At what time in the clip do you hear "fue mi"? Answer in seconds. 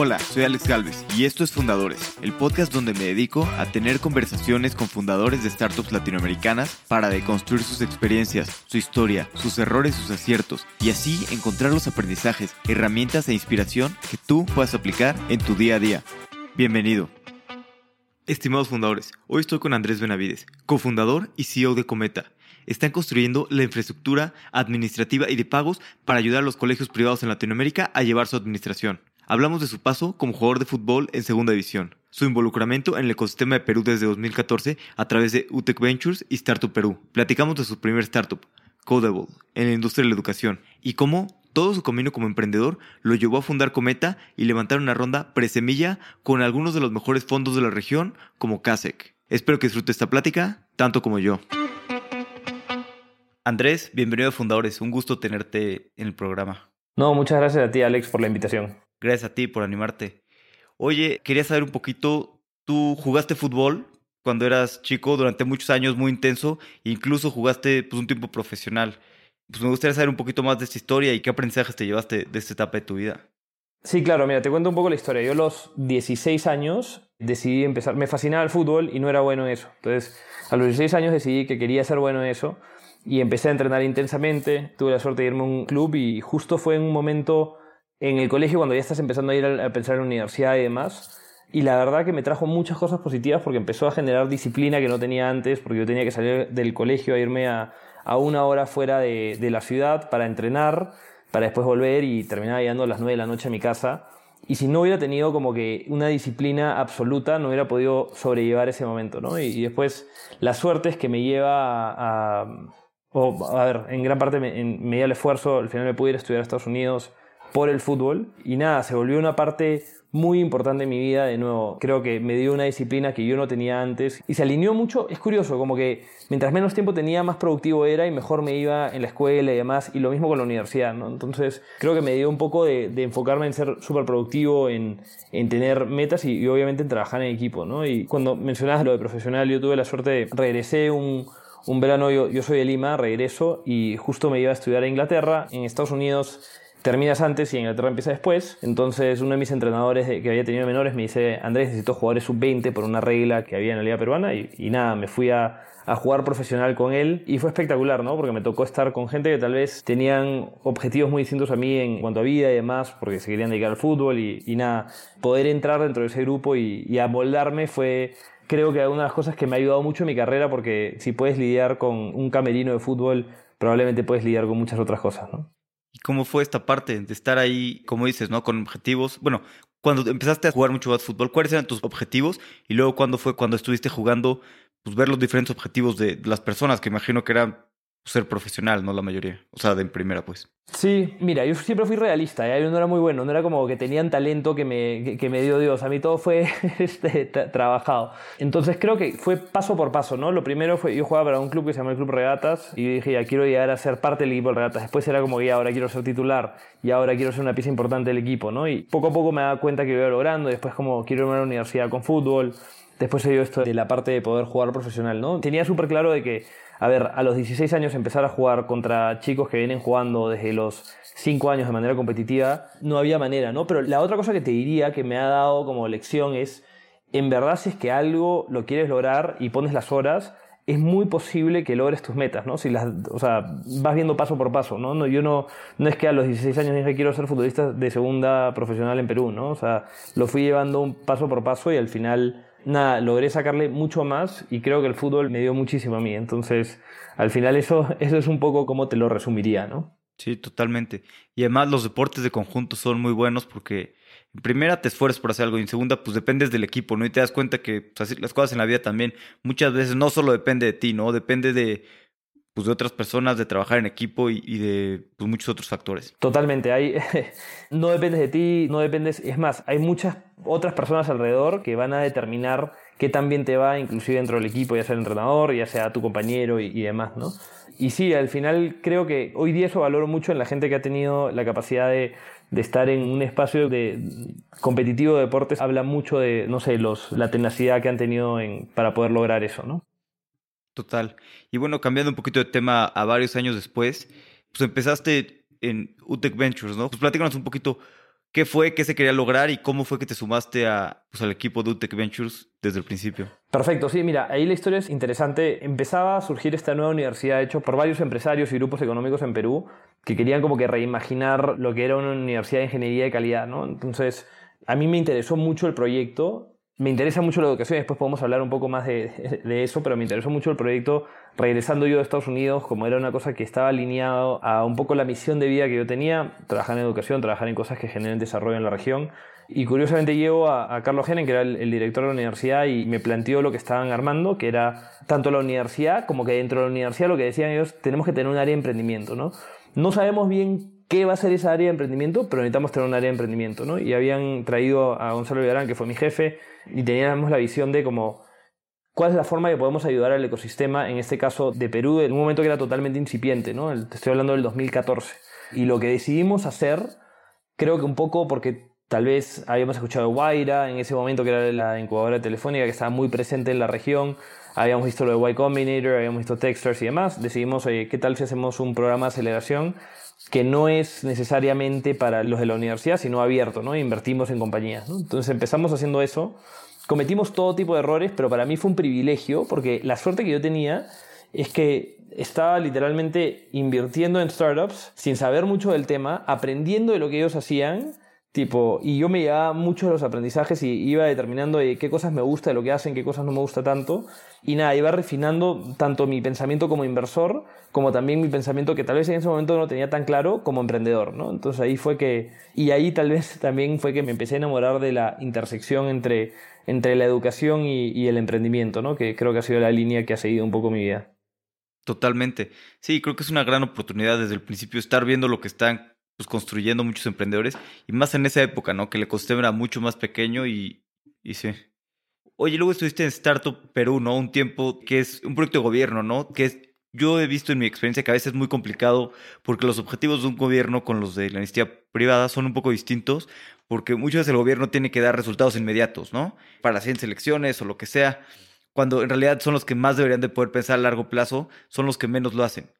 345.74-345.94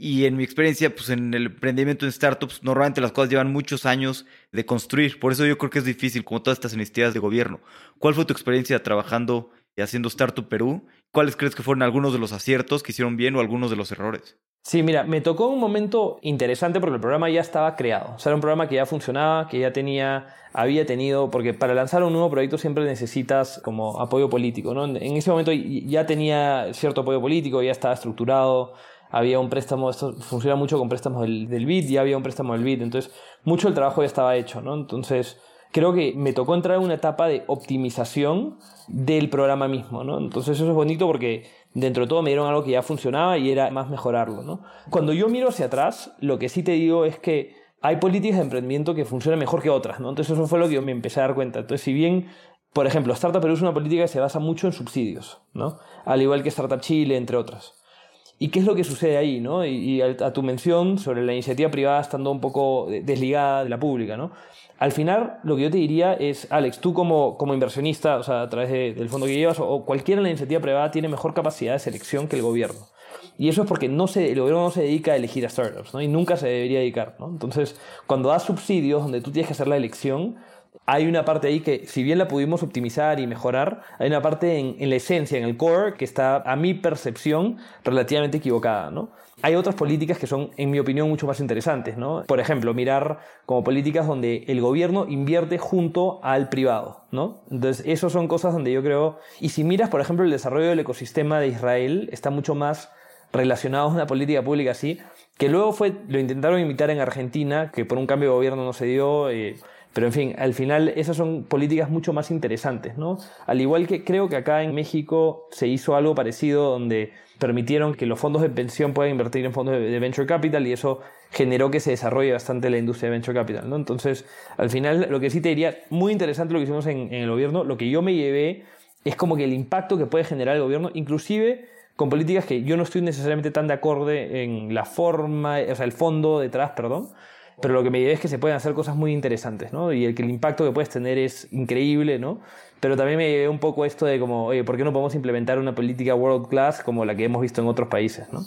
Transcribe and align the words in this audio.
Y 0.00 0.26
en 0.26 0.36
mi 0.36 0.44
experiencia, 0.44 0.94
pues 0.94 1.10
en 1.10 1.34
el 1.34 1.46
emprendimiento 1.46 2.06
en 2.06 2.12
startups, 2.12 2.62
normalmente 2.62 3.00
las 3.00 3.10
cosas 3.10 3.30
llevan 3.30 3.52
muchos 3.52 3.84
años 3.84 4.26
de 4.52 4.64
construir. 4.64 5.18
Por 5.18 5.32
eso 5.32 5.44
yo 5.44 5.58
creo 5.58 5.70
que 5.70 5.80
es 5.80 5.84
difícil, 5.84 6.24
como 6.24 6.40
todas 6.40 6.58
estas 6.58 6.72
iniciativas 6.72 7.14
de 7.14 7.20
gobierno. 7.20 7.58
¿Cuál 7.98 8.14
fue 8.14 8.24
tu 8.24 8.32
experiencia 8.32 8.80
trabajando 8.80 9.50
y 9.76 9.82
haciendo 9.82 10.08
Startup 10.08 10.48
Perú? 10.48 10.86
¿Cuáles 11.10 11.34
crees 11.34 11.56
que 11.56 11.64
fueron 11.64 11.82
algunos 11.82 12.12
de 12.12 12.20
los 12.20 12.32
aciertos 12.32 12.84
que 12.84 12.92
hicieron 12.92 13.16
bien 13.16 13.34
o 13.34 13.40
algunos 13.40 13.70
de 13.70 13.76
los 13.76 13.90
errores? 13.90 14.36
Sí, 14.62 14.84
mira, 14.84 15.02
me 15.02 15.20
tocó 15.20 15.48
un 15.48 15.58
momento 15.58 16.18
interesante 16.22 16.78
porque 16.78 16.94
el 16.94 17.00
programa 17.00 17.28
ya 17.30 17.40
estaba 17.40 17.74
creado. 17.74 18.14
O 18.14 18.18
sea, 18.20 18.30
era 18.30 18.36
un 18.36 18.40
programa 18.40 18.68
que 18.68 18.76
ya 18.76 18.86
funcionaba, 18.86 19.48
que 19.48 19.58
ya 19.58 19.72
tenía, 19.72 20.26
había 20.52 20.86
tenido, 20.86 21.30
porque 21.30 21.54
para 21.54 21.74
lanzar 21.74 22.04
un 22.04 22.12
nuevo 22.12 22.30
proyecto 22.30 22.56
siempre 22.56 22.84
necesitas 22.84 23.60
como 23.64 24.00
apoyo 24.00 24.28
político, 24.30 24.74
¿no? 24.74 24.84
En 24.84 25.16
ese 25.16 25.30
momento 25.30 25.52
ya 25.52 26.06
tenía 26.06 26.72
cierto 26.72 27.00
apoyo 27.00 27.20
político, 27.20 27.62
ya 27.62 27.72
estaba 27.72 27.94
estructurado, 27.94 28.74
había 29.10 29.38
un 29.38 29.48
préstamo, 29.48 29.90
esto 29.90 30.14
funciona 30.14 30.56
mucho 30.56 30.78
con 30.78 30.88
préstamos 30.88 31.22
del, 31.22 31.48
del 31.48 31.66
BID, 31.66 31.88
ya 31.88 32.00
había 32.00 32.16
un 32.16 32.22
préstamo 32.22 32.52
del 32.52 32.64
BID, 32.64 32.82
entonces 32.82 33.12
mucho 33.44 33.68
del 33.68 33.74
trabajo 33.74 34.02
ya 34.02 34.06
estaba 34.06 34.36
hecho, 34.36 34.60
¿no? 34.60 34.74
Entonces 34.74 35.40
creo 35.72 35.92
que 35.92 36.14
me 36.16 36.32
tocó 36.32 36.54
entrar 36.54 36.78
en 36.78 36.84
una 36.84 36.94
etapa 36.94 37.28
de 37.28 37.44
optimización 37.46 38.58
del 38.88 39.28
programa 39.28 39.68
mismo, 39.68 40.04
¿no? 40.04 40.18
Entonces 40.18 40.56
eso 40.56 40.68
es 40.68 40.74
bonito 40.74 41.06
porque 41.06 41.46
dentro 41.74 42.04
de 42.04 42.08
todo 42.08 42.22
me 42.22 42.30
dieron 42.30 42.48
algo 42.48 42.64
que 42.64 42.72
ya 42.72 42.82
funcionaba 42.82 43.38
y 43.38 43.50
era 43.50 43.70
más 43.70 43.90
mejorarlo, 43.90 44.42
¿no? 44.42 44.62
Cuando 44.90 45.12
yo 45.12 45.28
miro 45.28 45.48
hacia 45.48 45.66
atrás, 45.66 46.14
lo 46.20 46.38
que 46.38 46.48
sí 46.48 46.62
te 46.62 46.72
digo 46.72 47.04
es 47.04 47.18
que 47.18 47.56
hay 47.80 47.96
políticas 47.96 48.38
de 48.38 48.44
emprendimiento 48.44 48.94
que 48.94 49.04
funcionan 49.04 49.38
mejor 49.38 49.62
que 49.62 49.70
otras, 49.70 50.00
¿no? 50.00 50.08
Entonces 50.08 50.36
eso 50.36 50.46
fue 50.46 50.58
lo 50.58 50.68
que 50.68 50.74
yo 50.74 50.82
me 50.82 50.92
empecé 50.92 51.20
a 51.20 51.24
dar 51.24 51.34
cuenta. 51.34 51.60
Entonces 51.60 51.84
si 51.84 51.92
bien 51.92 52.28
por 52.72 52.86
ejemplo, 52.86 53.12
Startup 53.14 53.40
Perú 53.40 53.54
es 53.54 53.62
una 53.62 53.74
política 53.74 54.02
que 54.02 54.08
se 54.08 54.20
basa 54.20 54.38
mucho 54.38 54.66
en 54.66 54.72
subsidios, 54.72 55.40
¿no? 55.52 55.78
Al 56.04 56.22
igual 56.22 56.42
que 56.42 56.50
Startup 56.50 56.80
Chile, 56.80 57.16
entre 57.16 57.36
otras. 57.36 57.74
¿Y 58.38 58.48
qué 58.48 58.60
es 58.60 58.64
lo 58.64 58.74
que 58.74 58.84
sucede 58.84 59.16
ahí? 59.16 59.40
¿no? 59.40 59.66
Y, 59.66 60.00
a, 60.00 60.32
tu 60.32 60.42
mención 60.42 60.98
sobre 60.98 61.24
la 61.24 61.32
iniciativa 61.32 61.70
privada 61.70 62.00
estando 62.00 62.30
un 62.30 62.40
poco 62.40 62.86
desligada 62.88 63.64
de 63.64 63.70
la 63.70 63.80
pública. 63.80 64.16
¿no? 64.16 64.30
Al 64.78 64.92
final, 64.92 65.40
lo 65.42 65.56
que 65.56 65.62
yo 65.62 65.70
te 65.70 65.78
diría 65.78 66.14
es, 66.14 66.46
Alex, 66.52 66.78
tú 66.78 66.94
como, 66.94 67.36
como 67.36 67.52
inversionista, 67.52 68.16
o 68.16 68.22
sea, 68.22 68.42
a 68.42 68.48
través 68.48 68.70
del 68.70 69.08
fondo 69.08 69.26
que 69.26 69.34
llevas, 69.34 69.58
o, 69.58 69.84
cualquiera 69.84 70.20
en 70.20 70.24
la 70.24 70.28
iniciativa 70.30 70.60
privada 70.60 70.90
tiene 70.90 71.08
mejor 71.08 71.34
capacidad 71.34 71.72
de 71.72 71.80
selección 71.80 72.28
que 72.28 72.36
el 72.36 72.42
gobierno. 72.42 72.86
Y 73.38 73.48
eso 73.48 73.62
es 73.62 73.68
porque 73.68 73.88
no 73.88 74.06
se, 74.06 74.30
el 74.30 74.38
gobierno 74.40 74.64
no 74.64 74.70
se 74.70 74.82
dedica 74.82 75.12
a 75.12 75.16
elegir 75.16 75.44
a 75.46 75.48
startups, 75.48 75.94
¿no? 75.94 76.00
Y 76.00 76.08
nunca 76.08 76.36
se 76.36 76.48
debería 76.48 76.80
dedicar, 76.80 77.16
¿no? 77.18 77.28
Entonces, 77.28 77.76
cuando 78.06 78.28
das 78.28 78.44
subsidios 78.44 79.02
donde 79.02 79.20
tú 79.20 79.30
tienes 79.30 79.48
que 79.48 79.52
hacer 79.52 79.68
la 79.68 79.76
elección, 79.76 80.36
hay 80.86 81.06
una 81.06 81.24
parte 81.24 81.48
ahí 81.48 81.60
que, 81.60 81.86
si 81.86 82.02
bien 82.02 82.18
la 82.18 82.28
pudimos 82.28 82.62
optimizar 82.62 83.20
y 83.20 83.26
mejorar, 83.26 83.82
hay 83.98 84.08
una 84.08 84.22
parte 84.22 84.58
en, 84.58 84.90
la 84.90 84.96
esencia, 84.96 85.38
en 85.38 85.44
el 85.44 85.56
core, 85.56 85.94
que 85.94 86.04
está, 86.04 86.36
a 86.36 86.56
mi 86.56 86.74
percepción, 86.74 87.58
relativamente 87.84 88.38
equivocada, 88.38 88.90
¿no? 88.90 89.10
Hay 89.42 89.54
otras 89.54 89.76
políticas 89.76 90.18
que 90.18 90.26
son, 90.26 90.50
en 90.56 90.70
mi 90.70 90.78
opinión, 90.80 91.08
mucho 91.08 91.26
más 91.26 91.40
interesantes, 91.40 91.96
¿no? 91.96 92.24
Por 92.26 92.40
ejemplo, 92.40 92.74
mirar 92.74 93.18
como 93.46 93.62
políticas 93.62 94.06
donde 94.06 94.44
el 94.48 94.60
gobierno 94.60 95.06
invierte 95.08 95.58
junto 95.58 96.20
al 96.24 96.48
privado, 96.48 97.04
¿no? 97.12 97.42
Entonces, 97.50 97.86
esas 97.86 98.10
son 98.10 98.26
cosas 98.26 98.52
donde 98.52 98.72
yo 98.72 98.82
creo... 98.82 99.18
Y 99.40 99.50
si 99.50 99.64
miras, 99.64 99.90
por 99.90 100.00
ejemplo, 100.00 100.24
el 100.24 100.30
desarrollo 100.30 100.70
del 100.70 100.80
ecosistema 100.80 101.38
de 101.38 101.48
Israel, 101.48 102.08
está 102.12 102.30
mucho 102.30 102.54
más 102.54 102.90
relacionado 103.32 103.88
a 103.88 103.92
una 103.92 104.06
política 104.06 104.42
pública 104.42 104.70
así, 104.70 104.98
que 105.36 105.48
luego 105.48 105.72
fue, 105.72 105.92
lo 106.08 106.18
intentaron 106.18 106.58
imitar 106.60 106.90
en 106.90 106.98
Argentina, 106.98 107.70
que 107.72 107.84
por 107.84 107.98
un 107.98 108.06
cambio 108.06 108.30
de 108.30 108.34
gobierno 108.36 108.64
no 108.64 108.72
se 108.72 108.86
dio... 108.86 109.28
Eh, 109.30 109.56
pero 109.92 110.06
en 110.06 110.12
fin, 110.12 110.34
al 110.38 110.54
final 110.54 110.88
esas 110.88 111.16
son 111.16 111.44
políticas 111.44 111.90
mucho 111.90 112.12
más 112.12 112.30
interesantes, 112.30 112.96
¿no? 112.96 113.18
Al 113.46 113.60
igual 113.60 113.86
que 113.86 114.04
creo 114.04 114.28
que 114.28 114.36
acá 114.36 114.62
en 114.62 114.74
México 114.74 115.48
se 115.50 115.66
hizo 115.66 115.96
algo 115.96 116.14
parecido 116.14 116.70
donde 116.70 117.12
permitieron 117.38 117.94
que 117.94 118.06
los 118.06 118.18
fondos 118.18 118.42
de 118.42 118.50
pensión 118.50 118.92
puedan 118.92 119.12
invertir 119.12 119.44
en 119.44 119.52
fondos 119.52 119.74
de 119.78 119.98
venture 119.98 120.26
capital 120.26 120.66
y 120.66 120.72
eso 120.72 121.00
generó 121.30 121.70
que 121.70 121.80
se 121.80 121.90
desarrolle 121.90 122.32
bastante 122.32 122.70
la 122.70 122.78
industria 122.78 123.10
de 123.10 123.16
venture 123.16 123.38
capital, 123.38 123.68
¿no? 123.68 123.76
Entonces, 123.76 124.24
al 124.56 124.70
final, 124.70 125.06
lo 125.10 125.20
que 125.20 125.30
sí 125.30 125.40
te 125.40 125.50
diría, 125.50 125.78
muy 125.90 126.12
interesante 126.12 126.52
lo 126.52 126.58
que 126.58 126.64
hicimos 126.64 126.86
en, 126.86 127.12
en 127.12 127.22
el 127.22 127.30
gobierno, 127.30 127.64
lo 127.64 127.76
que 127.76 127.88
yo 127.90 128.02
me 128.02 128.14
llevé 128.14 128.64
es 129.04 129.16
como 129.16 129.36
que 129.36 129.44
el 129.44 129.52
impacto 129.52 129.96
que 129.96 130.06
puede 130.06 130.24
generar 130.24 130.56
el 130.56 130.62
gobierno, 130.62 130.90
inclusive 130.94 131.68
con 131.96 132.10
políticas 132.10 132.44
que 132.44 132.62
yo 132.62 132.76
no 132.76 132.84
estoy 132.84 133.02
necesariamente 133.02 133.50
tan 133.50 133.66
de 133.66 133.74
acorde 133.74 134.44
en 134.44 134.72
la 134.74 134.84
forma, 134.84 135.58
o 135.58 135.74
sea, 135.74 135.84
el 135.84 135.92
fondo 135.92 136.38
detrás, 136.38 136.70
perdón, 136.70 137.08
pero 137.60 137.74
lo 137.74 137.82
que 137.82 137.90
me 137.90 138.00
llevé 138.00 138.12
es 138.12 138.20
que 138.20 138.28
se 138.28 138.38
pueden 138.38 138.56
hacer 138.56 138.74
cosas 138.74 138.96
muy 138.96 139.12
interesantes, 139.12 139.72
¿no? 139.72 139.92
Y 139.92 140.04
el 140.04 140.14
el 140.18 140.30
impacto 140.30 140.64
que 140.64 140.72
puedes 140.72 140.90
tener 140.90 141.18
es 141.18 141.48
increíble, 141.52 142.18
¿no? 142.18 142.40
Pero 142.80 142.96
también 142.96 143.18
me 143.18 143.28
llevé 143.28 143.48
un 143.48 143.58
poco 143.58 143.84
esto 143.84 144.06
de 144.06 144.20
como, 144.20 144.46
oye, 144.46 144.64
¿por 144.64 144.76
qué 144.76 144.84
no 144.84 144.92
podemos 144.92 145.14
implementar 145.14 145.58
una 145.58 145.74
política 145.74 146.14
world 146.14 146.48
class 146.48 146.82
como 146.82 147.04
la 147.04 147.16
que 147.16 147.24
hemos 147.24 147.42
visto 147.42 147.60
en 147.60 147.68
otros 147.68 147.88
países, 147.88 148.32
¿no? 148.32 148.44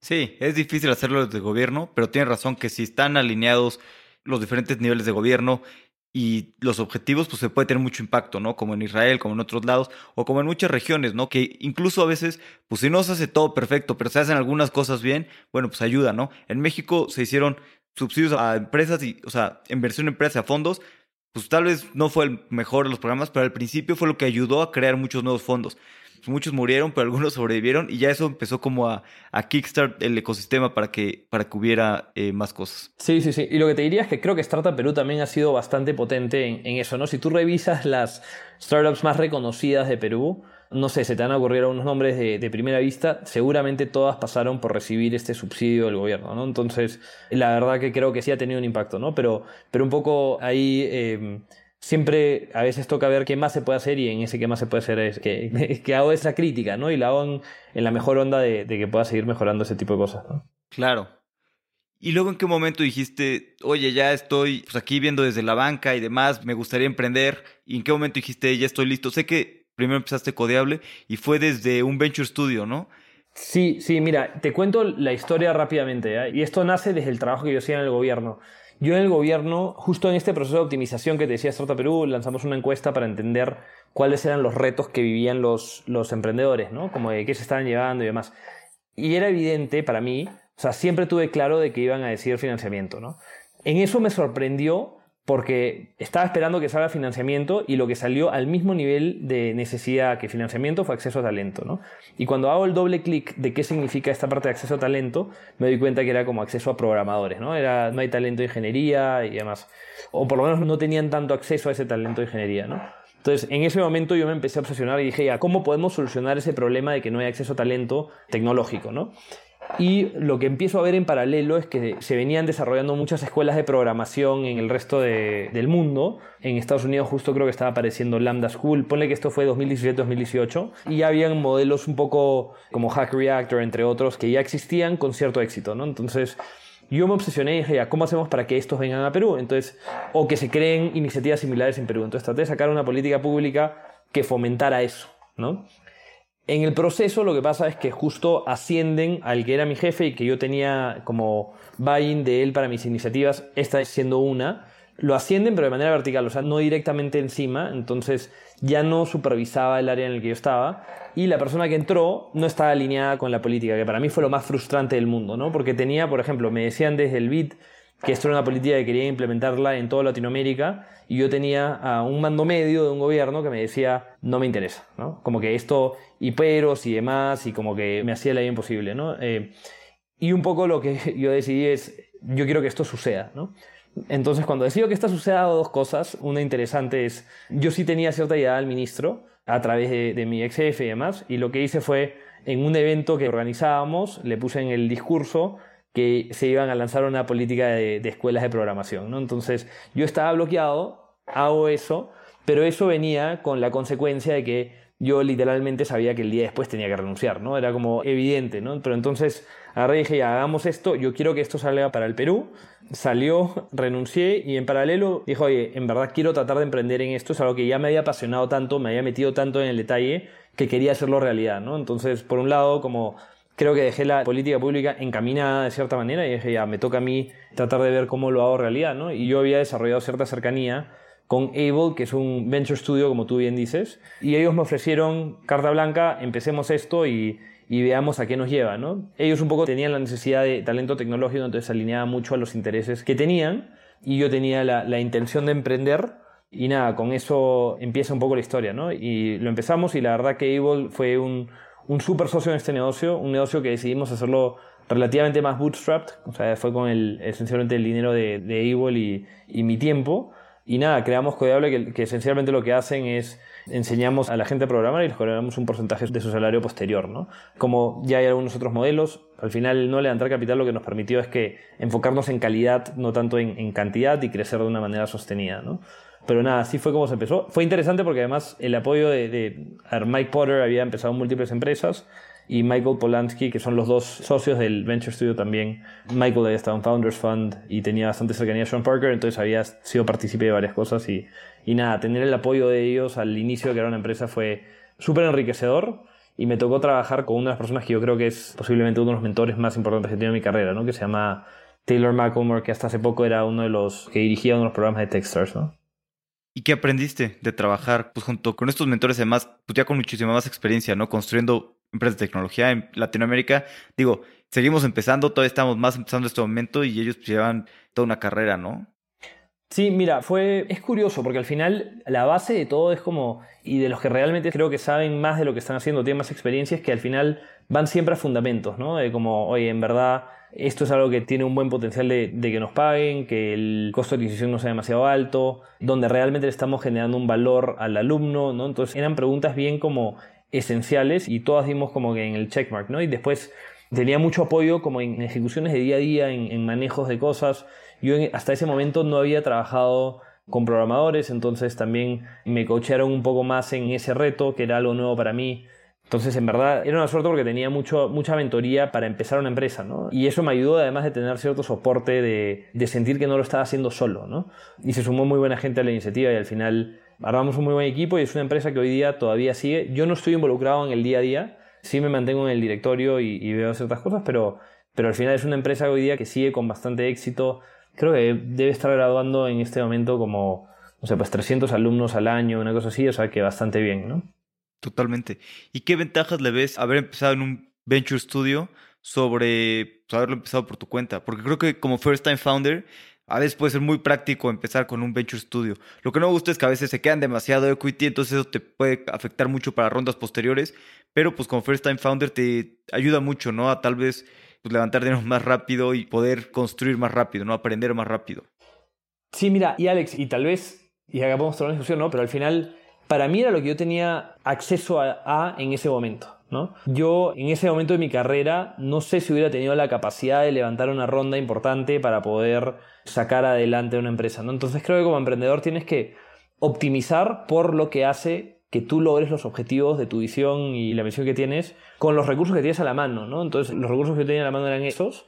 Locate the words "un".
48.58-48.64, 49.84-49.90, 71.82-71.98, 131.88-131.96, 172.02-172.20, 172.90-172.98, 180.32-180.42, 192.64-192.76, 222.38-222.50, 232.12-232.50, 239.40-239.48, 248.14-248.20, 251.18-251.48, 251.88-252.00, 253.18-253.32, 265.58-265.66, 331.44-331.54, 337.16-337.26, 353.10-353.22, 367.56-367.64, 387.42-387.72, 395.02-395.12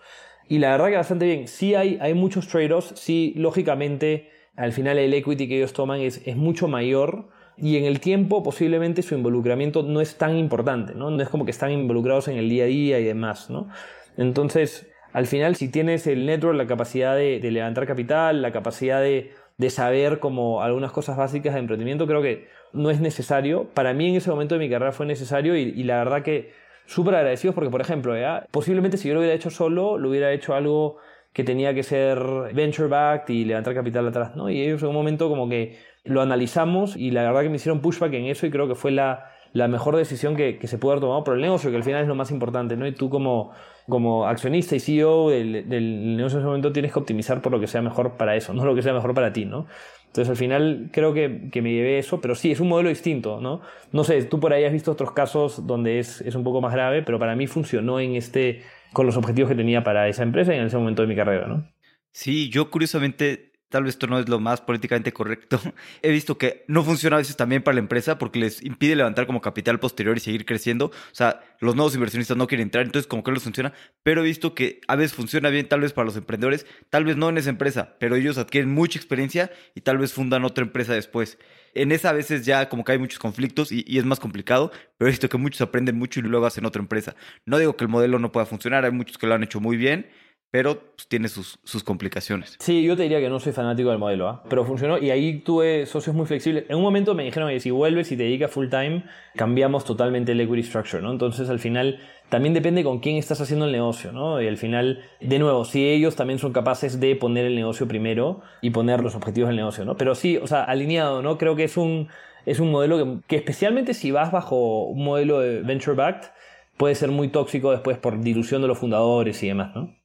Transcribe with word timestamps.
Y 0.48 0.58
la 0.58 0.70
verdad 0.72 0.88
que 0.88 0.96
bastante 0.96 1.26
bien. 1.26 1.46
Sí 1.46 1.74
hay, 1.74 1.98
hay 2.00 2.14
muchos 2.14 2.48
trade-offs, 2.48 2.92
sí, 2.96 3.32
lógicamente, 3.36 4.30
al 4.56 4.72
final 4.72 4.98
el 4.98 5.14
equity 5.14 5.46
que 5.46 5.58
ellos 5.58 5.72
toman 5.72 6.00
es, 6.00 6.20
es 6.26 6.36
mucho 6.36 6.66
mayor 6.68 7.28
y 7.60 7.76
en 7.76 7.84
el 7.84 8.00
tiempo 8.00 8.42
posiblemente 8.42 9.02
su 9.02 9.14
involucramiento 9.14 9.82
no 9.82 10.00
es 10.00 10.16
tan 10.16 10.36
importante, 10.36 10.94
¿no? 10.94 11.10
No 11.10 11.22
es 11.22 11.28
como 11.28 11.44
que 11.44 11.50
están 11.50 11.70
involucrados 11.70 12.28
en 12.28 12.36
el 12.36 12.48
día 12.48 12.64
a 12.64 12.68
día 12.68 12.98
y 13.00 13.04
demás, 13.04 13.50
¿no? 13.50 13.68
Entonces, 14.16 14.88
al 15.12 15.26
final, 15.26 15.56
si 15.56 15.68
tienes 15.68 16.06
el 16.06 16.26
network, 16.26 16.56
la 16.56 16.66
capacidad 16.66 17.16
de 17.16 17.40
levantar 17.50 17.86
capital, 17.86 18.42
la 18.42 18.52
capacidad 18.52 19.02
de 19.02 19.70
saber 19.70 20.18
como 20.18 20.62
algunas 20.62 20.92
cosas 20.92 21.16
básicas 21.16 21.54
de 21.54 21.60
emprendimiento, 21.60 22.06
creo 22.06 22.22
que 22.22 22.48
no 22.72 22.90
es 22.90 23.00
necesario. 23.00 23.64
Para 23.74 23.92
mí 23.94 24.08
en 24.08 24.16
ese 24.16 24.30
momento 24.30 24.54
de 24.54 24.60
mi 24.60 24.70
carrera 24.70 24.92
fue 24.92 25.06
necesario 25.06 25.56
y, 25.56 25.82
la 25.84 25.98
verdad 25.98 26.22
que 26.22 26.52
súper 26.86 27.16
agradecidos 27.16 27.54
porque, 27.54 27.70
por 27.70 27.80
ejemplo, 27.80 28.14
posiblemente 28.50 28.96
si 28.96 29.08
yo 29.08 29.14
lo 29.14 29.20
hubiera 29.20 29.34
hecho 29.34 29.50
solo, 29.50 29.98
lo 29.98 30.08
hubiera 30.10 30.32
hecho 30.32 30.54
algo 30.54 30.98
que 31.32 31.44
tenía 31.44 31.74
que 31.74 31.82
ser 31.82 32.18
venture 32.54 32.88
backed 32.88 33.32
y 33.32 33.44
levantar 33.44 33.74
capital 33.74 34.08
atrás, 34.08 34.34
¿no? 34.34 34.50
Y 34.50 34.60
ellos 34.62 34.82
en 34.82 34.88
un 34.88 34.94
momento 34.94 35.28
como 35.28 35.48
que 35.48 35.78
lo 36.08 36.22
analizamos 36.22 36.96
y 36.96 37.10
la 37.10 37.22
verdad 37.22 37.42
que 37.42 37.48
me 37.48 37.56
hicieron 37.56 37.80
pushback 37.80 38.12
en 38.14 38.26
eso 38.26 38.46
y 38.46 38.50
creo 38.50 38.68
que 38.68 38.74
fue 38.74 38.90
la, 38.90 39.30
la 39.52 39.68
mejor 39.68 39.96
decisión 39.96 40.36
que, 40.36 40.58
se 40.62 40.78
pudo 40.78 40.92
haber 40.92 41.00
tomado 41.00 41.24
por 41.24 41.34
el 41.34 41.40
negocio, 41.40 41.70
que 41.70 41.76
al 41.76 41.84
final 41.84 42.02
es 42.02 42.08
lo 42.08 42.14
más 42.14 42.30
importante, 42.30 42.76
¿no? 42.76 42.86
Y 42.86 42.92
tú 42.92 43.08
como, 43.10 43.52
como 43.88 44.26
accionista 44.26 44.76
y 44.76 44.80
CEO 44.80 45.30
del, 45.30 45.68
del, 45.68 46.16
negocio 46.16 46.38
en 46.38 46.42
ese 46.42 46.46
momento 46.46 46.72
tienes 46.72 46.92
que 46.92 46.98
optimizar 46.98 47.40
por 47.40 47.52
lo 47.52 47.60
que 47.60 47.66
sea 47.66 47.82
mejor 47.82 48.16
para 48.16 48.36
eso, 48.36 48.52
no 48.52 48.64
lo 48.64 48.74
que 48.74 48.82
sea 48.82 48.92
mejor 48.92 49.14
para 49.14 49.32
ti, 49.32 49.44
¿no? 49.44 49.66
Entonces 50.06 50.30
al 50.30 50.36
final 50.36 50.90
creo 50.92 51.12
que, 51.12 51.50
que 51.52 51.60
me 51.60 51.72
llevé 51.72 51.98
eso, 51.98 52.20
pero 52.20 52.34
sí, 52.34 52.50
es 52.50 52.60
un 52.60 52.68
modelo 52.68 52.88
distinto, 52.88 53.40
¿no? 53.40 53.60
No 53.92 54.04
sé, 54.04 54.22
tú 54.24 54.40
por 54.40 54.52
ahí 54.52 54.64
has 54.64 54.72
visto 54.72 54.90
otros 54.90 55.12
casos 55.12 55.66
donde 55.66 55.98
es, 55.98 56.22
es 56.22 56.34
un 56.34 56.44
poco 56.44 56.60
más 56.60 56.72
grave, 56.72 57.02
pero 57.02 57.18
para 57.18 57.36
mí 57.36 57.46
funcionó 57.46 58.00
en 58.00 58.14
este, 58.14 58.62
con 58.92 59.06
los 59.06 59.16
objetivos 59.16 59.50
que 59.50 59.56
tenía 59.56 59.84
para 59.84 60.08
esa 60.08 60.22
empresa 60.22 60.54
y 60.54 60.58
en 60.58 60.66
ese 60.66 60.78
momento 60.78 61.02
de 61.02 61.08
mi 61.08 61.16
carrera, 61.16 61.46
¿no? 61.46 61.68
Sí, 62.10 62.48
yo 62.50 62.70
curiosamente 62.70 63.47
tal 63.68 63.84
vez 63.84 63.94
esto 63.94 64.06
no 64.06 64.18
es 64.18 64.28
lo 64.28 64.40
más 64.40 64.60
políticamente 64.60 65.12
correcto. 65.12 65.60
He 66.02 66.10
visto 66.10 66.38
que 66.38 66.64
no 66.68 66.82
funciona 66.84 67.16
a 67.16 67.18
veces 67.18 67.36
también 67.36 67.62
para 67.62 67.74
la 67.74 67.80
empresa 67.80 68.18
porque 68.18 68.38
les 68.38 68.62
impide 68.62 68.96
levantar 68.96 69.26
como 69.26 69.40
capital 69.40 69.78
posterior 69.78 70.16
y 70.16 70.20
seguir 70.20 70.46
creciendo. 70.46 70.86
O 70.86 70.92
sea, 71.14 71.40
los 71.60 71.74
nuevos 71.74 71.94
inversionistas 71.94 72.36
no 72.36 72.46
quieren 72.46 72.66
entrar, 72.66 72.84
entonces 72.84 73.06
como 73.06 73.22
que 73.22 73.30
no 73.30 73.34
les 73.34 73.44
funciona. 73.44 73.72
Pero 74.02 74.22
he 74.22 74.24
visto 74.24 74.54
que 74.54 74.80
a 74.88 74.96
veces 74.96 75.14
funciona 75.14 75.50
bien 75.50 75.68
tal 75.68 75.80
vez 75.80 75.92
para 75.92 76.06
los 76.06 76.16
emprendedores, 76.16 76.66
tal 76.90 77.04
vez 77.04 77.16
no 77.16 77.28
en 77.28 77.38
esa 77.38 77.50
empresa, 77.50 77.96
pero 77.98 78.16
ellos 78.16 78.38
adquieren 78.38 78.70
mucha 78.70 78.98
experiencia 78.98 79.50
y 79.74 79.82
tal 79.82 79.98
vez 79.98 80.12
fundan 80.12 80.44
otra 80.44 80.64
empresa 80.64 80.94
después. 80.94 81.38
En 81.74 81.92
esa 81.92 82.10
a 82.10 82.12
veces 82.14 82.46
ya 82.46 82.68
como 82.68 82.84
que 82.84 82.92
hay 82.92 82.98
muchos 82.98 83.18
conflictos 83.18 83.70
y, 83.70 83.84
y 83.86 83.98
es 83.98 84.04
más 84.04 84.20
complicado, 84.20 84.72
pero 84.96 85.08
he 85.08 85.12
visto 85.12 85.28
que 85.28 85.36
muchos 85.36 85.60
aprenden 85.60 85.96
mucho 85.96 86.20
y 86.20 86.22
luego 86.22 86.46
hacen 86.46 86.64
otra 86.64 86.80
empresa. 86.80 87.14
No 87.44 87.58
digo 87.58 87.76
que 87.76 87.84
el 87.84 87.88
modelo 87.88 88.18
no 88.18 88.32
pueda 88.32 88.46
funcionar, 88.46 88.84
hay 88.84 88.90
muchos 88.90 89.18
que 89.18 89.26
lo 89.26 89.34
han 89.34 89.42
hecho 89.42 89.60
muy 89.60 89.76
bien 89.76 90.06
pero 90.50 90.80
pues, 90.96 91.06
tiene 91.08 91.28
sus, 91.28 91.58
sus, 91.62 91.84
complicaciones. 91.84 92.56
Sí, 92.58 92.82
yo 92.82 92.96
te 92.96 93.02
diría 93.02 93.20
que 93.20 93.28
no 93.28 93.38
soy 93.38 93.52
fanático 93.52 93.90
del 93.90 93.98
modelo, 93.98 94.28
¿ah? 94.28 94.42
pero 94.48 94.64
funcionó 94.64 94.98
y 94.98 95.10
ahí 95.10 95.40
tuve 95.40 95.84
socios 95.86 96.16
muy 96.16 96.26
flexibles. 96.26 96.64
En 96.68 96.76
un 96.76 96.82
momento 96.82 97.14
me 97.14 97.24
dijeron 97.24 97.50
que 97.50 97.60
si 97.60 97.70
vuelves 97.70 98.10
y 98.12 98.16
te 98.16 98.22
dedicas 98.22 98.50
full 98.50 98.68
time, 98.68 99.04
cambiamos 99.36 99.84
totalmente 99.84 100.32
el 100.32 100.40
equity 100.40 100.62
structure, 100.62 101.02
¿no? 101.02 101.12
Entonces 101.12 101.50
al 101.50 101.58
final 101.58 102.00
también 102.30 102.54
depende 102.54 102.82
con 102.82 103.00
quién 103.00 103.16
estás 103.16 103.40
haciendo 103.40 103.66
el 103.66 103.72
negocio, 103.72 104.12
¿no? 104.12 104.40
Y 104.40 104.48
al 104.48 104.56
final, 104.56 105.04
de 105.20 105.38
nuevo, 105.38 105.64
si 105.64 105.86
ellos 105.86 106.16
también 106.16 106.38
son 106.38 106.52
capaces 106.52 106.98
de 106.98 107.14
poner 107.16 107.44
el 107.44 107.54
negocio 107.54 107.86
primero 107.86 108.40
y 108.62 108.70
poner 108.70 109.00
los 109.00 109.14
objetivos 109.14 109.48
del 109.48 109.56
negocio, 109.56 109.84
¿no? 109.84 109.96
Pero 109.96 110.14
sí, 110.14 110.38
o 110.38 110.46
sea, 110.46 110.64
alineado, 110.64 111.20
¿no? 111.22 111.36
Creo 111.36 111.56
que 111.56 111.64
es 111.64 111.76
un, 111.76 112.08
es 112.46 112.58
un 112.58 112.70
modelo 112.70 112.98
que, 112.98 113.26
que 113.26 113.36
especialmente 113.36 113.92
si 113.92 114.10
vas 114.12 114.32
bajo 114.32 114.84
un 114.84 115.04
modelo 115.04 115.40
de 115.40 115.60
venture 115.60 115.94
backed, 115.96 116.30
puede 116.78 116.94
ser 116.94 117.10
muy 117.10 117.28
tóxico 117.28 117.70
después 117.72 117.98
por 117.98 118.18
dilución 118.20 118.62
de 118.62 118.68
los 118.68 118.78
fundadores 118.78 119.42
y 119.42 119.48
demás, 119.48 119.74
¿no? 119.74 119.98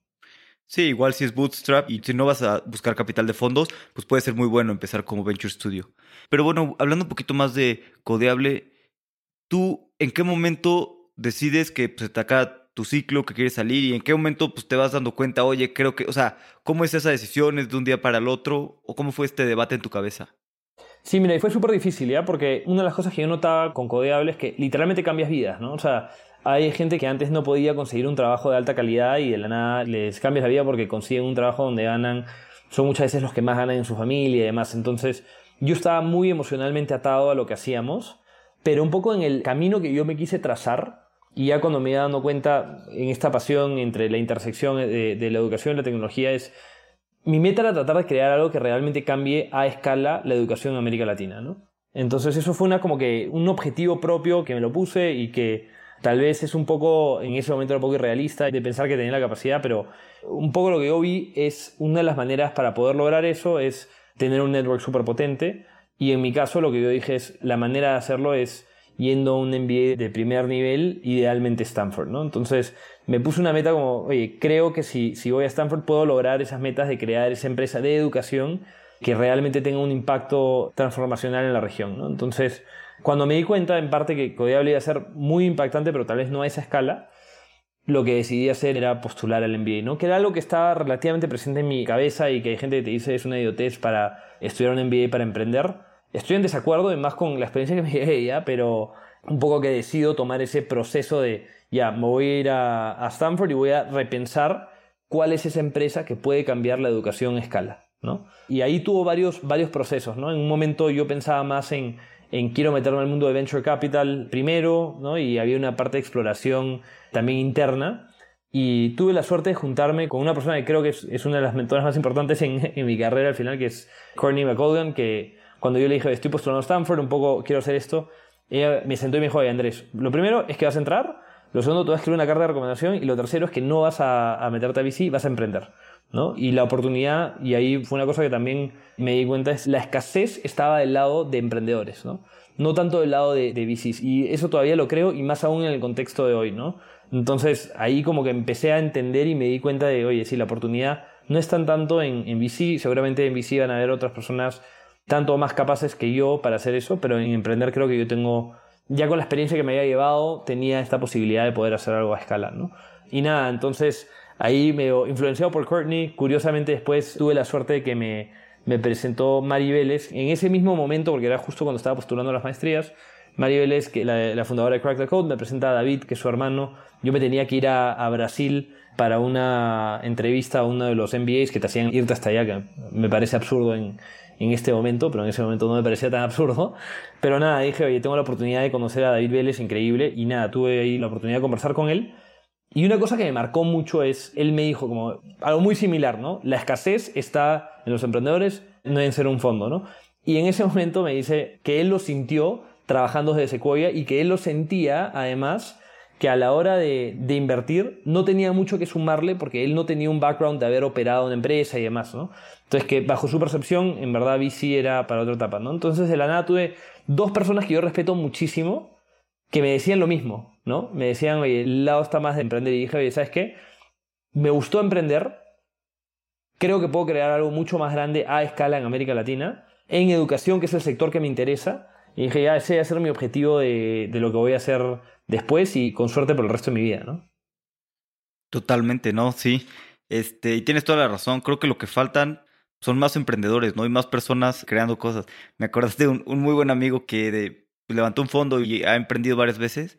Sí, 0.74 0.86
igual 0.86 1.14
si 1.14 1.24
es 1.24 1.36
Bootstrap 1.36 1.88
y 1.88 2.00
si 2.00 2.16
no 2.16 2.26
vas 2.26 2.42
a 2.42 2.64
buscar 2.66 2.96
capital 2.96 3.28
de 3.28 3.36
fondos, 3.36 3.68
pues 3.94 4.08
puede 4.08 4.24
ser 4.24 4.34
muy 4.34 4.48
bueno 4.48 4.72
empezar 4.72 5.06
como 5.06 5.24
Venture 5.24 5.54
Studio. 5.54 5.92
Pero 6.32 6.44
bueno, 6.44 6.76
hablando 6.80 7.06
un 7.06 7.10
poquito 7.10 7.36
más 7.36 7.54
de 7.54 7.84
Codeable, 8.04 8.74
¿tú 9.48 9.94
en 10.00 10.10
qué 10.10 10.24
momento 10.24 11.12
decides 11.16 11.70
que 11.70 11.90
pues, 11.90 12.08
se 12.08 12.10
te 12.10 12.20
acaba 12.20 12.72
tu 12.74 12.86
ciclo, 12.86 13.24
que 13.24 13.36
quieres 13.36 13.54
salir 13.54 13.84
y 13.84 13.94
en 13.94 14.02
qué 14.02 14.14
momento 14.14 14.52
pues, 14.56 14.68
te 14.68 14.76
vas 14.76 14.94
dando 14.94 15.14
cuenta, 15.14 15.44
oye, 15.44 15.74
creo 15.74 15.96
que, 15.96 16.06
o 16.06 16.12
sea, 16.12 16.40
¿cómo 16.64 16.84
es 16.84 16.96
esa 16.96 17.12
decisión? 17.12 17.60
¿Es 17.60 17.70
de 17.70 17.78
un 17.78 17.84
día 17.84 18.02
para 18.02 18.18
el 18.18 18.28
otro? 18.28 18.82
¿O 18.84 18.96
cómo 18.96 19.12
fue 19.12 19.28
este 19.28 19.46
debate 19.46 19.76
en 19.76 19.82
tu 19.82 19.92
cabeza? 19.92 20.34
Sí, 21.04 21.20
mira, 21.20 21.36
y 21.36 21.40
fue 21.40 21.52
súper 21.52 21.70
difícil, 21.70 22.10
¿ya? 22.10 22.26
Porque 22.26 22.64
una 22.66 22.82
de 22.82 22.86
las 22.86 22.96
cosas 22.96 23.14
que 23.14 23.22
yo 23.22 23.28
notaba 23.28 23.76
con 23.76 23.88
Codeable 23.88 24.32
es 24.32 24.38
que 24.38 24.56
literalmente 24.58 25.04
cambias 25.04 25.30
vidas, 25.30 25.62
¿no? 25.62 25.74
O 25.74 25.78
sea, 25.78 26.10
hay 26.44 26.72
gente 26.72 26.98
que 26.98 27.08
antes 27.08 27.32
no 27.32 27.44
podía 27.44 27.76
conseguir 27.76 28.08
un 28.08 28.16
trabajo 28.16 28.52
de 28.52 28.58
alta 28.58 28.76
calidad 28.76 29.18
y 29.18 29.32
de 29.32 29.38
la 29.38 29.48
nada 29.48 29.84
les 29.84 30.20
cambias 30.20 30.44
la 30.44 30.50
vida 30.50 30.64
porque 30.64 30.88
consiguen 30.88 31.24
un 31.24 31.36
trabajo 31.36 31.64
donde 31.64 31.84
ganan, 31.84 32.26
son 32.70 32.86
muchas 32.86 33.06
veces 33.06 33.22
los 33.22 33.34
que 33.34 33.42
más 33.42 33.58
ganan 33.58 33.78
en 33.78 33.86
su 33.86 33.96
familia 33.96 34.44
y 34.44 34.46
demás. 34.46 34.76
Entonces 34.76 35.26
yo 35.60 35.74
estaba 35.74 36.02
muy 36.02 36.30
emocionalmente 36.30 36.94
atado 36.94 37.32
a 37.32 37.36
lo 37.36 37.46
que 37.46 37.54
hacíamos, 37.54 38.20
pero 38.64 38.84
un 38.84 38.90
poco 38.90 39.14
en 39.14 39.22
el 39.22 39.44
camino 39.44 39.82
que 39.82 39.94
yo 39.94 40.06
me 40.06 40.16
quise 40.16 40.40
trazar, 40.40 41.04
Y 41.36 41.48
ya 41.48 41.62
cuando 41.62 41.80
me 41.80 41.92
he 41.92 41.96
dado 41.96 42.22
cuenta 42.22 42.84
en 42.92 43.10
esta 43.10 43.32
pasión 43.32 43.80
entre 43.80 44.10
la 44.10 44.18
intersección 44.18 44.78
de, 44.78 45.16
de 45.16 45.32
la 45.32 45.40
educación 45.40 45.74
y 45.74 45.78
la 45.78 45.84
tecnología 45.84 46.32
es 46.32 46.54
mi 47.26 47.40
meta 47.40 47.62
era 47.62 47.74
tratar 47.74 47.98
de 47.98 48.06
crear 48.06 48.32
algo 48.32 48.52
que 48.52 48.60
realmente 48.60 49.04
cambie 49.04 49.50
a 49.52 49.66
escala 49.66 50.22
la 50.26 50.36
educación 50.36 50.74
en 50.74 50.80
América 50.80 51.06
Latina, 51.06 51.42
¿no? 51.42 51.58
Entonces 51.94 52.36
eso 52.36 52.54
fue 52.54 52.68
una, 52.68 52.82
como 52.82 52.98
que 52.98 53.30
un 53.32 53.48
objetivo 53.48 54.00
propio 54.00 54.44
que 54.44 54.56
me 54.56 54.60
lo 54.60 54.72
puse 54.72 55.14
y 55.14 55.32
que 55.32 55.70
tal 56.04 56.20
vez 56.20 56.44
es 56.44 56.54
un 56.54 56.66
poco, 56.66 57.22
en 57.22 57.36
ese 57.36 57.52
momento 57.52 57.74
un 57.74 57.82
poco 57.82 57.96
irrealista 57.96 58.52
de 58.52 58.62
pensar 58.62 58.90
que 58.90 58.98
tenía 58.98 59.14
la 59.14 59.22
capacidad, 59.22 59.62
pero 59.62 59.88
un 60.24 60.52
poco 60.52 60.70
lo 60.70 60.80
que 60.80 60.88
yo 60.88 61.00
vi 61.00 61.32
es 61.36 61.76
una 61.80 62.00
de 62.00 62.04
las 62.04 62.18
maneras 62.18 62.52
para 62.52 62.74
poder 62.74 62.98
lograr 62.98 63.24
eso 63.24 63.60
es 63.60 63.90
tener 64.18 64.42
un 64.42 64.52
network 64.52 64.82
súper 64.82 65.06
potente 65.06 65.66
y 65.98 66.12
en 66.12 66.22
mi 66.22 66.34
caso 66.34 66.60
lo 66.60 66.74
que 66.74 66.82
yo 66.82 66.90
dije 66.90 67.16
es 67.16 67.40
la 67.42 67.56
manera 67.56 67.92
de 67.92 67.98
hacerlo 67.98 68.34
es 68.34 68.68
yendo 68.98 69.32
a 69.32 69.40
un 69.40 69.50
MBA 69.50 69.96
de 69.96 70.10
primer 70.14 70.46
nivel, 70.48 71.00
idealmente 71.04 71.64
Stanford, 71.64 72.10
¿no? 72.10 72.22
Entonces 72.22 72.76
me 73.08 73.22
puse 73.22 73.40
una 73.40 73.54
meta 73.54 73.72
como, 73.72 74.02
oye, 74.04 74.38
creo 74.40 74.74
que 74.74 74.84
si, 74.84 75.16
si 75.16 75.32
voy 75.32 75.46
a 75.46 75.48
Stanford 75.48 75.86
puedo 75.86 76.06
lograr 76.06 76.42
esas 76.42 76.60
metas 76.60 76.90
de 76.90 76.98
crear 76.98 77.32
esa 77.32 77.48
empresa 77.48 77.80
de 77.80 77.96
educación 77.96 78.62
que 79.02 79.16
realmente 79.16 79.62
tenga 79.62 79.80
un 79.80 79.92
impacto 79.92 80.74
transformacional 80.76 81.46
en 81.46 81.54
la 81.54 81.62
región, 81.62 81.98
¿no? 81.98 82.08
Entonces, 82.08 82.64
cuando 83.04 83.26
me 83.26 83.36
di 83.36 83.44
cuenta 83.44 83.78
en 83.78 83.90
parte 83.90 84.16
que 84.16 84.36
Codiable 84.36 84.72
iba 84.72 84.78
a 84.78 84.82
ser 84.82 85.02
muy 85.14 85.46
impactante, 85.46 85.92
pero 85.92 86.06
tal 86.06 86.18
vez 86.18 86.30
no 86.30 86.42
a 86.42 86.48
esa 86.48 86.62
escala, 86.62 87.10
lo 87.86 88.04
que 88.04 88.16
decidí 88.16 88.50
hacer 88.50 88.78
era 88.78 89.02
postular 89.02 89.44
al 89.44 89.58
MBA, 89.58 89.82
¿no? 89.84 89.98
Que 89.98 90.06
era 90.06 90.16
algo 90.16 90.32
que 90.32 90.40
estaba 90.40 90.74
relativamente 90.74 91.28
presente 91.28 91.60
en 91.60 91.68
mi 91.68 91.84
cabeza 91.86 92.30
y 92.30 92.42
que 92.42 92.50
hay 92.50 92.58
gente 92.58 92.78
que 92.78 92.84
te 92.84 92.92
dice 92.92 93.14
es 93.14 93.26
una 93.26 93.38
idiotez 93.38 93.78
para 93.78 94.24
estudiar 94.40 94.74
un 94.74 94.88
MBA 94.88 95.10
para 95.12 95.24
emprender. 95.24 95.76
Estoy 96.14 96.38
en 96.38 96.44
desacuerdo, 96.44 96.96
más 96.98 97.16
con 97.16 97.40
la 97.40 97.46
experiencia 97.46 97.76
que 97.76 97.82
me 97.82 97.92
llevé 97.92 98.24
ya, 98.24 98.46
pero 98.46 98.94
un 99.24 99.40
poco 99.40 99.62
que 99.62 99.70
decido 99.70 100.16
tomar 100.16 100.42
ese 100.42 100.62
proceso 100.62 101.22
de, 101.22 101.48
ya, 101.72 101.92
me 101.92 102.08
voy 102.08 102.26
a 102.26 102.40
ir 102.40 102.50
a, 102.50 103.08
Stanford 103.10 103.52
y 103.52 103.56
voy 103.56 103.72
a 103.72 103.84
repensar 103.84 104.70
cuál 105.08 105.34
es 105.34 105.46
esa 105.46 105.60
empresa 105.60 106.06
que 106.06 106.16
puede 106.16 106.46
cambiar 106.46 106.80
la 106.80 106.90
educación 106.90 107.36
a 107.36 107.40
escala, 107.40 107.84
¿no? 108.02 108.26
Y 108.48 108.62
ahí 108.62 108.80
tuvo 108.80 109.04
varios, 109.04 109.42
varios 109.44 109.70
procesos, 109.70 110.18
¿no? 110.18 110.32
En 110.32 110.38
un 110.38 110.48
momento 110.48 110.90
yo 110.90 111.08
pensaba 111.08 111.44
más 111.44 111.72
en, 111.72 111.98
en 112.34 112.50
quiero 112.50 112.72
meterme 112.72 112.98
al 112.98 113.06
mundo 113.06 113.28
de 113.28 113.34
Venture 113.34 113.62
Capital 113.62 114.28
primero, 114.32 114.98
¿no? 115.00 115.20
Y 115.20 115.38
había 115.38 115.56
una 115.56 115.76
parte 115.76 115.98
de 115.98 116.00
exploración 116.00 116.82
también 117.12 117.38
interna. 117.38 118.10
Y 118.52 118.96
tuve 118.96 119.14
la 119.14 119.22
suerte 119.22 119.52
de 119.52 119.56
juntarme 119.56 120.10
con 120.10 120.20
una 120.20 120.34
persona 120.34 120.56
que 120.56 120.66
creo 120.66 120.82
que 120.82 120.90
es, 120.90 121.26
una 121.28 121.36
de 121.36 121.44
las 121.44 121.54
mentoras 121.54 121.84
más 121.84 121.96
importantes 121.96 122.42
en, 122.42 122.74
mi 122.88 122.98
carrera 122.98 123.30
al 123.30 123.36
final, 123.36 123.60
que 123.60 123.68
es 123.68 123.88
Courtney 124.16 124.46
McColgan, 124.46 124.96
que 124.96 125.38
cuando 125.60 125.78
yo 125.78 125.88
le 125.88 125.94
dije, 125.94 126.12
estoy 126.12 126.32
postulando 126.32 126.58
a 126.58 126.62
Stanford, 126.62 127.00
un 127.00 127.08
poco 127.08 127.44
quiero 127.44 127.60
hacer 127.60 127.76
esto, 127.76 128.10
ella 128.50 128.82
me 128.84 128.98
sentó 128.98 129.18
y 129.18 129.20
me 129.20 129.28
dijo, 129.28 129.38
oye 129.38 129.50
Andrés, 129.50 129.88
lo 129.94 130.10
primero 130.10 130.46
es 130.48 130.58
que 130.58 130.66
vas 130.66 130.76
a 130.76 130.80
entrar, 130.80 131.22
lo 131.54 131.62
segundo, 131.62 131.86
te 131.86 131.92
vas 131.92 132.00
a 132.00 132.02
escribir 132.02 132.16
una 132.16 132.26
carta 132.26 132.42
de 132.42 132.48
recomendación 132.48 132.96
y 132.96 133.02
lo 133.02 133.16
tercero 133.16 133.46
es 133.46 133.52
que 133.52 133.62
no 133.62 133.82
vas 133.82 133.98
a, 134.00 134.50
meterte 134.52 134.80
a 134.80 134.84
VC, 134.84 135.12
vas 135.12 135.26
a 135.26 135.28
emprender. 135.28 135.70
¿No? 136.14 136.36
Y 136.38 136.52
la 136.52 136.64
oportunidad, 136.64 137.40
y 137.42 137.56
ahí 137.56 137.84
fue 137.84 137.98
una 137.98 138.06
cosa 138.06 138.22
que 138.22 138.30
también 138.30 138.72
me 138.98 139.14
di 139.14 139.26
cuenta, 139.26 139.52
es 139.52 139.68
la 139.68 139.80
escasez 139.80 140.40
estaba 140.46 140.80
del 140.80 140.94
lado 140.94 141.26
de 141.26 141.40
emprendedores, 141.40 142.06
¿no? 142.06 142.22
No 142.58 142.74
tanto 142.74 143.02
del 143.02 143.12
lado 143.12 143.34
de, 143.34 143.52
de 143.52 143.66
VCs. 143.66 144.02
Y 144.02 144.32
eso 144.32 144.50
todavía 144.50 144.76
lo 144.76 144.88
creo, 144.88 145.12
y 145.12 145.24
más 145.24 145.44
aún 145.44 145.64
en 145.64 145.74
el 145.74 145.80
contexto 145.82 146.26
de 146.28 146.36
hoy, 146.36 146.52
¿no? 146.52 146.78
Entonces 147.12 147.74
ahí 147.76 148.04
como 148.04 148.24
que 148.24 148.30
empecé 148.30 148.72
a 148.72 148.80
entender 148.80 149.28
y 149.28 149.36
me 149.36 149.46
di 149.46 149.60
cuenta 149.60 149.88
de, 149.88 150.06
oye, 150.06 150.24
sí, 150.24 150.38
la 150.38 150.46
oportunidad 150.46 151.06
no 151.28 151.40
es 151.40 151.48
tan 151.48 151.66
tanto 151.66 152.02
en, 152.02 152.28
en 152.28 152.40
VC, 152.40 152.80
seguramente 152.80 153.26
en 153.26 153.34
VC 153.34 153.60
van 153.60 153.72
a 153.72 153.78
haber 153.78 153.90
otras 153.90 154.12
personas 154.12 154.62
tanto 155.08 155.38
más 155.38 155.54
capaces 155.54 155.96
que 155.96 156.14
yo 156.14 156.42
para 156.42 156.58
hacer 156.58 156.76
eso, 156.76 157.00
pero 157.02 157.20
en 157.20 157.32
emprender 157.32 157.74
creo 157.74 157.88
que 157.88 157.98
yo 157.98 158.08
tengo, 158.08 158.56
ya 158.88 159.08
con 159.08 159.18
la 159.18 159.24
experiencia 159.24 159.58
que 159.58 159.64
me 159.64 159.74
había 159.74 159.86
llevado, 159.86 160.44
tenía 160.46 160.80
esta 160.80 161.00
posibilidad 161.00 161.44
de 161.44 161.52
poder 161.52 161.74
hacer 161.74 161.94
algo 161.94 162.14
a 162.14 162.20
escala, 162.20 162.52
¿no? 162.52 162.72
Y 163.12 163.22
nada, 163.22 163.50
entonces 163.50 164.10
ahí 164.38 164.74
me 164.74 164.88
influenciado 164.88 165.52
por 165.52 165.66
Courtney, 165.66 166.10
curiosamente 166.16 166.72
después 166.72 167.16
tuve 167.18 167.34
la 167.34 167.46
suerte 167.46 167.74
de 167.74 167.84
que 167.84 167.96
me, 167.96 168.32
me 168.66 168.80
presentó 168.80 169.42
Mari 169.42 169.72
Vélez 169.72 170.12
en 170.12 170.30
ese 170.30 170.50
mismo 170.50 170.76
momento, 170.76 171.12
porque 171.12 171.28
era 171.28 171.38
justo 171.38 171.66
cuando 171.66 171.78
estaba 171.78 171.96
postulando 171.96 172.32
las 172.32 172.44
maestrías, 172.44 172.94
Mari 173.36 173.58
Vélez, 173.58 173.90
que 173.90 174.06
la, 174.06 174.36
la, 174.36 174.46
fundadora 174.46 174.76
de 174.76 174.82
Crack 174.82 174.98
the 174.98 175.08
Code, 175.08 175.28
me 175.28 175.38
presenta 175.38 175.72
a 175.72 175.74
David, 175.74 176.04
que 176.04 176.14
es 176.14 176.20
su 176.20 176.30
hermano. 176.30 176.76
Yo 177.02 177.12
me 177.12 177.20
tenía 177.20 177.48
que 177.48 177.56
ir 177.56 177.68
a, 177.68 177.92
a, 177.92 178.10
Brasil 178.10 178.76
para 178.96 179.18
una 179.18 180.00
entrevista 180.04 180.60
a 180.60 180.64
uno 180.64 180.86
de 180.86 180.94
los 180.94 181.14
MBAs 181.14 181.50
que 181.50 181.60
te 181.60 181.66
hacían 181.66 181.92
irte 181.94 182.14
hasta 182.14 182.30
allá, 182.30 182.46
que 182.46 182.62
me 182.92 183.10
parece 183.10 183.36
absurdo 183.36 183.74
en, 183.74 183.98
en 184.40 184.52
este 184.52 184.72
momento, 184.72 185.10
pero 185.12 185.24
en 185.24 185.30
ese 185.30 185.42
momento 185.42 185.68
no 185.68 185.76
me 185.76 185.84
parecía 185.84 186.10
tan 186.10 186.22
absurdo. 186.22 186.76
Pero 187.22 187.40
nada, 187.40 187.60
dije, 187.62 187.86
oye, 187.86 188.00
tengo 188.00 188.16
la 188.16 188.22
oportunidad 188.22 188.62
de 188.62 188.72
conocer 188.72 189.04
a 189.04 189.12
David 189.12 189.32
Vélez, 189.32 189.60
increíble, 189.60 190.14
y 190.16 190.26
nada, 190.26 190.52
tuve 190.52 190.82
ahí 190.82 190.98
la 190.98 191.08
oportunidad 191.08 191.38
de 191.38 191.42
conversar 191.42 191.74
con 191.74 191.90
él. 191.90 192.14
Y 192.74 192.86
una 192.86 193.00
cosa 193.00 193.18
que 193.18 193.26
me 193.26 193.32
marcó 193.32 193.64
mucho 193.64 194.04
es, 194.04 194.34
él 194.36 194.52
me 194.52 194.64
dijo 194.64 194.88
como 194.88 195.20
algo 195.42 195.62
muy 195.62 195.76
similar, 195.76 196.20
¿no? 196.20 196.40
La 196.44 196.58
escasez 196.58 197.12
está 197.16 197.82
en 197.86 197.94
los 197.94 198.04
emprendedores, 198.04 198.64
no 198.84 199.00
en 199.00 199.14
ser 199.14 199.28
un 199.28 199.40
fondo, 199.40 199.70
¿no? 199.70 199.84
Y 200.26 200.38
en 200.38 200.48
ese 200.48 200.66
momento 200.66 201.04
me 201.04 201.14
dice 201.14 201.60
que 201.64 201.82
él 201.82 201.90
lo 201.90 202.00
sintió 202.00 202.64
trabajando 202.86 203.34
desde 203.34 203.50
Sequoia 203.58 203.92
y 203.92 204.06
que 204.06 204.22
él 204.22 204.30
lo 204.30 204.38
sentía, 204.38 205.12
además, 205.14 205.80
que 206.20 206.30
a 206.30 206.36
la 206.36 206.52
hora 206.52 206.78
de, 206.78 207.16
de, 207.18 207.36
invertir 207.36 208.02
no 208.06 208.24
tenía 208.24 208.52
mucho 208.52 208.78
que 208.80 208.86
sumarle 208.86 209.36
porque 209.36 209.64
él 209.64 209.76
no 209.76 209.86
tenía 209.86 210.10
un 210.10 210.20
background 210.20 210.60
de 210.60 210.66
haber 210.66 210.84
operado 210.84 211.28
en 211.28 211.34
empresa 211.34 211.80
y 211.80 211.84
demás, 211.84 212.16
¿no? 212.16 212.32
Entonces 212.64 212.88
que 212.88 213.02
bajo 213.02 213.28
su 213.28 213.40
percepción, 213.40 213.98
en 214.00 214.14
verdad 214.14 214.40
VC 214.40 214.80
era 214.80 215.06
para 215.06 215.22
otra 215.22 215.34
etapa, 215.34 215.60
¿no? 215.60 215.72
Entonces 215.72 216.10
de 216.10 216.18
la 216.18 216.28
nada 216.28 216.46
tuve 216.46 216.76
dos 217.08 217.32
personas 217.32 217.66
que 217.66 217.74
yo 217.74 217.82
respeto 217.82 218.16
muchísimo 218.16 218.93
que 219.54 219.62
me 219.62 219.72
decían 219.72 220.00
lo 220.00 220.08
mismo, 220.08 220.60
¿no? 220.66 220.90
Me 220.94 221.06
decían, 221.06 221.38
oye, 221.38 221.62
el 221.62 221.86
lado 221.86 222.02
está 222.02 222.20
más 222.20 222.36
de 222.36 222.42
emprender 222.42 222.74
y 222.74 222.80
dije, 222.80 222.98
oye, 222.98 223.12
¿sabes 223.12 223.30
qué? 223.30 223.56
Me 224.32 224.50
gustó 224.50 224.82
emprender, 224.82 225.40
creo 226.58 226.82
que 226.82 226.88
puedo 226.88 227.06
crear 227.06 227.30
algo 227.30 227.52
mucho 227.52 227.78
más 227.78 227.94
grande 227.94 228.26
a 228.28 228.42
escala 228.42 228.80
en 228.80 228.86
América 228.86 229.14
Latina, 229.14 229.68
en 229.88 230.10
educación, 230.10 230.60
que 230.60 230.66
es 230.66 230.74
el 230.74 230.82
sector 230.82 231.12
que 231.12 231.20
me 231.20 231.28
interesa, 231.28 231.88
y 232.16 232.24
dije, 232.24 232.42
ya, 232.42 232.56
ese 232.56 232.78
va 232.78 232.82
a 232.82 232.86
ser 232.86 233.00
mi 233.00 233.10
objetivo 233.10 233.60
de, 233.60 234.10
lo 234.12 234.32
que 234.32 234.38
voy 234.38 234.54
a 234.54 234.58
hacer 234.58 234.82
después 235.28 235.76
y 235.76 235.94
con 235.94 236.10
suerte 236.10 236.34
por 236.34 236.46
el 236.46 236.52
resto 236.52 236.72
de 236.72 236.76
mi 236.76 236.82
vida, 236.82 237.04
¿no? 237.06 237.30
Totalmente, 238.50 239.14
¿no? 239.14 239.34
Sí. 239.34 239.68
Este, 240.10 240.56
y 240.56 240.62
tienes 240.62 240.84
toda 240.84 240.98
la 240.98 241.08
razón. 241.08 241.42
Creo 241.42 241.60
que 241.60 241.68
lo 241.68 241.78
que 241.78 241.86
faltan 241.88 242.42
son 242.82 242.98
más 242.98 243.16
emprendedores, 243.16 243.76
¿no? 243.76 243.86
Y 243.86 243.90
más 243.90 244.08
personas 244.08 244.66
creando 244.68 244.98
cosas. 244.98 245.26
Me 245.58 245.68
acordaste 245.68 246.04
de 246.06 246.10
un, 246.10 246.40
muy 246.40 246.54
buen 246.54 246.72
amigo 246.72 247.06
que 247.06 247.32
de, 247.32 247.63
levantó 247.88 248.22
un 248.22 248.30
fondo 248.30 248.60
y 248.62 248.84
ha 248.84 248.96
emprendido 248.96 249.36
varias 249.36 249.58
veces. 249.58 249.98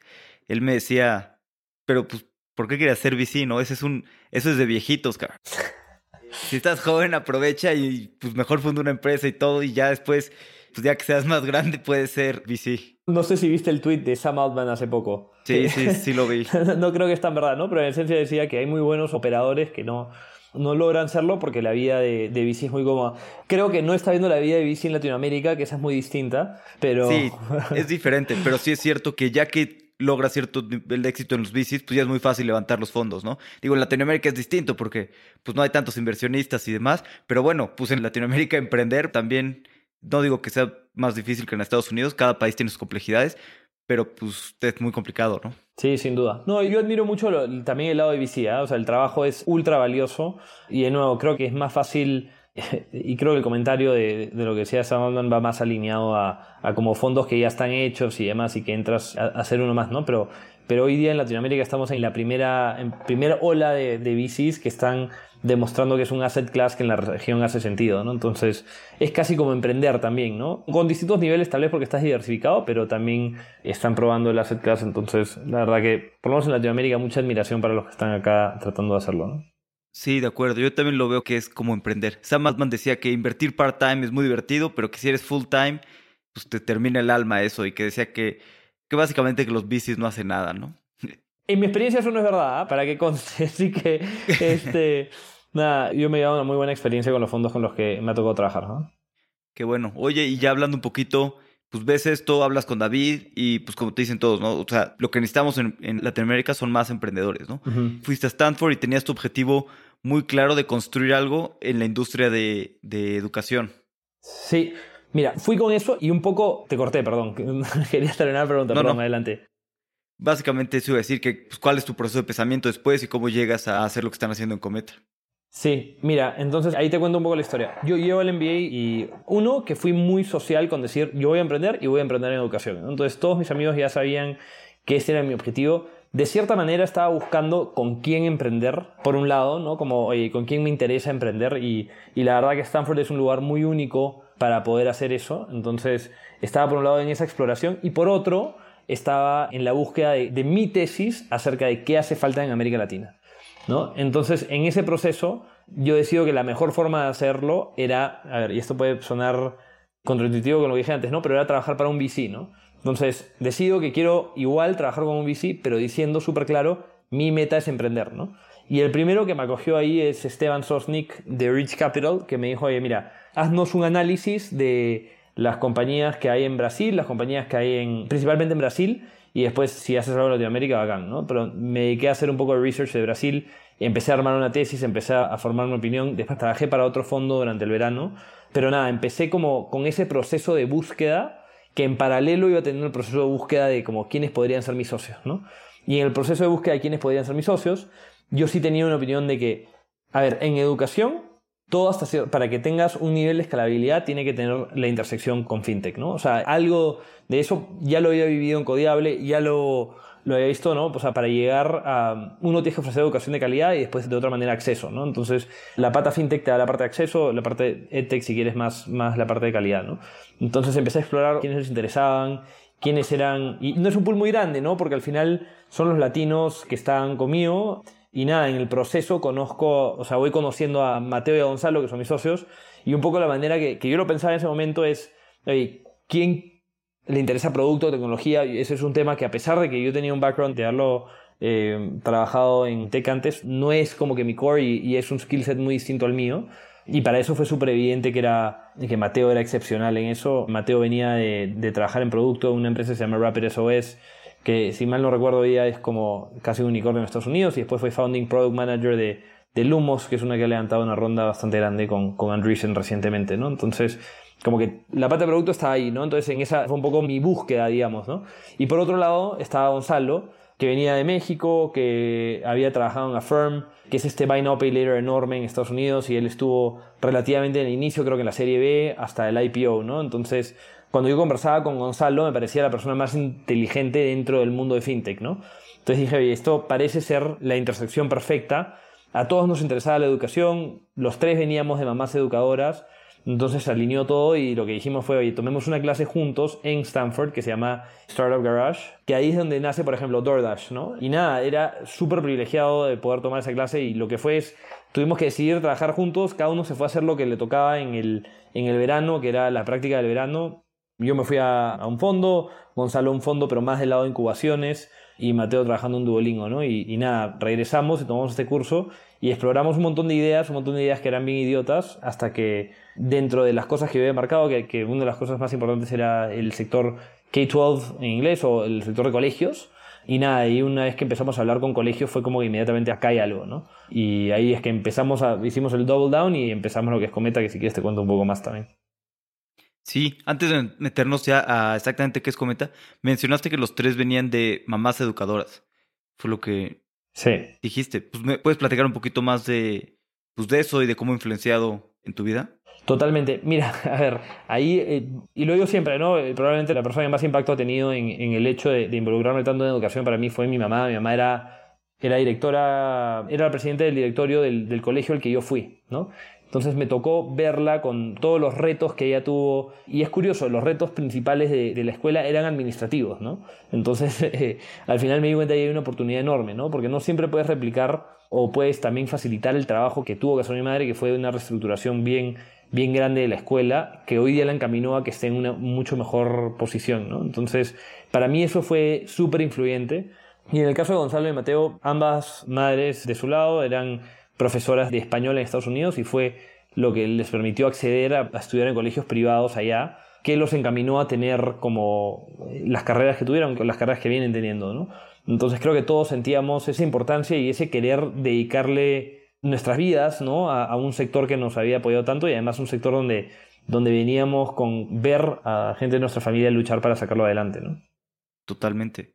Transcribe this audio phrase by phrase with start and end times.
[0.49, 1.39] Él me decía,
[1.87, 3.61] pero pues, ¿por qué quería ser VC, no?
[3.61, 5.41] Ese es un, eso es de viejitos, cara.
[6.31, 10.33] si estás joven, aprovecha y pues mejor funda una empresa y todo, y ya después,
[10.75, 12.99] pues ya que seas más grande, puedes ser VC.
[13.07, 15.33] No sé si viste el tweet de Sam Altman hace poco.
[15.45, 16.47] Sí, sí, sí lo vi.
[16.79, 17.69] no creo que es tan verdad, ¿no?
[17.69, 20.11] Pero en esencia decía que hay muy buenos operadores que no,
[20.55, 23.15] no logran serlo porque la vida de, de VC es muy cómoda.
[23.47, 25.95] Creo que no está viendo la vida de VC en Latinoamérica, que esa es muy
[25.95, 27.09] distinta, pero...
[27.09, 27.31] Sí,
[27.77, 31.43] es diferente, pero sí es cierto que ya que logra cierto nivel de éxito en
[31.43, 33.39] los VCs, pues ya es muy fácil levantar los fondos, ¿no?
[33.63, 35.11] Digo, en Latinoamérica es distinto porque
[35.43, 39.69] pues no hay tantos inversionistas y demás, pero bueno, pues en Latinoamérica emprender también
[40.01, 43.39] no digo que sea más difícil que en Estados Unidos, cada país tiene sus complejidades,
[43.87, 45.53] pero pues es muy complicado, ¿no?
[45.77, 46.43] Sí, sin duda.
[46.47, 47.31] No, yo admiro mucho
[47.65, 48.53] también el lado de VC, ¿eh?
[48.53, 52.31] o sea, el trabajo es ultra valioso y de nuevo creo que es más fácil
[52.93, 56.95] y creo que el comentario de, lo que decía Sam va más alineado a, como
[56.95, 60.05] fondos que ya están hechos y demás y que entras a, hacer uno más, ¿no?
[60.05, 60.29] Pero,
[60.67, 64.59] pero hoy día en Latinoamérica estamos en la primera, en primera ola de, de VCs
[64.59, 65.11] que están
[65.45, 68.13] demostrando que es un asset class que en la región hace sentido, ¿no?
[68.13, 68.65] Entonces,
[68.99, 70.65] es casi como emprender también, ¿no?
[70.65, 74.83] Con distintos niveles, tal vez porque estás diversificado, pero también están probando el asset class,
[74.83, 78.13] entonces, la verdad que, por lo menos en Latinoamérica, mucha admiración para los que están
[78.13, 79.45] acá tratando de hacerlo, ¿no?
[79.93, 80.61] Sí, de acuerdo.
[80.61, 82.19] Yo también lo veo que es como emprender.
[82.23, 85.81] Sam Altman decía que invertir part-time es muy divertido, pero que si eres full-time,
[86.33, 87.65] pues te termina el alma eso.
[87.65, 88.41] Y que decía que,
[88.89, 90.75] que básicamente que los bicis no hacen nada, ¿no?
[91.47, 92.69] En mi experiencia eso no es verdad, ¿ah?
[92.69, 93.45] para que conste.
[93.45, 94.07] Así que,
[94.41, 95.11] este,
[95.53, 98.01] nada, yo me he dado una muy buena experiencia con los fondos con los que
[98.01, 98.67] me ha tocado trabajar.
[98.67, 98.91] ¿no?
[99.53, 99.93] Qué bueno.
[99.95, 101.37] Oye, y ya hablando un poquito,
[101.69, 104.59] pues ves esto, hablas con David y pues como te dicen todos, ¿no?
[104.59, 107.61] O sea, lo que necesitamos en, Latinoamérica son más emprendedores, ¿no?
[108.03, 109.67] Fuiste a Stanford y tenías tu objetivo
[110.03, 113.73] muy claro de construir algo en la industria de, de educación.
[114.21, 114.73] Sí,
[115.15, 117.35] mira, fui con eso y un poco, te corté, perdón,
[117.91, 119.47] quería terminar la pregunta, perdón, adelante.
[120.19, 123.09] Básicamente eso iba a decir que pues, cuál es tu proceso de pensamiento después y
[123.09, 124.93] cómo llegas a hacer lo que están haciendo en Cometa.
[125.49, 127.77] Sí, mira, entonces ahí te cuento un poco la historia.
[127.85, 131.43] Yo llevo el MBA y uno, que fui muy social con decir, yo voy a
[131.43, 132.79] emprender y voy a emprender en educación.
[132.89, 134.39] Entonces todos mis amigos ya sabían
[134.85, 135.87] que ese era mi objetivo.
[136.11, 139.77] De cierta manera estaba buscando con quién emprender, por un lado, ¿no?
[139.77, 143.19] Como, oye, con quién me interesa emprender y, y la verdad que Stanford es un
[143.19, 145.49] lugar muy único para poder hacer eso.
[145.51, 148.57] Entonces estaba por un lado en esa exploración y por otro
[148.89, 153.19] estaba en la búsqueda de, mi tesis acerca de qué hace falta en América Latina.
[153.97, 158.21] Entonces, en ese proceso, yo decido que la mejor forma de hacerlo era,
[158.51, 159.57] y esto puede sonar
[160.05, 161.23] contraintuitivo con lo que dije antes, ¿no?
[161.23, 162.53] Pero era trabajar para un VC, ¿no?
[162.77, 167.57] Entonces, decido que quiero igual trabajar con un VC, pero diciendo súper claro, mi meta
[167.57, 168.37] es emprender, ¿no?
[168.69, 172.49] Y el primero que me acogió ahí es Esteban Sosnik de Rich Capital, que me
[172.49, 177.47] dijo, oye, mira, haznos un análisis de las compañías que hay en Brasil, las compañías
[177.47, 181.27] que hay en, principalmente en Brasil, y después si haces algo en Latinoamérica, bacán, ¿no?
[181.27, 183.49] Pero me dediqué a hacer un poco de research de Brasil,
[183.81, 187.37] empecé a armar una tesis, empecé a formar una opinión, después trabajé para otro fondo
[187.37, 188.15] durante el verano,
[188.53, 192.93] pero nada, empecé como con ese proceso de búsqueda que en paralelo iba teniendo el
[192.93, 195.45] proceso de búsqueda de como quiénes podrían ser mis socios, ¿no?
[195.87, 197.89] Y en el proceso de búsqueda de quiénes podrían ser mis socios,
[198.31, 199.69] yo sí tenía una opinión de que,
[200.13, 201.23] a ver, en educación
[201.71, 205.65] todo hasta para que tengas un nivel de escalabilidad tiene que tener la intersección con
[205.65, 206.11] fintech, ¿no?
[206.11, 210.47] O sea, algo de eso ya lo había vivido en Codiable, ya lo, lo había
[210.47, 210.87] visto, ¿no?
[210.87, 212.37] O sea, para llegar a...
[212.43, 215.05] Uno tiene que ofrecer educación de calidad y después de otra manera acceso, ¿no?
[215.05, 218.55] Entonces, la pata fintech te da la parte de acceso, la parte edtech si quieres
[218.55, 219.99] más, más la parte de calidad, ¿no?
[220.41, 222.43] Entonces empecé a explorar quiénes les interesaban,
[222.81, 223.59] quiénes eran...
[223.61, 224.77] Y no es un pool muy grande, ¿no?
[224.77, 227.85] Porque al final son los latinos que están conmigo
[228.15, 231.83] y nada, en el proceso conozco, o sea, voy conociendo a Mateo y a Gonzalo,
[231.83, 232.47] que son mis socios,
[232.85, 235.13] y un poco la manera que, yo lo pensaba en ese momento es,
[236.07, 236.63] ¿quién
[237.07, 238.45] le interesa producto, tecnología?
[238.45, 240.65] Y ese es un tema que a pesar de que yo tenía un background de
[240.65, 241.07] haberlo
[241.41, 245.43] eh, trabajado en tech antes, no es como que mi core y, es un skill
[245.43, 246.47] set muy distinto al mío.
[246.87, 250.47] Y para eso fue súper evidente que, era, que Mateo era excepcional en eso.
[250.49, 253.99] Mateo venía de, de trabajar en producto en una empresa que se llama Rapid SOS,
[254.45, 257.63] que si mal no recuerdo ya es como casi un unicornio en Estados Unidos y
[257.63, 260.95] después fue Founding Product Manager de, de Lumos, que es una que ha levantado una
[260.95, 263.49] ronda bastante grande con, con Andreessen recientemente, ¿no?
[263.49, 263.99] Entonces,
[264.45, 266.05] como que la parte de producto está ahí, ¿no?
[266.05, 268.25] Entonces, en esa fue un poco mi búsqueda, digamos, ¿no?
[268.59, 270.29] Y por otro lado estaba Gonzalo,
[270.59, 274.71] que venía de México, que había trabajado en Affirm, que es este buy now pay
[274.71, 278.27] later enorme en Estados Unidos y él estuvo relativamente en el inicio, creo que en
[278.27, 280.01] la serie B, hasta el IPO, ¿no?
[280.01, 280.57] Entonces,
[280.95, 284.81] cuando yo conversaba con Gonzalo, me parecía la persona más inteligente dentro del mundo de
[284.81, 285.41] fintech, ¿no?
[285.79, 288.79] Entonces dije, oye, esto parece ser la intersección perfecta.
[289.13, 292.87] A todos nos interesaba la educación, los tres veníamos de mamás educadoras,
[293.27, 296.79] entonces se alineó todo y lo que dijimos fue, oye, tomemos una clase juntos en
[296.83, 300.95] Stanford que se llama Startup Garage, que ahí es donde nace, por ejemplo, DoorDash, ¿no?
[301.01, 304.55] Y nada, era súper privilegiado de poder tomar esa clase y lo que fue es,
[304.93, 307.81] tuvimos que decidir trabajar juntos, cada uno se fue a hacer lo que le tocaba
[307.81, 310.64] en el, en el verano, que era la práctica del verano,
[310.99, 314.91] yo me fui a, un fondo, Gonzalo un fondo, pero más del lado de incubaciones,
[315.19, 316.65] y Mateo trabajando en Duolingo, ¿no?
[316.65, 318.89] Y, nada, regresamos y tomamos este curso
[319.21, 322.33] y exploramos un montón de ideas, un montón de ideas que eran bien idiotas, hasta
[322.33, 325.39] que dentro de las cosas que yo había marcado, que, que una de las cosas
[325.39, 326.97] más importantes era el sector
[327.31, 329.71] K-12 en inglés o el sector de colegios,
[330.07, 332.91] y nada, y una vez que empezamos a hablar con colegios fue como que inmediatamente
[332.91, 333.65] acá hay algo, ¿no?
[333.89, 337.11] Y ahí es que empezamos a, hicimos el double down y empezamos lo que es
[337.11, 338.69] Cometa, que si quieres te cuento un poco más también.
[339.85, 342.71] Sí, antes de meternos ya a exactamente qué es Cometa,
[343.03, 345.63] mencionaste que los tres venían de mamás educadoras.
[346.17, 346.83] Fue lo que
[347.63, 348.01] dijiste.
[348.01, 349.99] Pues me puedes platicar un poquito más de,
[350.35, 352.57] pues de eso y de cómo ha influenciado en tu vida.
[352.87, 353.41] Totalmente.
[353.45, 356.19] Mira, a ver, ahí, eh, y lo digo siempre, ¿no?
[356.19, 359.65] Eh, probablemente la persona que más impacto ha tenido en, el hecho de, involucrarme tanto
[359.65, 360.89] en educación para mí fue mi mamá.
[360.89, 365.31] Mi mamá era, era directora, era la presidenta del directorio del, del colegio al que
[365.31, 366.11] yo fui, ¿no?
[366.55, 369.73] Entonces me tocó verla con todos los retos que ella tuvo.
[369.89, 373.41] Y es curioso, los retos principales de, la escuela eran administrativos, ¿no?
[373.73, 376.71] Entonces eh, al final me di cuenta que hay una oportunidad enorme, ¿no?
[376.71, 380.55] Porque no siempre puedes replicar o puedes también facilitar el trabajo que tuvo que hacer
[380.55, 382.37] mi madre, que fue una reestructuración bien,
[382.71, 385.51] bien grande de la escuela, que hoy día la encaminó a que esté en una
[385.51, 387.23] mucho mejor posición, ¿no?
[387.23, 387.75] Entonces,
[388.13, 390.13] para mí eso fue súper influyente
[390.53, 394.03] Y en el caso de Gonzalo y Mateo, ambas madres de su lado eran
[394.37, 396.37] profesoras de español en Estados Unidos y fue
[396.75, 401.07] lo que les permitió acceder a, estudiar en colegios privados allá, que los encaminó a
[401.07, 402.27] tener como
[402.65, 404.75] las carreras que tuvieron, las carreras que vienen teniendo.
[404.75, 404.89] ¿no?
[405.27, 410.51] Entonces creo que todos sentíamos esa importancia y ese querer dedicarle nuestras vidas ¿no?
[410.51, 413.31] a, un sector que nos había apoyado tanto y además un sector donde,
[413.67, 417.61] donde veníamos con ver a gente de nuestra familia luchar para sacarlo adelante.
[417.61, 417.83] ¿no?
[418.47, 419.14] Totalmente.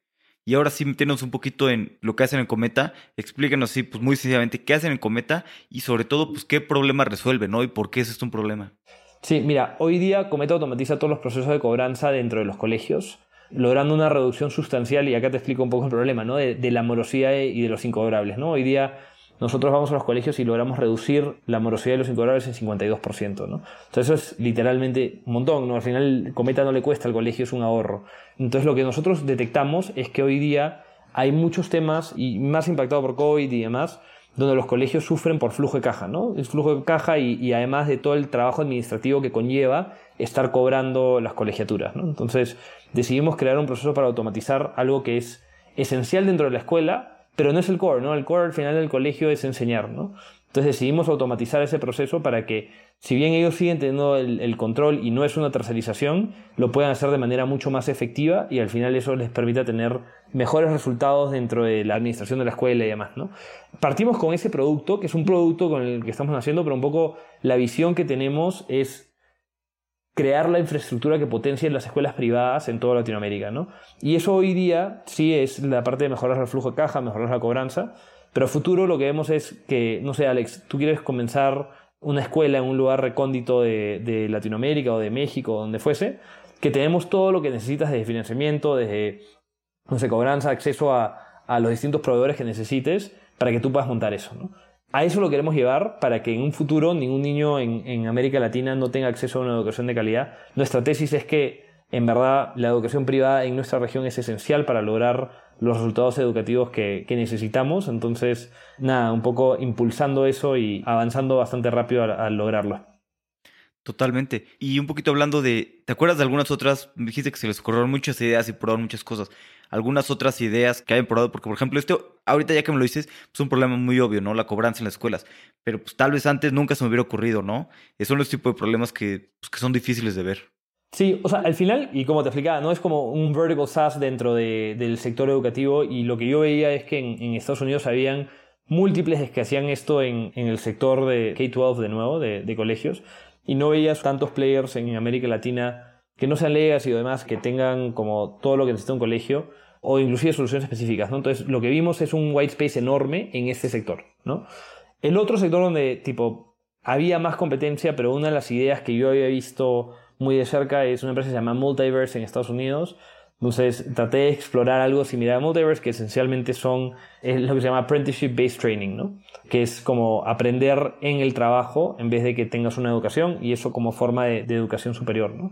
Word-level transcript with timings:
Y 0.49 0.55
ahora 0.55 0.71
sí, 0.71 0.83
meternos 0.83 1.21
un 1.21 1.29
poquito 1.29 1.69
en 1.69 1.99
lo 2.01 2.15
que 2.15 2.23
hacen 2.23 2.39
en 2.39 2.47
Cometa. 2.47 2.93
Explíquenos 3.17 3.69
así, 3.69 3.83
pues 3.83 4.01
muy 4.01 4.15
sencillamente, 4.15 4.63
qué 4.63 4.73
hacen 4.73 4.91
en 4.91 4.97
Cometa 4.97 5.45
y 5.69 5.81
sobre 5.81 6.05
todo, 6.05 6.29
pues 6.29 6.43
qué 6.43 6.59
problema 6.59 7.05
resuelven, 7.05 7.51
¿no? 7.51 7.61
Y 7.61 7.67
por 7.67 7.91
qué 7.91 7.99
es 7.99 8.09
esto 8.09 8.25
un 8.25 8.31
problema. 8.31 8.73
Sí, 9.21 9.41
mira, 9.41 9.75
hoy 9.77 9.99
día 9.99 10.27
Cometa 10.31 10.55
automatiza 10.55 10.97
todos 10.97 11.11
los 11.11 11.19
procesos 11.19 11.49
de 11.49 11.59
cobranza 11.59 12.09
dentro 12.09 12.39
de 12.39 12.45
los 12.45 12.57
colegios, 12.57 13.19
logrando 13.51 13.93
una 13.93 14.09
reducción 14.09 14.49
sustancial, 14.49 15.07
y 15.07 15.13
acá 15.13 15.29
te 15.29 15.37
explico 15.37 15.61
un 15.61 15.69
poco 15.69 15.85
el 15.85 15.91
problema, 15.91 16.25
¿no? 16.25 16.37
De, 16.37 16.55
de 16.55 16.71
la 16.71 16.81
morosidad 16.81 17.33
y 17.33 17.61
de 17.61 17.69
los 17.69 17.85
incobrables, 17.85 18.39
¿no? 18.39 18.49
Hoy 18.49 18.63
día 18.63 18.97
nosotros 19.39 19.71
vamos 19.71 19.91
a 19.91 19.93
los 19.93 20.03
colegios 20.03 20.39
y 20.39 20.43
logramos 20.43 20.77
reducir 20.77 21.35
la 21.45 21.59
morosidad 21.59 21.93
de 21.93 21.99
los 21.99 22.09
incobrables 22.09 22.47
en 22.47 22.53
52%. 22.53 23.47
¿no? 23.47 23.61
Entonces 23.87 23.97
eso 23.97 24.13
es 24.13 24.39
literalmente 24.39 25.21
un 25.25 25.33
montón. 25.33 25.67
¿no? 25.67 25.75
Al 25.75 25.81
final, 25.81 26.31
Cometa 26.33 26.63
no 26.63 26.71
le 26.71 26.81
cuesta 26.81 27.07
al 27.07 27.13
colegio, 27.13 27.43
es 27.43 27.53
un 27.53 27.63
ahorro. 27.63 28.03
Entonces 28.37 28.65
lo 28.65 28.75
que 28.75 28.83
nosotros 28.83 29.25
detectamos 29.25 29.91
es 29.95 30.09
que 30.09 30.23
hoy 30.23 30.39
día 30.39 30.83
hay 31.13 31.31
muchos 31.31 31.69
temas, 31.69 32.13
y 32.15 32.39
más 32.39 32.67
impactado 32.67 33.01
por 33.01 33.15
COVID 33.15 33.51
y 33.51 33.61
demás, 33.61 33.99
donde 34.35 34.55
los 34.55 34.65
colegios 34.65 35.05
sufren 35.05 35.39
por 35.39 35.51
flujo 35.51 35.77
de 35.77 35.81
caja, 35.81 36.07
¿no? 36.07 36.35
Es 36.37 36.49
flujo 36.49 36.75
de 36.75 36.83
caja 36.83 37.17
y, 37.17 37.51
además 37.51 37.87
de 37.87 37.97
todo 37.97 38.13
el 38.13 38.29
trabajo 38.29 38.61
administrativo 38.61 39.21
que 39.21 39.31
conlleva 39.31 39.95
estar 40.17 40.51
cobrando 40.51 41.19
las 41.19 41.33
colegiaturas, 41.33 41.95
¿no? 41.95 42.03
Entonces 42.03 42.57
decidimos 42.93 43.35
crear 43.35 43.57
un 43.57 43.65
proceso 43.65 43.93
para 43.93 44.07
automatizar 44.07 44.73
algo 44.77 45.03
que 45.03 45.17
es 45.17 45.43
esencial 45.75 46.25
dentro 46.25 46.45
de 46.45 46.51
la 46.51 46.59
escuela, 46.59 47.18
pero 47.39 47.53
no 47.53 47.59
es 47.59 47.69
el 47.69 47.77
core, 47.77 48.01
¿no? 48.01 48.13
El 48.15 48.25
core 48.25 48.47
al 48.47 48.51
final 48.51 48.75
del 48.75 48.89
colegio 48.89 49.29
es 49.29 49.45
enseñar, 49.45 49.87
¿no? 49.87 50.13
Entonces 50.47 50.75
decidimos 50.75 51.07
automatizar 51.07 51.61
ese 51.61 51.79
proceso 51.79 52.21
para 52.21 52.45
que, 52.45 52.69
si 52.97 53.15
bien 53.15 53.31
ellos 53.31 53.55
siguen 53.55 53.79
teniendo 53.79 54.17
el, 54.17 54.57
control 54.57 54.99
y 55.07 55.11
no 55.11 55.23
es 55.23 55.37
una 55.37 55.49
tercerización, 55.49 56.33
lo 56.57 56.73
puedan 56.73 56.91
hacer 56.91 57.11
de 57.11 57.17
manera 57.17 57.45
mucho 57.45 57.71
más 57.71 57.87
efectiva 57.87 58.47
y 58.49 58.59
al 58.59 58.67
final 58.67 58.93
eso 58.97 59.15
les 59.15 59.29
permita 59.29 59.63
tener 59.63 60.01
mejores 60.33 60.69
resultados 60.69 61.31
dentro 61.31 61.63
de 61.63 61.85
la 61.85 61.95
administración 61.95 62.39
de 62.39 62.45
la 62.45 62.51
escuela 62.51 62.83
y 62.83 62.89
demás, 62.89 63.11
¿no? 63.15 63.29
Partimos 63.79 64.17
con 64.17 64.33
ese 64.33 64.49
producto, 64.49 64.99
que 64.99 65.05
es 65.05 65.15
un 65.15 65.23
producto 65.23 65.69
con 65.69 65.83
el 65.83 66.03
que 66.03 66.11
estamos 66.11 66.37
haciendo, 66.37 66.65
pero 66.65 66.75
un 66.75 66.81
poco 66.81 67.15
la 67.41 67.55
visión 67.55 67.95
que 67.95 68.03
tenemos 68.03 68.65
es 68.67 69.08
crear 70.19 70.49
la 70.49 70.59
infraestructura 70.59 71.17
que 71.17 71.27
potencie 71.27 71.69
las 71.69 71.85
escuelas 71.85 72.13
privadas 72.13 72.67
en 72.67 72.81
toda 72.81 72.95
Latinoamérica. 72.95 73.51
¿no? 73.51 73.69
Y 74.01 74.17
eso 74.17 74.35
hoy 74.35 74.53
día 74.53 75.01
sí 75.05 75.33
es 75.33 75.59
la 75.59 75.81
parte 75.81 76.03
de 76.03 76.09
mejorar 76.09 76.37
el 76.39 76.47
flujo 76.47 76.71
de 76.71 76.75
caja, 76.75 76.99
mejorar 76.99 77.29
la 77.29 77.39
cobranza, 77.39 77.95
pero 78.33 78.45
a 78.45 78.49
futuro 78.49 78.85
lo 78.85 78.97
que 78.97 79.05
vemos 79.05 79.29
es 79.29 79.63
que, 79.65 80.01
no 80.03 80.13
sé, 80.13 80.27
Alex, 80.27 80.65
tú 80.67 80.77
quieres 80.77 80.99
comenzar 80.99 81.69
una 82.01 82.19
escuela 82.19 82.57
en 82.57 82.65
un 82.65 82.75
lugar 82.75 82.99
recóndito 82.99 83.61
de, 83.61 84.27
Latinoamérica 84.29 84.91
o 84.91 84.99
de 84.99 85.09
México, 85.09 85.53
donde 85.53 85.79
fuese, 85.79 86.19
que 86.59 86.69
tenemos 86.69 87.09
todo 87.09 87.31
lo 87.31 87.41
que 87.41 87.49
necesitas 87.49 87.89
de 87.89 88.03
financiamiento, 88.03 88.75
desde, 88.75 89.21
no 89.89 89.99
sé, 89.99 90.09
cobranza, 90.09 90.49
acceso 90.49 90.93
a, 90.93 91.43
a 91.47 91.61
los 91.61 91.71
distintos 91.71 92.01
proveedores 92.01 92.35
que 92.35 92.43
necesites 92.43 93.15
para 93.37 93.51
que 93.51 93.61
tú 93.61 93.71
puedas 93.71 93.87
montar 93.87 94.13
eso. 94.13 94.35
¿no? 94.35 94.51
A 94.91 95.03
eso 95.03 95.21
lo 95.21 95.29
queremos 95.29 95.53
llevar 95.53 95.99
para 95.99 96.23
que 96.23 96.33
en 96.33 96.41
un 96.41 96.51
futuro 96.51 96.95
ningún 96.95 97.21
niño 97.21 97.59
en, 97.59 98.07
América 98.07 98.39
Latina 98.39 98.75
no 98.75 98.89
tenga 98.89 99.07
acceso 99.07 99.39
a 99.39 99.43
una 99.43 99.53
educación 99.53 99.85
de 99.85 99.93
calidad. 99.93 100.37
Nuestra 100.55 100.83
tesis 100.83 101.13
es 101.13 101.25
que 101.25 101.67
en 101.91 102.07
verdad 102.07 102.53
la 102.55 102.69
educación 102.69 103.05
privada 103.05 103.45
en 103.45 103.55
nuestra 103.55 103.77
región 103.77 104.05
es 104.07 104.17
esencial 104.17 104.65
para 104.65 104.81
lograr 104.81 105.49
los 105.59 105.77
resultados 105.77 106.17
educativos 106.17 106.71
que, 106.71 107.05
necesitamos. 107.09 107.87
Entonces, 107.87 108.51
nada, 108.79 109.11
un 109.11 109.21
poco 109.21 109.57
impulsando 109.59 110.25
eso 110.25 110.57
y 110.57 110.81
avanzando 110.87 111.37
bastante 111.37 111.69
rápido 111.69 112.03
al 112.03 112.35
lograrlo. 112.35 112.83
Totalmente. 113.83 114.45
Y 114.59 114.79
un 114.79 114.87
poquito 114.87 115.11
hablando 115.11 115.41
de, 115.41 115.83
¿te 115.85 115.93
acuerdas 115.93 116.17
de 116.17 116.23
algunas 116.23 116.49
otras? 116.51 116.91
Me 116.95 117.07
dijiste 117.07 117.31
que 117.31 117.37
se 117.37 117.47
les 117.47 117.59
ocurrieron 117.59 117.91
muchas 117.91 118.19
ideas 118.21 118.49
y 118.49 118.53
probaron 118.53 118.81
muchas 118.81 119.03
cosas 119.03 119.29
algunas 119.69 120.09
otras 120.11 120.41
ideas 120.41 120.81
que 120.81 120.93
hayan 120.93 121.05
probado, 121.05 121.31
porque 121.31 121.49
por 121.49 121.55
ejemplo, 121.55 121.79
esto, 121.79 122.19
ahorita 122.25 122.53
ya 122.53 122.63
que 122.63 122.71
me 122.71 122.77
lo 122.77 122.83
dices, 122.83 123.07
es 123.33 123.39
un 123.39 123.49
problema 123.49 123.77
muy 123.77 123.99
obvio, 123.99 124.21
¿no? 124.21 124.33
La 124.33 124.47
cobranza 124.47 124.79
en 124.79 124.85
las 124.85 124.95
escuelas, 124.95 125.25
pero 125.63 125.81
pues 125.81 125.95
tal 125.95 126.11
vez 126.11 126.25
antes 126.25 126.53
nunca 126.53 126.75
se 126.75 126.83
me 126.83 126.89
hubiera 126.89 127.03
ocurrido, 127.03 127.41
¿no? 127.41 127.69
Esos 127.97 128.09
son 128.09 128.17
los 128.17 128.29
tipos 128.29 128.53
de 128.53 128.57
problemas 128.57 128.91
que, 128.91 129.31
pues, 129.39 129.49
que 129.49 129.59
son 129.59 129.71
difíciles 129.71 130.15
de 130.15 130.23
ver. 130.23 130.51
Sí, 130.91 131.19
o 131.23 131.29
sea, 131.29 131.39
al 131.41 131.53
final, 131.53 131.89
y 131.93 132.03
como 132.05 132.23
te 132.23 132.29
explicaba, 132.29 132.61
no 132.61 132.71
es 132.71 132.79
como 132.79 133.11
un 133.11 133.31
vertical 133.31 133.67
SaaS 133.67 133.99
dentro 133.99 134.33
de, 134.33 134.75
del 134.77 134.97
sector 134.97 135.29
educativo 135.29 135.83
y 135.83 136.03
lo 136.03 136.17
que 136.17 136.27
yo 136.27 136.39
veía 136.39 136.71
es 136.73 136.83
que 136.83 136.97
en, 136.97 137.35
Estados 137.35 137.61
Unidos 137.61 137.85
habían 137.85 138.29
múltiples 138.65 139.29
que 139.29 139.41
hacían 139.41 139.65
esto 139.65 140.01
en, 140.01 140.31
en 140.35 140.47
el 140.47 140.57
sector 140.57 141.05
de 141.05 141.35
K-12 141.37 141.77
de 141.77 141.89
nuevo, 141.89 142.19
de, 142.19 142.41
de, 142.41 142.55
colegios, 142.55 143.03
y 143.45 143.53
no 143.53 143.69
veías 143.69 144.01
tantos 144.01 144.31
players 144.31 144.75
en 144.77 144.95
América 144.95 145.27
Latina 145.27 145.88
que 146.19 146.27
no 146.27 146.35
sean 146.35 146.53
legacy 146.53 146.89
y 146.89 146.93
demás, 146.93 147.23
que 147.23 147.37
tengan 147.37 147.93
como 147.93 148.37
todo 148.41 148.57
lo 148.57 148.65
que 148.65 148.73
necesita 148.73 148.93
un 148.93 148.99
colegio 148.99 149.47
o 149.81 149.99
inclusive 149.99 150.33
soluciones 150.33 150.65
específicas. 150.65 151.09
¿no? 151.09 151.17
Entonces, 151.17 151.47
lo 151.47 151.61
que 151.61 151.69
vimos 151.69 152.01
es 152.01 152.13
un 152.13 152.31
white 152.33 152.51
space 152.51 152.79
enorme 152.79 153.29
en 153.33 153.47
este 153.47 153.69
sector. 153.69 154.03
¿no? 154.25 154.45
El 155.01 155.17
otro 155.17 155.37
sector 155.37 155.63
donde 155.63 155.95
tipo, 155.95 156.55
había 156.83 157.19
más 157.19 157.35
competencia, 157.35 157.95
pero 157.95 158.13
una 158.13 158.27
de 158.27 158.33
las 158.33 158.51
ideas 158.51 158.81
que 158.81 158.95
yo 158.95 159.09
había 159.09 159.27
visto 159.27 159.95
muy 160.17 160.35
de 160.35 160.45
cerca 160.45 160.85
es 160.85 161.03
una 161.03 161.11
empresa 161.11 161.27
que 161.27 161.31
se 161.31 161.37
llama 161.37 161.53
Multiverse 161.53 162.17
en 162.17 162.25
Estados 162.25 162.49
Unidos. 162.49 162.97
Entonces 163.39 163.85
traté 163.95 164.17
de 164.17 164.29
explorar 164.31 164.81
algo 164.81 165.05
similar 165.05 165.37
a 165.37 165.39
Multiverse, 165.39 165.81
que 165.81 165.91
esencialmente 165.91 166.53
son 166.53 166.91
es 167.21 167.39
lo 167.39 167.55
que 167.55 167.61
se 167.61 167.67
llama 167.67 167.79
Apprenticeship 167.79 168.35
Based 168.35 168.59
Training, 168.59 168.97
¿no? 168.97 169.17
que 169.49 169.61
es 169.61 169.79
como 169.79 170.27
aprender 170.27 170.95
en 170.99 171.21
el 171.21 171.33
trabajo 171.33 171.95
en 171.99 172.09
vez 172.09 172.23
de 172.23 172.35
que 172.35 172.45
tengas 172.45 172.77
una 172.77 172.89
educación 172.89 173.37
y 173.41 173.53
eso 173.53 173.71
como 173.71 173.93
forma 173.93 174.25
de, 174.25 174.43
de 174.43 174.55
educación 174.55 174.93
superior. 174.93 175.31
¿no? 175.31 175.51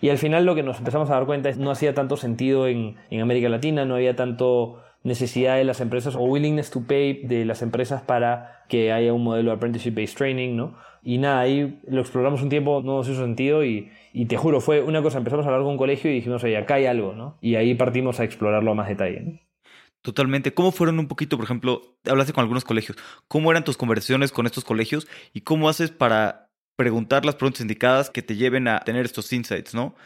Y 0.00 0.10
al 0.10 0.18
final 0.18 0.44
lo 0.44 0.54
que 0.54 0.62
nos 0.62 0.78
empezamos 0.78 1.10
a 1.10 1.14
dar 1.14 1.26
cuenta 1.26 1.48
es 1.48 1.56
que 1.56 1.62
no 1.62 1.70
hacía 1.70 1.94
tanto 1.94 2.16
sentido 2.16 2.68
en, 2.68 2.96
en 3.10 3.20
América 3.20 3.48
Latina, 3.48 3.84
no 3.84 3.96
había 3.96 4.14
tanto 4.16 4.82
necesidad 5.02 5.56
de 5.56 5.64
las 5.64 5.80
empresas 5.80 6.14
o 6.14 6.20
willingness 6.20 6.70
to 6.70 6.82
pay 6.86 7.22
de 7.24 7.44
las 7.44 7.62
empresas 7.62 8.02
para 8.02 8.64
que 8.68 8.92
haya 8.92 9.12
un 9.12 9.24
modelo 9.24 9.50
de 9.50 9.56
apprenticeship-based 9.56 10.16
training, 10.16 10.56
¿no? 10.56 10.76
Y 11.02 11.18
nada, 11.18 11.40
ahí 11.40 11.80
lo 11.88 12.00
exploramos 12.00 12.42
un 12.42 12.48
tiempo, 12.48 12.82
no 12.84 12.98
nos 12.98 13.08
hizo 13.08 13.22
sentido 13.22 13.64
y, 13.64 13.90
y, 14.12 14.26
te 14.26 14.36
juro, 14.36 14.60
fue 14.60 14.82
una 14.82 15.02
cosa, 15.02 15.18
empezamos 15.18 15.46
a 15.46 15.48
hablar 15.48 15.62
con 15.62 15.72
un 15.72 15.78
colegio 15.78 16.10
y 16.10 16.14
dijimos, 16.14 16.42
oye, 16.44 16.56
acá 16.56 16.74
hay 16.74 16.86
algo, 16.86 17.14
¿no? 17.14 17.38
Y 17.40 17.54
ahí 17.54 17.74
partimos 17.74 18.20
a 18.20 18.24
explorarlo 18.24 18.72
a 18.72 18.74
más 18.74 18.88
detalle, 18.88 19.20
¿no? 19.20 19.38
Totalmente. 20.02 20.54
¿Cómo 20.54 20.70
fueron 20.70 20.98
un 20.98 21.08
poquito, 21.08 21.36
por 21.36 21.44
ejemplo, 21.44 21.82
hablaste 22.06 22.32
con 22.32 22.42
algunos 22.42 22.64
colegios, 22.64 22.96
cómo 23.26 23.50
eran 23.50 23.64
tus 23.64 23.76
conversaciones 23.76 24.32
con 24.32 24.46
estos 24.46 24.64
colegios 24.64 25.08
y 25.32 25.42
cómo 25.42 25.68
haces 25.68 25.90
para 25.90 26.47
preguntar 26.78 27.24
las 27.24 27.34
preguntas 27.34 27.60
indicadas 27.60 28.08
que 28.08 28.22
te 28.22 28.36
lleven 28.36 28.68
a 28.68 28.78
tener 28.78 29.04
estos 29.04 29.32
insights, 29.32 29.74
¿no? 29.74 29.96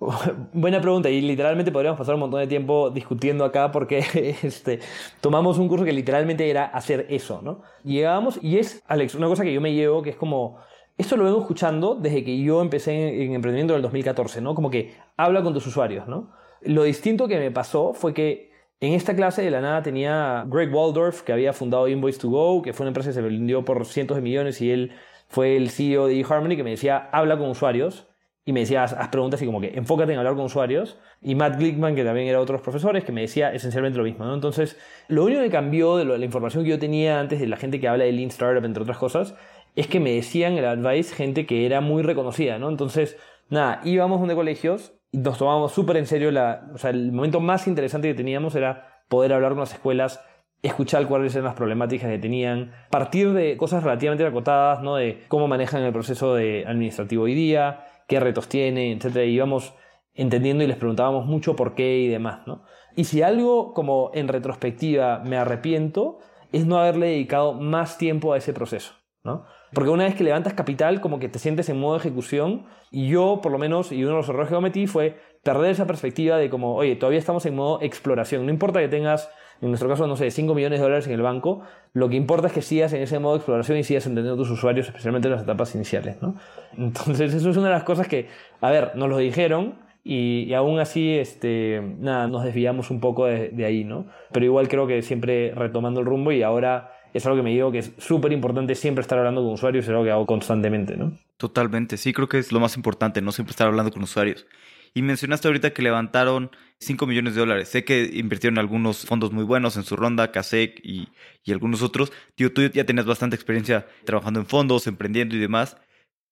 Buena 0.54 0.80
pregunta 0.80 1.10
y 1.10 1.20
literalmente 1.20 1.70
podríamos 1.70 1.98
pasar 1.98 2.14
un 2.14 2.22
montón 2.22 2.40
de 2.40 2.46
tiempo 2.46 2.88
discutiendo 2.88 3.44
acá 3.44 3.70
porque 3.70 3.98
este, 4.42 4.80
tomamos 5.20 5.58
un 5.58 5.68
curso 5.68 5.84
que 5.84 5.92
literalmente 5.92 6.48
era 6.48 6.64
hacer 6.64 7.06
eso, 7.10 7.42
¿no? 7.42 7.60
Llegábamos 7.84 8.38
y 8.42 8.56
es, 8.56 8.82
Alex, 8.88 9.14
una 9.14 9.26
cosa 9.26 9.44
que 9.44 9.52
yo 9.52 9.60
me 9.60 9.74
llevo 9.74 10.02
que 10.02 10.08
es 10.08 10.16
como, 10.16 10.56
esto 10.96 11.18
lo 11.18 11.24
vengo 11.24 11.40
escuchando 11.40 11.94
desde 11.94 12.24
que 12.24 12.42
yo 12.42 12.62
empecé 12.62 12.92
en, 12.94 13.22
en 13.22 13.34
emprendimiento 13.34 13.74
en 13.74 13.76
el 13.76 13.82
2014, 13.82 14.40
¿no? 14.40 14.54
Como 14.54 14.70
que 14.70 14.94
habla 15.18 15.42
con 15.42 15.52
tus 15.52 15.66
usuarios, 15.66 16.08
¿no? 16.08 16.32
Lo 16.62 16.84
distinto 16.84 17.28
que 17.28 17.38
me 17.38 17.50
pasó 17.50 17.92
fue 17.92 18.14
que 18.14 18.50
en 18.80 18.94
esta 18.94 19.14
clase 19.14 19.42
de 19.42 19.50
la 19.50 19.60
nada 19.60 19.82
tenía 19.82 20.46
Greg 20.48 20.74
Waldorf, 20.74 21.20
que 21.20 21.34
había 21.34 21.52
fundado 21.52 21.88
Invoice2Go, 21.88 22.62
que 22.62 22.72
fue 22.72 22.84
una 22.84 22.88
empresa 22.88 23.10
que 23.10 23.14
se 23.16 23.20
vendió 23.20 23.66
por 23.66 23.84
cientos 23.84 24.16
de 24.16 24.22
millones 24.22 24.62
y 24.62 24.70
él 24.70 24.92
fue 25.30 25.56
el 25.56 25.70
CEO 25.70 26.08
de 26.08 26.20
eHarmony 26.20 26.56
que 26.56 26.64
me 26.64 26.70
decía, 26.70 27.08
habla 27.12 27.38
con 27.38 27.48
usuarios. 27.48 28.06
Y 28.44 28.52
me 28.52 28.60
decía, 28.60 28.82
haz, 28.82 29.08
preguntas 29.08 29.40
y 29.42 29.46
como 29.46 29.60
que 29.60 29.76
enfócate 29.76 30.12
en 30.12 30.18
hablar 30.18 30.34
con 30.34 30.46
usuarios. 30.46 30.98
Y 31.20 31.36
Matt 31.36 31.56
Glickman, 31.56 31.94
que 31.94 32.02
también 32.02 32.26
era 32.26 32.40
otros 32.40 32.62
profesores, 32.62 33.04
que 33.04 33.12
me 33.12 33.20
decía 33.20 33.52
esencialmente 33.52 33.98
lo 33.98 34.04
mismo. 34.04 34.32
Entonces, 34.34 34.76
lo 35.06 35.24
único 35.24 35.40
que 35.40 35.50
cambió 35.50 35.96
de 35.96 36.04
la 36.04 36.24
información 36.24 36.64
que 36.64 36.70
yo 36.70 36.78
tenía 36.78 37.20
antes 37.20 37.38
de 37.38 37.46
la 37.46 37.56
gente 37.56 37.78
que 37.78 37.86
habla 37.86 38.04
de 38.04 38.12
Lean 38.12 38.30
Startup, 38.30 38.64
entre 38.64 38.82
otras 38.82 38.98
cosas, 38.98 39.36
es 39.76 39.86
que 39.86 40.00
me 40.00 40.12
decían 40.12 40.54
el 40.54 40.64
advice 40.64 41.14
gente 41.14 41.46
que 41.46 41.64
era 41.64 41.80
muy 41.80 42.02
reconocida. 42.02 42.58
¿no? 42.58 42.68
Entonces, 42.68 43.16
nada, 43.50 43.82
íbamos 43.84 44.26
de 44.26 44.34
colegios 44.34 44.94
y 45.12 45.18
nos 45.18 45.38
tomábamos 45.38 45.70
súper 45.72 45.98
en 45.98 46.06
serio. 46.06 46.32
La, 46.32 46.70
o 46.74 46.78
sea, 46.78 46.90
el 46.90 47.12
momento 47.12 47.38
más 47.38 47.68
interesante 47.68 48.08
que 48.08 48.14
teníamos 48.14 48.56
era 48.56 49.04
poder 49.08 49.32
hablar 49.32 49.52
con 49.52 49.60
las 49.60 49.74
escuelas 49.74 50.24
escuchar 50.62 51.06
cuáles 51.06 51.34
eran 51.34 51.46
las 51.46 51.54
problemáticas 51.54 52.10
que 52.10 52.18
tenían, 52.18 52.72
partir 52.90 53.32
de 53.32 53.56
cosas 53.56 53.82
relativamente 53.82 54.26
acotadas, 54.26 54.82
¿no? 54.82 54.96
de 54.96 55.24
cómo 55.28 55.48
manejan 55.48 55.82
el 55.82 55.92
proceso 55.92 56.34
de 56.34 56.64
administrativo 56.66 57.24
hoy 57.24 57.34
día, 57.34 57.86
qué 58.06 58.20
retos 58.20 58.48
tiene, 58.48 58.92
etc. 58.92 59.16
Y 59.16 59.30
íbamos 59.30 59.74
entendiendo 60.14 60.64
y 60.64 60.66
les 60.66 60.76
preguntábamos 60.76 61.26
mucho 61.26 61.56
por 61.56 61.74
qué 61.74 61.98
y 61.98 62.08
demás, 62.08 62.46
¿no? 62.46 62.64
Y 62.96 63.04
si 63.04 63.22
algo 63.22 63.72
como 63.72 64.10
en 64.14 64.28
retrospectiva 64.28 65.20
me 65.24 65.36
arrepiento, 65.36 66.18
es 66.52 66.66
no 66.66 66.78
haberle 66.78 67.06
dedicado 67.06 67.52
más 67.52 67.98
tiempo 67.98 68.32
a 68.32 68.36
ese 68.36 68.52
proceso, 68.52 68.94
¿no? 69.22 69.44
Porque 69.72 69.90
una 69.90 70.04
vez 70.04 70.16
que 70.16 70.24
levantas 70.24 70.54
capital, 70.54 71.00
como 71.00 71.20
que 71.20 71.28
te 71.28 71.38
sientes 71.38 71.68
en 71.68 71.78
modo 71.78 71.96
ejecución, 71.96 72.66
y 72.90 73.08
yo, 73.08 73.38
por 73.40 73.52
lo 73.52 73.58
menos, 73.58 73.92
y 73.92 74.02
uno 74.02 74.14
de 74.14 74.16
los 74.16 74.28
errores 74.28 74.48
que 74.48 74.56
cometí 74.56 74.86
fue 74.88 75.20
perder 75.44 75.70
esa 75.70 75.86
perspectiva 75.86 76.36
de 76.36 76.50
como, 76.50 76.74
oye, 76.74 76.96
todavía 76.96 77.20
estamos 77.20 77.46
en 77.46 77.54
modo 77.54 77.80
exploración. 77.80 78.44
No 78.44 78.50
importa 78.50 78.80
que 78.80 78.88
tengas, 78.88 79.30
en 79.60 79.68
nuestro 79.68 79.88
caso, 79.88 80.06
no 80.06 80.16
sé, 80.16 80.30
5 80.30 80.54
millones 80.54 80.78
de 80.78 80.82
dólares 80.82 81.06
en 81.06 81.12
el 81.12 81.22
banco, 81.22 81.62
lo 81.92 82.08
que 82.08 82.16
importa 82.16 82.46
es 82.46 82.52
que 82.52 82.62
sigas 82.62 82.92
en 82.92 83.02
ese 83.02 83.18
modo 83.18 83.36
exploración 83.36 83.78
y 83.78 83.84
sigas 83.84 84.06
entendiendo 84.06 84.40
a 84.40 84.44
tus 84.44 84.50
usuarios, 84.50 84.86
especialmente 84.86 85.28
en 85.28 85.32
las 85.34 85.42
etapas 85.42 85.74
iniciales, 85.74 86.22
¿no? 86.22 86.36
Entonces, 86.76 87.34
eso 87.34 87.50
es 87.50 87.56
una 87.56 87.68
de 87.68 87.74
las 87.74 87.84
cosas 87.84 88.08
que, 88.08 88.28
a 88.60 88.70
ver, 88.70 88.92
nos 88.94 89.08
lo 89.08 89.18
dijeron, 89.18 89.74
y, 90.02 90.54
aún 90.54 90.80
así, 90.80 91.18
este, 91.18 91.82
nada, 91.98 92.26
nos 92.26 92.42
desviamos 92.42 92.90
un 92.90 93.00
poco 93.00 93.26
de, 93.26 93.50
de, 93.50 93.64
ahí, 93.66 93.84
¿no? 93.84 94.06
Pero 94.32 94.46
igual 94.46 94.66
creo 94.68 94.86
que 94.86 95.02
siempre 95.02 95.52
retomando 95.54 96.00
el 96.00 96.06
rumbo 96.06 96.32
y 96.32 96.42
ahora 96.42 96.92
es 97.12 97.26
algo 97.26 97.36
que 97.36 97.42
me 97.42 97.50
digo 97.50 97.70
que 97.72 97.78
es 97.78 97.92
súper 97.98 98.32
importante 98.32 98.74
siempre 98.74 99.02
estar 99.02 99.18
hablando 99.18 99.42
con 99.42 99.52
usuarios, 99.52 99.84
es 99.84 99.90
algo 99.90 100.04
que 100.04 100.10
hago 100.10 100.26
constantemente, 100.26 100.96
¿no? 100.96 101.12
Totalmente, 101.36 101.96
sí, 101.96 102.12
creo 102.12 102.28
que 102.28 102.38
es 102.38 102.52
lo 102.52 102.60
más 102.60 102.76
importante, 102.76 103.20
no 103.20 103.32
siempre 103.32 103.50
estar 103.50 103.66
hablando 103.66 103.90
con 103.90 104.02
usuarios. 104.02 104.46
Y 104.94 105.02
mencionaste 105.02 105.48
ahorita 105.48 105.72
que 105.72 105.82
levantaron 105.82 106.50
5 106.80 107.06
millones 107.06 107.34
de 107.34 107.40
dólares. 107.40 107.68
Sé 107.68 107.84
que 107.84 108.10
invirtieron 108.12 108.58
algunos 108.58 109.06
fondos 109.06 109.32
muy 109.32 109.44
buenos 109.44 109.76
en 109.76 109.84
su 109.84 109.96
ronda, 109.96 110.32
Kasek 110.32 110.80
y, 110.82 111.08
y 111.44 111.52
algunos 111.52 111.82
otros. 111.82 112.12
Tío, 112.34 112.52
tú 112.52 112.62
ya 112.62 112.84
tenías 112.84 113.06
bastante 113.06 113.36
experiencia 113.36 113.86
trabajando 114.04 114.40
en 114.40 114.46
fondos, 114.46 114.86
emprendiendo 114.86 115.36
y 115.36 115.38
demás. 115.38 115.76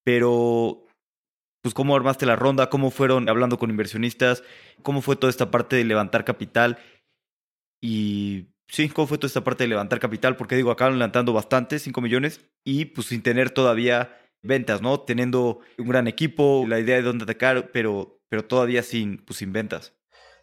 Pero 0.04 0.84
pues 1.62 1.74
cómo 1.74 1.96
armaste 1.96 2.26
la 2.26 2.36
ronda, 2.36 2.70
cómo 2.70 2.90
fueron 2.90 3.28
hablando 3.28 3.58
con 3.58 3.70
inversionistas, 3.70 4.42
cómo 4.82 5.02
fue 5.02 5.16
toda 5.16 5.30
esta 5.30 5.50
parte 5.50 5.76
de 5.76 5.84
levantar 5.84 6.24
capital 6.24 6.78
y 7.80 8.46
sí, 8.68 8.88
cómo 8.88 9.06
fue 9.06 9.18
toda 9.18 9.28
esta 9.28 9.44
parte 9.44 9.64
de 9.64 9.68
levantar 9.68 10.00
capital, 10.00 10.36
porque 10.36 10.56
digo, 10.56 10.70
acaban 10.70 10.98
levantando 10.98 11.32
bastante, 11.32 11.78
5 11.78 12.00
millones, 12.00 12.40
y 12.64 12.86
pues 12.86 13.08
sin 13.08 13.22
tener 13.22 13.50
todavía 13.50 14.16
ventas, 14.42 14.82
¿no? 14.82 15.00
Teniendo 15.00 15.60
un 15.78 15.88
gran 15.88 16.06
equipo, 16.06 16.64
la 16.68 16.78
idea 16.78 16.96
de 16.96 17.02
dónde 17.02 17.24
atacar, 17.24 17.70
pero, 17.72 18.17
pero 18.28 18.44
todavía 18.44 18.82
sin, 18.82 19.18
pues, 19.18 19.38
sin 19.38 19.52
ventas. 19.52 19.94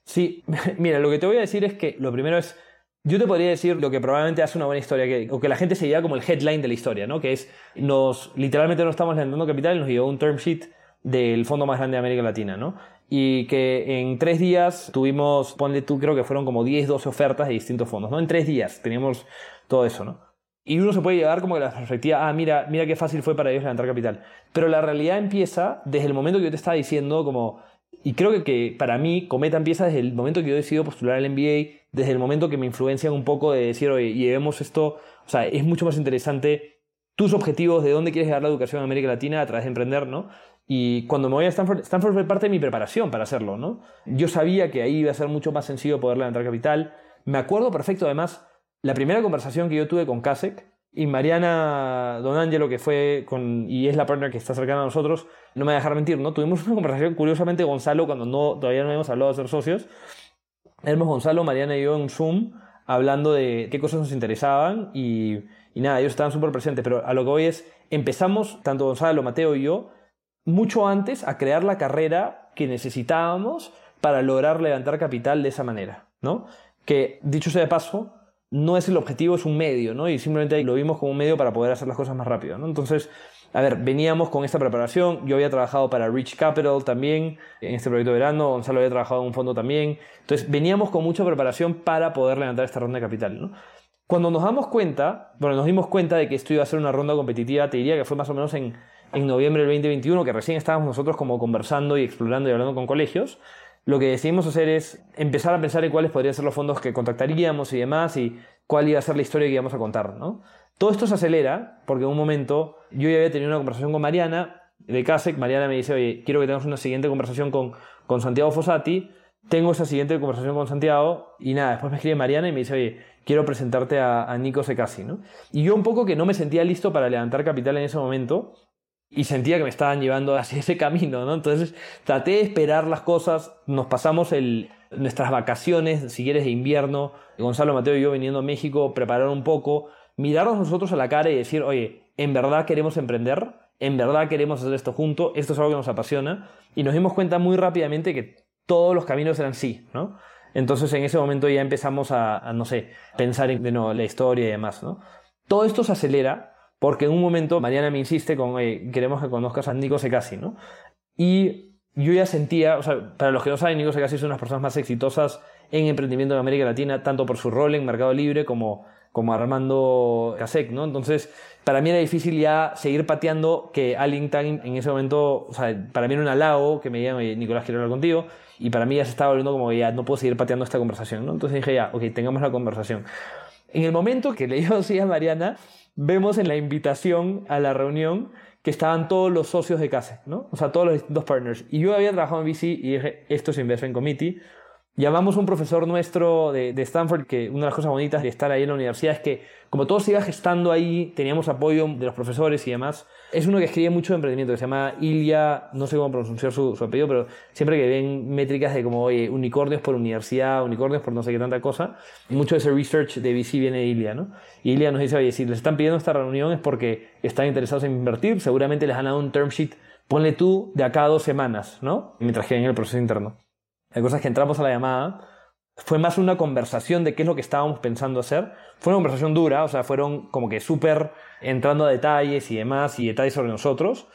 Sí, 0.04 0.44
mira, 0.78 1.00
lo 1.00 1.10
que 1.10 1.20
te 1.20 1.26
voy 1.26 1.38
a 1.38 1.42
decir 1.42 1.64
es 1.64 1.74
que 1.74 1.96
lo 2.00 2.12
primero 2.12 2.38
es, 2.38 2.58
yo 3.04 3.20
te 3.20 3.28
podría 3.28 3.50
decir 3.50 3.76
lo 3.78 3.92
que 3.92 4.00
probablemente 4.00 4.44
hace 4.44 4.58
una 4.58 4.66
buena 4.66 4.80
historia, 4.80 5.06
que, 5.06 5.28
o 5.32 5.40
que 5.40 5.50
la 5.50 5.56
gente 5.56 5.76
se 5.76 5.88
lleva 5.88 6.02
como 6.02 6.16
el 6.16 6.24
headline 6.28 6.62
de 6.62 6.68
la 6.68 6.74
historia, 6.74 7.08
¿no? 7.08 7.20
Que 7.20 7.34
es, 7.34 7.52
nos, 7.76 8.32
literalmente 8.36 8.84
no 8.84 8.90
estamos 8.90 9.16
levantando 9.16 9.46
capital 9.46 9.76
y 9.76 9.80
nos 9.80 9.88
llegó 9.88 10.08
un 10.08 10.18
term 10.18 10.38
sheet 10.38 10.70
del 11.04 11.46
fondo 11.46 11.68
más 11.68 11.78
grande 11.78 11.96
de 11.96 12.00
América 12.00 12.24
Latina, 12.24 12.58
¿no? 12.58 12.76
Y 13.08 13.46
que 13.46 14.00
en 14.00 14.18
tres 14.18 14.40
días 14.40 14.90
tuvimos, 14.92 15.54
ponle 15.54 15.84
tú, 15.84 16.00
creo 16.00 16.16
que 16.16 16.24
fueron 16.24 16.46
como 16.46 16.64
10, 16.64 16.88
12 16.88 17.10
ofertas 17.10 17.48
de 17.48 17.54
distintos 17.54 17.88
fondos, 17.88 18.10
¿no? 18.10 18.18
En 18.18 18.26
tres 18.26 18.48
días 18.48 18.82
teníamos 18.82 19.28
todo 19.68 19.86
eso, 19.86 20.04
¿no? 20.04 20.20
Y 20.68 20.80
uno 20.80 20.92
se 20.94 21.02
puede 21.02 21.18
llevar 21.18 21.42
como 21.42 21.54
que 21.54 21.62
la 21.62 21.72
perspectiva, 21.72 22.28
ah, 22.28 22.34
mira, 22.34 22.66
mira 22.72 22.88
qué 22.88 22.96
fácil 22.96 23.22
fue 23.22 23.36
para 23.36 23.52
ellos 23.52 23.62
levantar 23.62 23.86
capital. 23.86 24.24
Pero 24.52 24.68
la 24.68 24.82
realidad 24.82 25.20
empieza 25.20 25.84
desde 25.86 26.08
el 26.08 26.16
momento 26.16 26.40
que 26.40 26.46
yo 26.46 26.50
te 26.50 26.56
estaba 26.56 26.76
diciendo, 26.76 27.24
como, 27.24 27.62
y 28.04 28.14
creo 28.14 28.32
que, 28.32 28.43
que 28.43 28.76
para 28.78 28.98
mí, 28.98 29.28
Cometa 29.28 29.58
empieza 29.58 29.86
desde 29.86 30.00
el 30.00 30.14
momento 30.14 30.41
que 30.41 30.50
yo 30.50 30.56
decido 30.56 30.84
postular 30.84 31.18
al 31.18 31.30
MBA, 31.30 31.86
desde 31.91 32.12
el 32.12 32.20
momento 32.20 32.50
que 32.50 32.58
me 32.58 32.66
influencian 32.66 33.14
un 33.14 33.24
poco 33.24 33.52
de 33.52 33.68
decir, 33.68 33.89
oye, 33.89 34.14
llevemos 34.14 34.62
esto, 34.62 34.98
o 35.26 35.30
sea, 35.30 35.46
es 35.46 35.64
mucho 35.64 35.86
más 35.86 35.98
interesante 35.98 36.82
tus 37.16 37.34
objetivos, 37.34 37.84
de 37.84 37.91
dónde 37.91 38.12
quieres 38.12 38.28
llegar 38.28 38.41
la 38.41 38.50
educación 38.50 38.80
en 38.80 38.86
América 38.86 39.08
Latina 39.08 39.41
a 39.41 39.46
través 39.46 39.64
de 39.64 39.70
emprender, 39.70 40.06
¿no? 40.06 40.30
Y 40.68 41.06
cuando 41.08 41.30
me 41.30 41.36
voy 41.36 41.46
a 41.46 41.50
Stanford, 41.50 41.80
Stanford 41.80 42.14
fue 42.14 42.24
parte 42.26 42.48
de 42.48 42.50
mi 42.50 42.60
preparación 42.60 43.12
para 43.12 43.24
hacerlo, 43.24 43.58
¿no? 43.58 43.82
Yo 44.06 44.28
sabía 44.28 44.72
que 44.72 44.82
ahí 44.82 44.98
iba 44.98 45.12
a 45.12 45.14
ser 45.14 45.28
mucho 45.28 45.52
más 45.52 45.66
sencillo 45.66 46.00
poder 46.00 46.18
levantar 46.18 46.43
capital. 46.43 46.93
Me 47.24 47.38
acuerdo 47.38 47.72
perfecto, 47.72 48.06
además, 48.06 48.46
la 48.82 48.93
primera 48.93 49.22
conversación 49.22 49.70
que 49.70 49.76
yo 49.76 49.88
tuve 49.88 50.06
con 50.06 50.22
Kasek 50.22 50.66
y 50.96 51.08
Mariana 51.08 52.20
Donangelo, 52.24 52.70
que 52.70 52.80
fue 52.80 53.26
con, 53.28 53.70
y 53.70 53.89
es 53.89 53.98
la 53.98 54.06
partner 54.06 54.32
que 54.32 54.38
está 54.38 54.54
cercana 54.56 54.82
a 54.82 54.86
nosotros, 54.86 55.28
no 55.54 55.66
me 55.66 55.74
va 55.74 55.78
a 55.78 55.82
dejar 55.82 55.93
mentir, 55.93 56.18
¿no? 56.18 56.34
Tuvimos 56.34 56.66
una 56.66 56.76
conversación, 56.76 57.16
curiosamente, 57.16 57.66
Gonzalo, 57.66 58.06
cuando 58.06 58.26
no, 58.26 58.58
todavía 58.60 58.82
no 58.82 58.88
habíamos 58.88 59.10
hablado 59.10 59.32
de 59.32 59.36
ser 59.36 59.50
socios, 59.50 59.88
éramos 60.84 61.08
Gonzalo, 61.10 61.43
Mariana 61.43 61.76
y 61.76 61.84
yo 61.84 61.98
en 61.98 62.10
Zoom, 62.10 62.54
hablando 62.86 63.34
de 63.34 63.68
qué 63.70 63.80
cosas 63.80 64.00
nos 64.00 64.14
interesaban 64.14 64.91
y, 64.93 65.39
y 65.74 65.82
nada, 65.82 66.00
ellos 66.00 66.12
estaban 66.12 66.32
súper 66.32 66.52
presentes, 66.52 66.82
pero 66.82 67.06
a 67.06 67.14
lo 67.14 67.26
que 67.26 67.30
hoy 67.30 67.43
es, 67.43 67.70
empezamos, 67.89 68.62
tanto 68.64 68.86
Gonzalo, 68.86 69.22
Mateo 69.22 69.56
y 69.56 69.64
yo, 69.64 69.89
mucho 70.46 70.88
antes 70.88 71.28
a 71.28 71.38
crear 71.38 71.66
la 71.66 71.78
carrera 71.78 72.52
que 72.56 72.68
necesitábamos 72.68 73.74
para 74.00 74.22
lograr 74.22 74.62
levantar 74.62 74.98
capital 74.98 75.43
de 75.43 75.50
esa 75.50 75.64
manera, 75.66 76.08
¿no? 76.22 76.46
Que, 76.86 77.20
dicho 77.24 77.50
sea 77.50 77.62
de 77.62 77.68
paso, 77.68 78.14
no 78.56 78.78
es 78.78 78.88
el 78.88 78.95
objetivo, 78.95 79.36
es 79.36 79.45
un 79.45 79.58
medio, 79.58 79.93
¿no? 79.93 80.08
Y 80.08 80.18
simplemente 80.18 80.64
lo 80.64 80.76
vimos 80.76 80.97
como 80.97 81.12
un 81.12 81.18
medio 81.18 81.36
para 81.36 81.51
poder 81.51 81.74
hacer 81.74 81.89
las 81.89 81.97
cosas 81.97 82.16
más 82.16 82.26
rápido, 82.26 82.58
¿no? 82.58 82.66
Entonces, 82.66 83.10
a 83.51 83.60
ver, 83.60 83.76
veníamos 83.76 84.30
con 84.30 84.45
esta 84.45 84.58
preparación, 84.58 85.28
yo 85.28 85.36
había 85.36 85.49
trabajado 85.49 85.89
para 85.89 86.08
Rich 86.08 86.38
Capital 86.38 86.84
también, 86.86 87.38
en 87.60 87.76
este 87.76 87.89
proyecto 87.89 88.12
de 88.12 88.20
verano, 88.20 88.51
Gonzalo 88.51 88.80
había 88.80 88.89
trabajado 88.89 89.22
en 89.22 89.28
un 89.28 89.34
fondo 89.34 89.53
también, 89.53 89.99
entonces 90.22 90.49
veníamos 90.49 90.89
con 90.89 91.03
mucha 91.03 91.26
preparación 91.26 91.74
para 91.74 92.14
poder 92.14 92.38
levantar 92.38 92.64
esta 92.64 92.80
ronda 92.80 92.99
de 92.99 93.06
capital, 93.06 93.41
¿no? 93.41 93.51
Cuando 94.08 94.32
nos 94.32 94.43
damos 94.43 94.68
cuenta, 94.68 95.34
bueno, 95.39 95.58
nos 95.58 95.66
dimos 95.66 95.88
cuenta 95.88 96.16
de 96.16 96.30
que 96.30 96.36
esto 96.36 96.53
iba 96.53 96.64
a 96.64 96.66
ser 96.66 96.80
una 96.80 96.93
ronda 96.93 97.14
competitiva, 97.14 97.70
te 97.70 97.78
diría 97.78 97.97
que 97.97 98.06
fue 98.06 98.16
más 98.16 98.30
o 98.30 98.34
menos 98.34 98.53
en 98.53 98.76
en 99.16 99.28
noviembre 99.28 99.64
del 99.64 99.72
2021, 99.72 100.26
que 100.26 100.34
recién 100.34 100.58
estábamos 100.58 100.88
nosotros 100.88 101.16
como 101.16 101.39
conversando 101.39 101.97
y 101.97 102.03
explorando 102.03 102.49
y 102.49 102.51
hablando 102.51 102.76
con 102.76 102.86
colegios, 102.86 103.39
lo 103.86 104.00
que 104.00 104.08
decidimos 104.08 104.48
hacer 104.48 104.68
es 104.68 105.04
empezar 105.16 105.54
a 105.54 105.62
pensar 105.62 105.86
en 105.86 105.92
cuáles 105.92 106.12
podrían 106.12 106.34
ser 106.34 106.44
los 106.44 106.54
fondos 106.54 106.82
que 106.82 106.92
contactaríamos 106.92 107.72
y 107.72 107.80
demás 107.80 108.18
y 108.18 108.40
cuál 108.68 108.90
iba 108.90 109.00
a 109.00 109.02
ser 109.02 109.16
la 109.16 109.22
historia 109.22 109.48
que 109.48 109.54
íbamos 109.54 109.74
a 109.76 109.78
contar, 109.78 110.16
¿no? 110.16 110.42
Todo 110.78 110.92
esto 110.92 111.08
se 111.08 111.14
acelera 111.14 111.82
porque 111.86 112.04
en 112.04 112.10
un 112.10 112.18
momento 112.18 112.78
yo 112.92 113.10
ya 113.10 113.18
había 113.18 113.32
tenido 113.32 113.50
una 113.50 113.58
conversación 113.58 113.92
con 113.92 114.02
Mariana 114.02 114.64
de 114.80 115.04
CASEC, 115.04 115.38
Mariana 115.38 115.68
me 115.68 115.76
dice, 115.76 115.94
oye, 115.94 116.24
quiero 116.26 116.40
que 116.40 116.48
tengamos 116.48 116.66
una 116.66 116.78
siguiente 116.78 117.08
conversación 117.08 117.52
con, 117.52 117.74
con 118.08 118.22
Santiago 118.22 118.52
Fossati, 118.52 119.12
tengo 119.50 119.72
esa 119.72 119.86
siguiente 119.86 120.20
conversación 120.20 120.56
con 120.56 120.68
Santiago 120.68 121.36
y 121.40 121.54
nada, 121.54 121.72
después 121.72 121.92
me 121.92 121.98
escribe 121.98 122.16
Mariana 122.16 122.50
y 122.50 122.52
me 122.52 122.60
dice, 122.60 122.74
oye, 122.74 123.00
quiero 123.24 123.46
presentarte 123.46 124.00
a, 124.00 124.26
a 124.26 124.38
Nico 124.38 124.64
Secasi, 124.64 125.04
¿no? 125.04 125.20
Y 125.52 125.64
yo 125.64 125.76
un 125.76 125.84
poco 125.84 126.06
que 126.06 126.16
no 126.16 126.26
me 126.26 126.34
sentía 126.34 126.64
listo 126.64 126.92
para 126.92 127.10
levantar 127.10 127.44
capital 127.44 127.78
en 127.78 127.84
ese 127.84 127.98
momento, 127.98 128.54
y 129.16 129.24
sentía 129.24 129.57
que 129.57 129.63
me 129.63 129.70
estaban 129.70 130.01
llevando 130.01 130.36
hacia 130.36 130.59
ese 130.59 130.78
camino, 130.78 131.26
¿no? 131.26 131.34
Entonces 131.34 131.74
traté 132.03 132.32
de 132.32 132.41
esperar 132.41 132.86
las 132.86 133.01
cosas, 133.01 133.55
nos 133.66 133.88
pasamos 133.88 134.32
el, 134.32 134.70
nuestras 134.91 135.32
vacaciones, 135.32 136.11
si 136.11 136.24
quieres, 136.24 136.43
de 136.43 136.51
invierno, 136.51 137.13
Gonzalo, 137.38 137.74
Mateo 137.74 137.95
y 137.95 138.01
yo 138.01 138.11
viniendo 138.11 138.39
a 138.39 138.43
México, 138.43 138.93
preparar 138.93 139.30
un 139.30 139.43
poco, 139.43 139.88
mirarnos 140.18 140.57
nosotros 140.57 140.91
a 140.91 140.95
la 140.95 141.09
cara 141.09 141.30
y 141.30 141.36
decir, 141.36 141.63
oye, 141.63 142.03
¿en 142.18 142.34
verdad 142.34 142.66
queremos 142.66 142.97
emprender? 142.97 143.53
¿En 143.80 143.97
verdad 143.97 144.30
queremos 144.30 144.61
hacer 144.61 144.74
esto 144.74 144.93
junto? 144.93 145.34
Esto 145.36 145.53
es 145.53 145.59
algo 145.59 145.72
que 145.72 145.78
nos 145.78 145.88
apasiona. 145.88 146.49
Y 146.76 146.84
nos 146.84 146.93
dimos 146.93 147.13
cuenta 147.13 147.39
muy 147.39 147.57
rápidamente 147.57 148.13
que 148.13 148.38
todos 148.66 148.95
los 148.95 149.05
caminos 149.05 149.39
eran 149.39 149.53
sí, 149.53 149.88
¿no? 149.93 150.18
Entonces 150.53 150.91
en 150.93 151.03
ese 151.03 151.18
momento 151.18 151.49
ya 151.49 151.59
empezamos 151.59 152.11
a, 152.11 152.51
no 152.53 152.63
sé, 152.63 152.91
pensar 153.18 153.51
en 153.51 153.97
la 153.97 154.03
historia 154.03 154.47
y 154.47 154.51
demás, 154.51 154.82
¿no? 154.84 155.01
Todo 155.47 155.66
esto 155.66 155.84
se 155.84 155.91
acelera 155.91 156.55
porque 156.86 157.06
en 157.06 157.12
un 157.12 157.20
momento 157.20 157.60
Mariana 157.60 157.90
me 157.90 157.98
insiste 157.98 158.38
con, 158.38 158.58
queremos 158.92 159.20
que 159.20 159.28
conozcas 159.28 159.68
a 159.68 159.74
Nico 159.74 159.98
Secasi, 159.98 160.38
¿no? 160.38 160.56
Y 161.18 161.80
yo 161.96 162.14
ya 162.14 162.28
sentía, 162.28 162.78
o 162.78 162.84
sea, 162.84 163.18
para 163.18 163.32
los 163.32 163.42
que 163.42 163.50
no 163.50 163.58
saben, 163.58 163.80
Nico 163.80 163.92
Secasi 163.92 164.18
es 164.18 164.22
una 164.22 164.28
de 164.28 164.34
las 164.34 164.40
personas 164.40 164.62
más 164.62 164.78
exitosas 164.78 165.42
en 165.72 165.88
emprendimiento 165.88 166.36
en 166.36 166.42
América 166.42 166.64
Latina, 166.64 167.02
tanto 167.02 167.26
por 167.26 167.38
su 167.38 167.50
rol 167.50 167.74
en 167.74 167.88
Mercado 167.88 168.14
Libre 168.14 168.46
como, 168.46 168.86
como 169.12 169.34
Armando 169.34 170.36
Kasek, 170.38 170.70
¿no? 170.70 170.84
Entonces, 170.84 171.34
para 171.64 171.82
mí 171.82 171.90
era 171.90 171.98
difícil 171.98 172.40
ya 172.40 172.74
seguir 172.76 173.08
pateando 173.08 173.72
que 173.74 173.98
alguien 173.98 174.30
tan 174.30 174.46
en 174.46 174.78
ese 174.78 174.92
momento, 174.92 175.48
o 175.48 175.54
sea, 175.54 175.76
para 175.92 176.08
mí 176.08 176.14
era 176.14 176.22
un 176.22 176.30
halago 176.30 176.82
que 176.82 176.92
me 176.92 177.00
digan, 177.00 177.16
oye, 177.16 177.36
Nicolás, 177.36 177.66
quiero 177.66 177.80
hablar 177.80 177.90
contigo, 177.90 178.28
y 178.60 178.70
para 178.70 178.86
mí 178.86 178.98
ya 178.98 179.06
se 179.06 179.10
estaba 179.10 179.30
volviendo 179.30 179.54
como 179.54 179.74
ya 179.74 179.90
no 179.92 180.06
puedo 180.06 180.18
seguir 180.18 180.38
pateando 180.38 180.66
esta 180.66 180.78
conversación, 180.78 181.26
¿no? 181.26 181.32
Entonces 181.32 181.56
dije, 181.56 181.74
ya, 181.74 181.90
ok, 181.94 182.04
tengamos 182.14 182.44
la 182.44 182.52
conversación. 182.52 183.06
En 183.74 183.86
el 183.86 183.92
momento 183.92 184.36
que 184.36 184.48
le 184.48 184.56
digo 184.62 184.76
así 184.76 185.00
a 185.00 185.08
Mariana, 185.08 185.58
vemos 185.96 186.38
en 186.38 186.48
la 186.48 186.56
invitación 186.56 187.46
a 187.50 187.60
la 187.60 187.74
reunión 187.74 188.32
que 188.62 188.72
estaban 188.72 189.08
todos 189.08 189.32
los 189.32 189.48
socios 189.48 189.80
de 189.80 189.89
CASE, 189.89 190.20
¿no? 190.26 190.48
O 190.52 190.56
sea, 190.56 190.72
todos 190.72 190.88
los 190.88 190.96
distintos 190.96 191.24
partners. 191.24 191.66
Y 191.70 191.80
yo 191.80 191.93
había 191.96 192.12
trabajado 192.12 192.41
en 192.41 192.52
VC 192.52 192.64
y 192.64 192.93
dije, 192.93 193.26
esto 193.30 193.52
es 193.52 193.58
Investment 193.58 193.93
Committee. 193.93 194.41
Llamamos 194.98 195.36
a 195.36 195.39
un 195.41 195.46
profesor 195.46 195.86
nuestro 195.88 196.54
de, 196.54 196.72
de, 196.72 196.82
Stanford, 196.84 197.26
que 197.26 197.50
una 197.50 197.60
de 197.60 197.66
las 197.66 197.74
cosas 197.74 197.91
bonitas 197.91 198.24
de 198.24 198.30
estar 198.30 198.50
ahí 198.52 198.64
en 198.64 198.70
la 198.70 198.76
universidad 198.76 199.14
es 199.16 199.20
que 199.20 199.43
como 199.70 199.88
todo 199.88 200.00
se 200.00 200.12
iba 200.12 200.22
gestando 200.22 200.72
ahí, 200.72 201.12
teníamos 201.18 201.50
apoyo 201.50 201.86
de 201.86 202.06
los 202.06 202.16
profesores 202.16 202.66
y 202.66 202.72
demás. 202.72 203.06
Es 203.34 203.46
uno 203.46 203.58
que 203.58 203.66
escribe 203.66 203.89
mucho 203.89 204.14
de 204.14 204.16
emprendimiento, 204.16 204.54
que 204.54 204.58
se 204.58 204.64
llama 204.64 204.93
Ilya, 205.02 205.70
no 205.74 205.86
sé 205.86 205.98
cómo 205.98 206.10
pronunciar 206.12 206.54
su, 206.54 206.78
su 206.78 206.84
apellido, 206.86 207.10
pero 207.10 207.28
siempre 207.52 207.78
que 207.78 207.89
ven 207.89 208.30
métricas 208.30 208.74
de 208.74 208.84
como, 208.84 209.04
oye, 209.04 209.30
unicornios 209.30 209.82
por 209.82 209.96
universidad, 209.96 210.64
unicornios 210.64 211.02
por 211.02 211.14
no 211.14 211.24
sé 211.24 211.34
qué 211.34 211.39
tanta 211.39 211.60
cosa, 211.60 211.98
mucho 212.30 212.56
de 212.56 212.60
ese 212.60 212.72
research 212.72 213.16
de 213.16 213.34
VC 213.34 213.60
viene 213.60 213.80
de 213.80 213.86
Ilya, 213.88 214.14
¿no? 214.14 214.30
Ilya 214.64 214.93
nos 214.93 215.02
dice, 215.02 215.18
oye, 215.18 215.34
si 215.34 215.43
les 215.43 215.58
están 215.58 215.76
pidiendo 215.76 215.98
esta 215.98 216.14
reunión 216.14 216.54
es 216.54 216.60
porque 216.60 217.10
están 217.22 217.48
interesados 217.48 217.84
en 217.84 217.91
invertir, 217.91 218.39
seguramente 218.39 218.88
les 218.88 218.96
han 218.96 219.04
dado 219.04 219.20
un 219.20 219.34
term 219.34 219.50
sheet 219.50 219.76
ponle 220.08 220.32
tú 220.32 220.72
de 220.76 220.84
acá 220.84 221.04
a 221.04 221.08
dos 221.08 221.24
semanas, 221.24 221.80
¿no? 221.82 222.16
Mientras 222.20 222.48
que 222.48 222.56
en 222.56 222.64
el 222.64 222.76
proceso 222.76 222.98
interno. 222.98 223.45
Hay 223.96 224.02
cosas 224.02 224.22
que 224.22 224.28
entramos 224.28 224.60
a 224.60 224.64
la 224.64 224.70
llamada, 224.70 225.22
fue 225.78 225.98
más 225.98 226.18
una 226.18 226.38
conversación 226.38 227.04
de 227.04 227.16
qué 227.16 227.24
es 227.24 227.28
lo 227.28 227.36
que 227.36 227.41
estábamos 227.41 227.80
pensando 227.80 228.20
hacer. 228.20 228.52
Fue 228.78 228.91
una 228.91 228.98
conversación 228.98 229.34
dura, 229.34 229.64
o 229.64 229.68
sea, 229.68 229.84
fueron 229.84 230.30
como 230.30 230.50
que 230.50 230.60
súper 230.60 231.12
entrando 231.41 231.86
a 231.86 231.89
detalles 231.89 232.52
y 232.52 232.58
demás, 232.58 233.00
y 233.00 233.08
detalles 233.08 233.34
sobre 233.34 233.50
nosotros. 233.50 234.08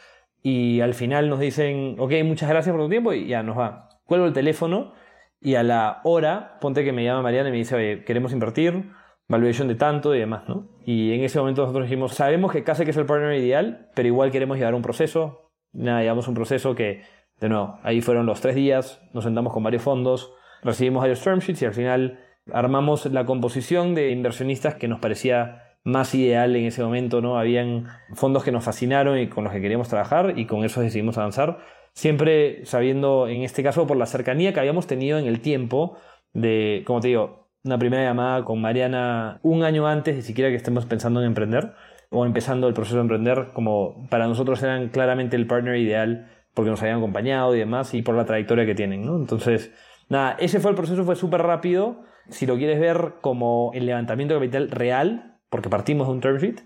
Y 0.43 0.81
al 0.81 0.95
final 0.95 1.29
nos 1.29 1.41
dicen, 1.41 1.97
ok, 1.99 2.13
muchas 2.25 2.49
gracias 2.49 2.75
por 2.75 2.85
tu 2.85 2.91
tiempo, 2.91 3.13
y 3.13 3.27
ya 3.27 3.43
nos 3.43 3.59
va. 3.59 3.89
Cuelgo 4.05 4.27
el 4.27 4.33
teléfono 4.33 4.93
y 5.41 5.55
a 5.55 5.63
la 5.63 6.01
hora, 6.05 6.59
ponte 6.61 6.85
que 6.85 6.93
me 6.93 7.05
llama 7.05 7.23
Mariana 7.23 7.49
y 7.49 7.53
me 7.53 7.59
dice, 7.59 7.75
oye, 7.75 8.05
queremos 8.05 8.33
invertir, 8.33 8.91
valuation 9.29 9.69
de 9.69 9.75
tanto 9.75 10.15
y 10.15 10.19
demás, 10.19 10.47
¿no? 10.47 10.69
Y 10.85 11.15
en 11.15 11.25
ese 11.25 11.39
momento 11.39 11.63
nosotros 11.63 11.85
dijimos, 11.85 12.15
sabemos 12.15 12.53
que 12.53 12.65
casi 12.65 12.85
que 12.85 12.91
es 12.91 12.97
el 12.97 13.07
partner 13.07 13.35
ideal, 13.35 13.91
pero 13.95 14.09
igual 14.09 14.31
queremos 14.31 14.59
llevar 14.59 14.75
un 14.75 14.83
proceso. 14.83 15.51
Nada, 15.73 16.03
llevamos 16.03 16.27
un 16.29 16.35
proceso 16.35 16.75
que, 16.75 17.03
de 17.41 17.49
nuevo, 17.49 17.79
ahí 17.83 18.01
fueron 18.01 18.27
los 18.27 18.41
tres 18.41 18.55
días, 18.55 19.01
nos 19.13 19.25
sentamos 19.25 19.53
con 19.53 19.63
varios 19.63 19.83
fondos, 19.83 20.33
recibimos 20.63 21.01
varios 21.01 21.23
term 21.23 21.39
sheets 21.41 21.63
y 21.63 21.67
al 21.67 21.75
final 21.75 22.21
armamos 22.53 23.07
la 23.07 23.25
composición 23.25 23.95
de 23.95 24.11
inversionistas 24.11 24.75
que 24.75 24.89
nos 24.89 25.01
parecía 25.01 25.71
más 25.83 26.15
ideal 26.15 26.55
en 26.57 26.67
ese 26.67 26.83
momento, 26.83 27.21
¿no? 27.23 27.39
Habían 27.39 27.87
fondos 28.15 28.45
que 28.45 28.53
nos 28.53 28.65
fascinaron 28.65 29.19
y 29.19 29.29
con 29.29 29.45
los 29.45 29.53
que 29.53 29.61
queríamos 29.61 29.89
trabajar 29.89 30.39
y 30.39 30.47
con 30.47 30.65
eso 30.65 30.81
decidimos 30.81 31.17
avanzar, 31.17 31.59
siempre 31.95 32.65
sabiendo, 32.67 33.29
en 33.29 33.43
este 33.43 33.63
caso, 33.63 33.87
por 33.87 33.97
la 33.97 34.07
cercanía 34.07 34.53
que 34.53 34.61
habíamos 34.61 34.87
tenido 34.87 35.19
en 35.19 35.27
el 35.27 35.41
tiempo 35.41 35.97
de, 36.35 36.83
como 36.87 37.01
te 37.01 37.09
digo, 37.09 37.49
una 37.65 37.79
primera 37.79 38.03
llamada 38.03 38.45
con 38.45 38.61
Mariana 38.61 39.39
un 39.43 39.63
año 39.65 39.87
antes 39.87 40.17
de 40.17 40.23
siquiera 40.23 40.51
que 40.51 40.57
estemos 40.57 40.87
pensando 40.87 41.21
en 41.21 41.27
emprender 41.27 41.73
o 42.11 42.27
empezando 42.27 42.69
el 42.69 42.75
proceso 42.75 42.97
de 42.97 43.03
emprender, 43.03 43.49
como 43.53 44.07
para 44.09 44.27
nosotros 44.27 44.63
eran 44.63 44.89
claramente 44.89 45.37
el 45.37 45.47
partner 45.47 45.77
ideal 45.77 46.29
porque 46.55 46.71
nos 46.71 46.81
habían 46.83 46.99
acompañado 46.99 47.55
y 47.55 47.59
demás 47.59 47.95
y 47.95 48.03
por 48.03 48.15
la 48.15 48.25
trayectoria 48.25 48.67
que 48.67 48.75
tienen, 48.75 49.05
¿no? 49.05 49.17
Entonces, 49.17 49.73
nada, 50.09 50.37
ese 50.39 50.61
fue 50.61 50.71
el 50.71 50.77
proceso, 50.77 51.05
fue 51.05 51.17
súper 51.17 51.43
rápido. 51.43 52.03
Si 52.29 52.47
lo 52.47 52.57
quieres 52.57 52.81
ver 52.81 53.15
como 53.21 53.71
el 53.75 53.87
levantamiento 53.87 54.35
de 54.35 54.41
capital 54.41 54.71
real, 54.71 55.39
porque 55.49 55.69
partimos 55.69 56.07
de 56.07 56.13
un 56.13 56.21
term 56.21 56.39
sheet, 56.39 56.63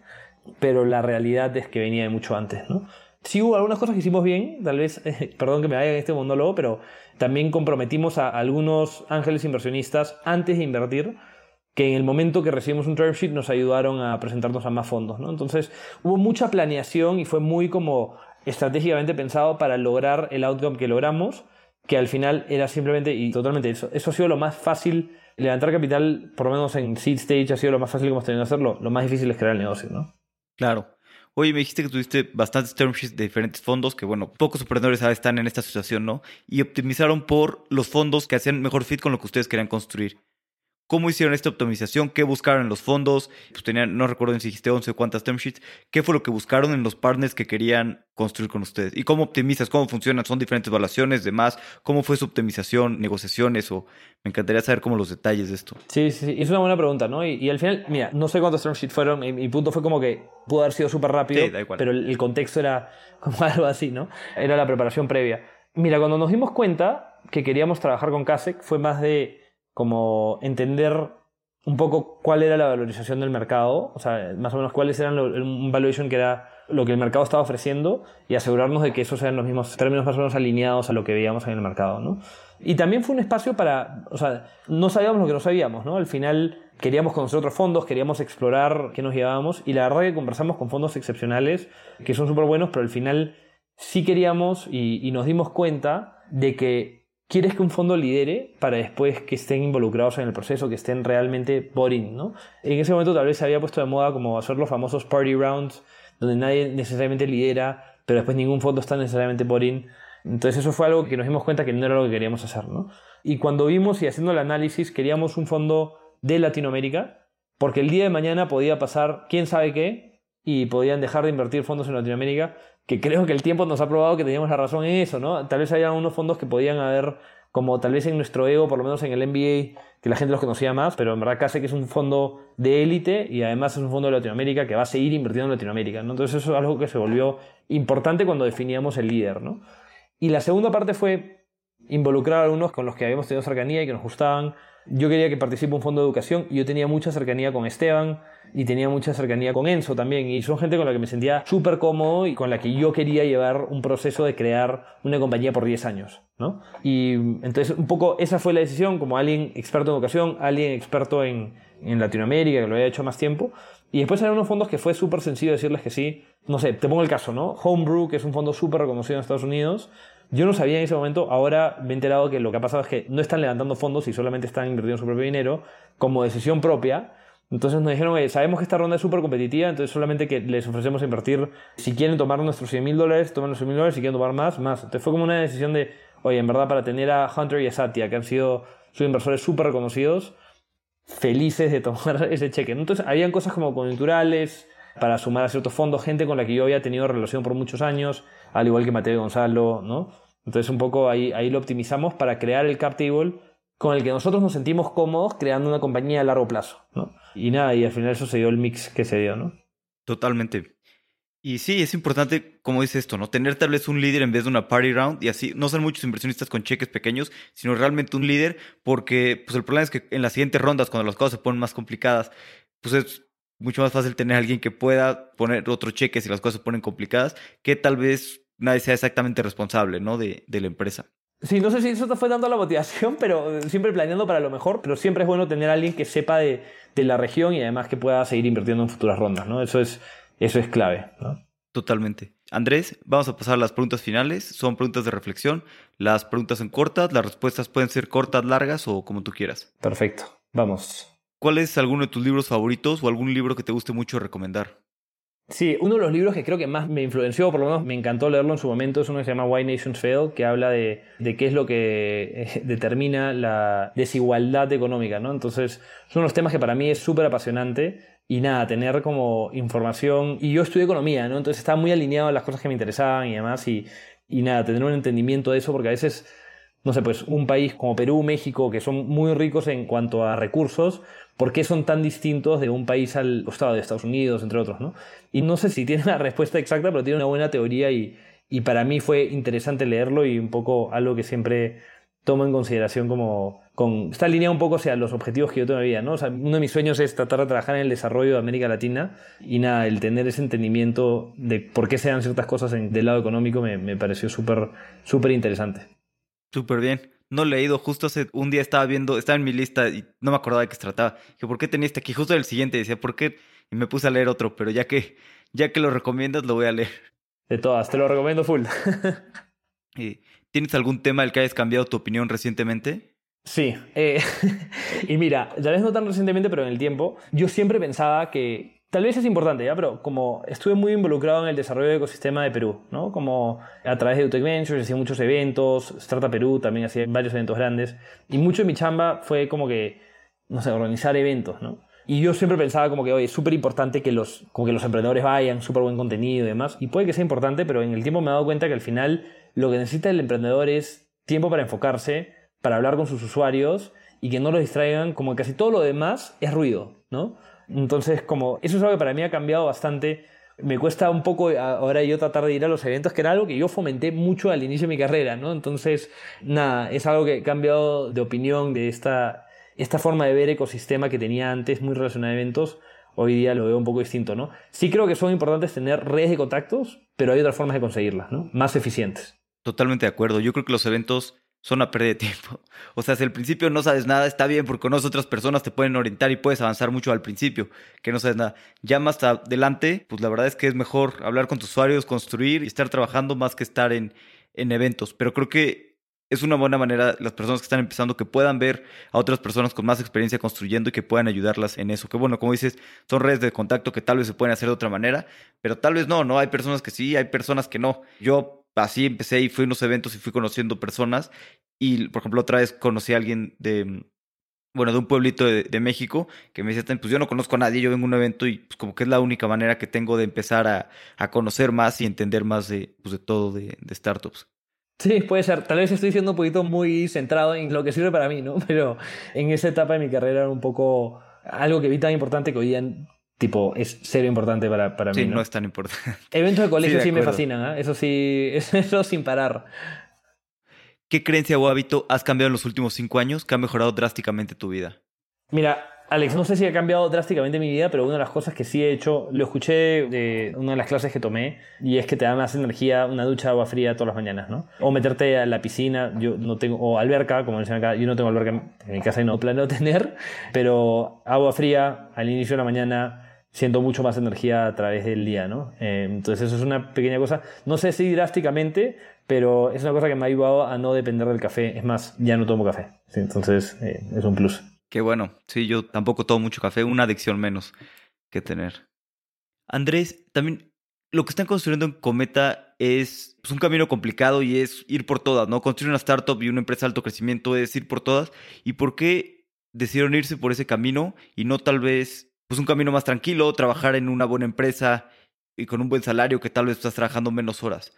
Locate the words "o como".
248.87-249.25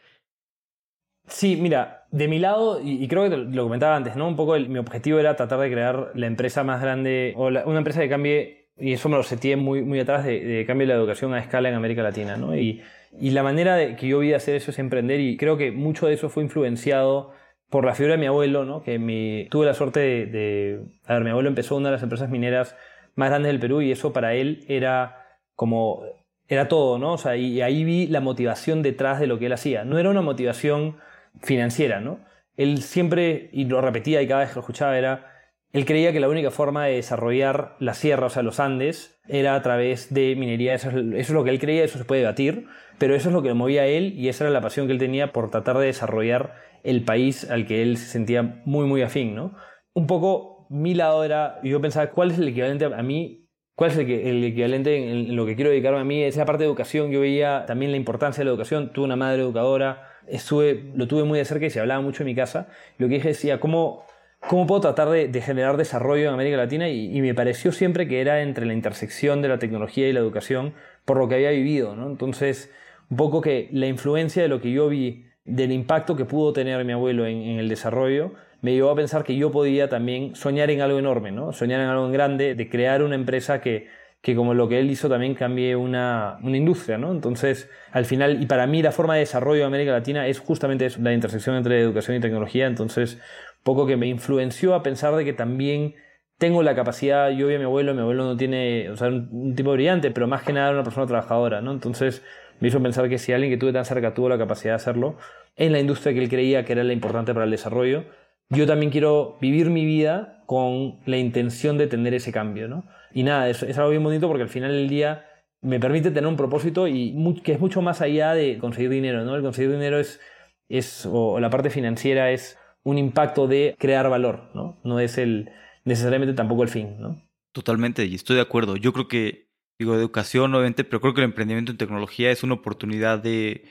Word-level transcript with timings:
Sí, 1.28 1.58
mira, 1.60 2.06
de 2.10 2.26
mi 2.26 2.38
lado, 2.38 2.80
y, 2.82 3.06
creo 3.06 3.28
que 3.28 3.36
lo 3.36 3.64
comentaba 3.64 3.96
antes, 3.96 4.16
¿no? 4.16 4.26
Un 4.26 4.34
poco 4.34 4.58
mi 4.58 4.78
objetivo 4.78 5.18
era 5.18 5.36
tratar 5.36 5.58
de 5.58 5.70
crear 5.70 6.12
la 6.14 6.26
empresa 6.26 6.64
más 6.64 6.80
grande, 6.80 7.34
o 7.36 7.48
una 7.48 7.78
empresa 7.78 8.00
que 8.00 8.08
cambie, 8.08 8.70
y 8.78 8.94
eso 8.94 9.10
me 9.10 9.16
lo 9.16 9.24
seté 9.24 9.56
muy, 9.56 9.82
muy 9.82 10.00
atrás, 10.00 10.24
de, 10.24 10.40
de 10.42 10.64
cambio 10.64 10.86
la 10.86 10.94
educación 10.94 11.34
a 11.34 11.38
escala 11.38 11.68
en 11.68 11.74
América 11.74 12.02
Latina, 12.02 12.38
¿no? 12.38 12.56
Y, 12.56 12.80
y 13.20 13.32
la 13.32 13.42
manera 13.42 13.76
de, 13.76 13.94
que 13.96 14.08
yo 14.08 14.20
vi 14.20 14.32
hacer 14.32 14.54
eso 14.54 14.70
es 14.70 14.78
emprender, 14.78 15.20
y 15.20 15.36
creo 15.36 15.58
que 15.58 15.70
mucho 15.70 16.06
de 16.06 16.14
eso 16.14 16.30
fue 16.30 16.44
influenciado 16.44 17.32
por 17.68 17.84
la 17.84 17.94
figura 17.94 18.14
de 18.14 18.20
mi 18.20 18.26
abuelo, 18.26 18.64
¿no? 18.64 18.82
Que 18.82 18.98
mi, 18.98 19.48
tuve 19.50 19.66
la 19.66 19.74
suerte 19.74 20.00
de, 20.00 20.26
de, 20.26 20.80
A 21.04 21.12
ver, 21.12 21.24
mi 21.24 21.30
abuelo 21.30 21.50
empezó 21.50 21.76
una 21.76 21.90
de 21.90 21.96
las 21.96 22.02
empresas 22.02 22.30
mineras 22.30 22.74
más 23.16 23.30
grandes 23.30 23.50
del 23.50 23.60
Perú 23.60 23.82
y 23.82 23.90
eso 23.90 24.12
para 24.12 24.34
él 24.34 24.64
era 24.68 25.26
como 25.54 26.04
era 26.48 26.68
todo, 26.68 26.98
¿no? 26.98 27.14
O 27.14 27.18
sea, 27.18 27.36
y 27.36 27.60
ahí 27.60 27.84
vi 27.84 28.06
la 28.06 28.20
motivación 28.20 28.82
detrás 28.82 29.18
de 29.18 29.26
lo 29.26 29.38
que 29.38 29.46
él 29.46 29.52
hacía. 29.52 29.84
No 29.84 29.98
era 29.98 30.10
una 30.10 30.22
motivación 30.22 30.98
financiera, 31.42 32.00
¿no? 32.00 32.20
Él 32.56 32.82
siempre, 32.82 33.50
y 33.52 33.64
lo 33.64 33.80
repetía 33.80 34.22
y 34.22 34.28
cada 34.28 34.40
vez 34.40 34.50
que 34.50 34.54
lo 34.54 34.60
escuchaba, 34.60 34.96
era, 34.96 35.32
él 35.72 35.84
creía 35.84 36.12
que 36.12 36.20
la 36.20 36.28
única 36.28 36.50
forma 36.50 36.86
de 36.86 36.94
desarrollar 36.94 37.76
la 37.80 37.94
sierra, 37.94 38.26
o 38.26 38.30
sea, 38.30 38.42
los 38.42 38.60
Andes, 38.60 39.20
era 39.28 39.54
a 39.54 39.62
través 39.62 40.14
de 40.14 40.36
minería. 40.36 40.74
Eso 40.74 40.90
es, 40.90 41.30
lo 41.30 41.44
que 41.44 41.50
él 41.50 41.58
creía, 41.58 41.84
eso 41.84 41.98
se 41.98 42.04
puede 42.04 42.22
debatir, 42.22 42.66
pero 42.98 43.14
eso 43.14 43.28
es 43.28 43.34
lo 43.34 43.42
que 43.42 43.48
lo 43.48 43.54
movía 43.54 43.82
a 43.82 43.86
él 43.86 44.14
y 44.16 44.28
esa 44.28 44.44
era 44.44 44.52
la 44.52 44.60
pasión 44.60 44.86
que 44.86 44.92
él 44.92 44.98
tenía 44.98 45.32
por 45.32 45.50
tratar 45.50 45.78
de 45.78 45.86
desarrollar 45.86 46.54
el 46.84 47.02
país 47.02 47.50
al 47.50 47.66
que 47.66 47.82
él 47.82 47.96
se 47.96 48.06
sentía 48.06 48.62
muy, 48.64 48.86
muy 48.86 49.02
afín, 49.02 49.34
¿no? 49.34 49.54
Un 49.92 50.06
poco 50.06 50.55
mi 50.68 50.94
lado 50.94 51.24
era, 51.24 51.60
yo 51.62 51.80
pensaba, 51.80 52.10
¿cuál 52.10 52.30
es 52.30 52.38
el 52.38 52.48
equivalente 52.48 52.84
a 52.86 53.02
mí 53.02 53.46
¿Cuál 53.76 53.90
es 53.90 53.98
el, 53.98 54.42
equivalente 54.42 54.96
en, 54.96 55.36
lo 55.36 55.44
que 55.44 55.54
quiero 55.54 55.70
dedicarme 55.70 56.00
a 56.00 56.04
mí? 56.04 56.22
Esa 56.22 56.46
parte 56.46 56.62
de 56.62 56.66
educación, 56.66 57.10
yo 57.10 57.20
veía 57.20 57.66
también 57.66 57.90
la 57.90 57.98
importancia 57.98 58.40
de 58.40 58.46
la 58.46 58.50
educación. 58.52 58.90
Tuve 58.90 59.04
una 59.04 59.16
madre 59.16 59.42
educadora, 59.42 60.08
estuve, 60.26 60.84
lo 60.94 61.06
tuve 61.06 61.24
muy 61.24 61.38
de 61.38 61.44
cerca 61.44 61.66
y 61.66 61.70
se 61.70 61.80
hablaba 61.80 62.00
mucho 62.00 62.22
en 62.22 62.28
mi 62.28 62.34
casa. 62.34 62.68
Lo 62.96 63.06
que 63.06 63.16
dije 63.16 63.28
decía, 63.28 63.60
¿cómo, 63.60 64.06
cómo 64.40 64.66
puedo 64.66 64.80
tratar 64.80 65.10
de, 65.10 65.42
generar 65.42 65.76
desarrollo 65.76 66.26
en 66.26 66.32
América 66.32 66.56
Latina? 66.56 66.88
Y, 66.88 67.20
me 67.20 67.34
pareció 67.34 67.70
siempre 67.70 68.08
que 68.08 68.22
era 68.22 68.40
entre 68.40 68.64
la 68.64 68.72
intersección 68.72 69.42
de 69.42 69.48
la 69.48 69.58
tecnología 69.58 70.08
y 70.08 70.14
la 70.14 70.20
educación 70.20 70.72
por 71.04 71.18
lo 71.18 71.28
que 71.28 71.34
había 71.34 71.50
vivido. 71.50 71.94
¿no? 71.96 72.06
Entonces, 72.06 72.72
un 73.10 73.18
poco 73.18 73.42
que 73.42 73.68
la 73.72 73.88
influencia 73.88 74.42
de 74.42 74.48
lo 74.48 74.62
que 74.62 74.72
yo 74.72 74.88
vi, 74.88 75.26
del 75.44 75.70
impacto 75.70 76.16
que 76.16 76.24
pudo 76.24 76.54
tener 76.54 76.82
mi 76.86 76.94
abuelo 76.94 77.26
en, 77.26 77.42
en 77.42 77.58
el 77.58 77.68
desarrollo, 77.68 78.32
me 78.66 78.74
llevó 78.74 78.90
a 78.90 78.96
pensar 78.96 79.22
que 79.22 79.36
yo 79.36 79.52
podía 79.52 79.88
también 79.88 80.34
soñar 80.34 80.72
en 80.72 80.80
algo 80.80 80.98
enorme, 80.98 81.30
¿no? 81.30 81.52
Soñar 81.52 81.80
en 81.80 81.86
algo 81.86 82.10
grande, 82.10 82.56
de 82.56 82.68
crear 82.68 83.00
una 83.04 83.14
empresa 83.14 83.60
que, 83.60 83.86
que 84.20 84.34
como 84.34 84.54
lo 84.54 84.68
que 84.68 84.80
él 84.80 84.90
hizo 84.90 85.08
también 85.08 85.36
cambie 85.36 85.76
una, 85.76 86.38
una, 86.42 86.56
industria, 86.56 86.98
¿no? 86.98 87.12
Entonces, 87.12 87.70
al 87.92 88.06
final, 88.06 88.42
y 88.42 88.46
para 88.46 88.66
mí 88.66 88.82
la 88.82 88.90
forma 88.90 89.14
de 89.14 89.20
desarrollo 89.20 89.60
de 89.60 89.66
América 89.66 89.92
Latina 89.92 90.26
es 90.26 90.40
justamente 90.40 90.84
eso, 90.84 91.00
la 91.00 91.12
intersección 91.12 91.54
entre 91.54 91.80
educación 91.80 92.16
y 92.16 92.20
tecnología, 92.20 92.66
entonces, 92.66 93.20
poco 93.62 93.86
que 93.86 93.96
me 93.96 94.08
influenció 94.08 94.74
a 94.74 94.82
pensar 94.82 95.14
de 95.14 95.24
que 95.24 95.32
también 95.32 95.94
tengo 96.36 96.64
la 96.64 96.74
capacidad, 96.74 97.30
yo 97.30 97.46
vi 97.46 97.54
a 97.54 97.58
mi 97.58 97.64
abuelo, 97.66 97.94
mi 97.94 98.00
abuelo 98.00 98.24
no 98.24 98.36
tiene, 98.36 98.90
o 98.90 98.96
sea, 98.96 99.06
un, 99.06 99.54
tipo 99.54 99.70
brillante, 99.70 100.10
pero 100.10 100.26
más 100.26 100.42
que 100.42 100.52
nada 100.52 100.72
una 100.72 100.82
persona 100.82 101.06
trabajadora, 101.06 101.60
¿no? 101.60 101.70
Entonces, 101.70 102.24
me 102.58 102.66
hizo 102.66 102.82
pensar 102.82 103.08
que 103.08 103.18
si 103.18 103.32
alguien 103.32 103.52
que 103.52 103.58
tuve 103.58 103.72
tan 103.72 103.84
cerca 103.84 104.12
tuvo 104.12 104.28
la 104.28 104.38
capacidad 104.38 104.72
de 104.72 104.76
hacerlo, 104.76 105.18
en 105.54 105.70
la 105.70 105.78
industria 105.78 106.12
que 106.12 106.18
él 106.20 106.28
creía 106.28 106.64
que 106.64 106.72
era 106.72 106.82
la 106.82 106.92
importante 106.92 107.32
para 107.32 107.44
el 107.44 107.52
desarrollo, 107.52 108.06
yo 108.50 108.66
también 108.66 108.90
quiero 108.90 109.38
vivir 109.40 109.70
mi 109.70 109.84
vida 109.84 110.42
con 110.46 111.00
la 111.06 111.16
intención 111.16 111.78
de 111.78 111.86
tener 111.86 112.14
ese 112.14 112.32
cambio, 112.32 112.68
¿no? 112.68 112.84
Y 113.12 113.22
nada, 113.22 113.48
es, 113.48 113.62
es 113.62 113.78
algo 113.78 113.90
bien 113.90 114.04
bonito 114.04 114.28
porque 114.28 114.42
al 114.42 114.48
final 114.48 114.72
del 114.72 114.88
día 114.88 115.24
me 115.62 115.80
permite 115.80 116.10
tener 116.10 116.28
un 116.28 116.36
propósito 116.36 116.86
y 116.86 117.14
que 117.42 117.52
es 117.52 117.60
mucho 117.60 117.82
más 117.82 118.00
allá 118.00 118.34
de 118.34 118.58
conseguir 118.58 118.90
dinero, 118.90 119.24
¿no? 119.24 119.34
El 119.34 119.42
conseguir 119.42 119.72
dinero 119.72 119.98
es, 119.98 120.20
es 120.68 121.06
o 121.10 121.40
la 121.40 121.50
parte 121.50 121.70
financiera 121.70 122.30
es 122.30 122.58
un 122.84 122.98
impacto 122.98 123.48
de 123.48 123.74
crear 123.78 124.08
valor, 124.08 124.50
¿no? 124.54 124.78
No 124.84 125.00
es 125.00 125.18
el 125.18 125.50
necesariamente 125.84 126.34
tampoco 126.34 126.62
el 126.62 126.68
fin, 126.68 127.00
¿no? 127.00 127.20
Totalmente, 127.52 128.04
y 128.04 128.14
estoy 128.14 128.36
de 128.36 128.42
acuerdo. 128.42 128.76
Yo 128.76 128.92
creo 128.92 129.08
que, 129.08 129.48
digo, 129.78 129.94
educación, 129.94 130.54
obviamente, 130.54 130.84
pero 130.84 131.00
creo 131.00 131.14
que 131.14 131.20
el 131.22 131.30
emprendimiento 131.30 131.72
en 131.72 131.78
tecnología 131.78 132.30
es 132.30 132.42
una 132.42 132.54
oportunidad 132.54 133.18
de, 133.18 133.64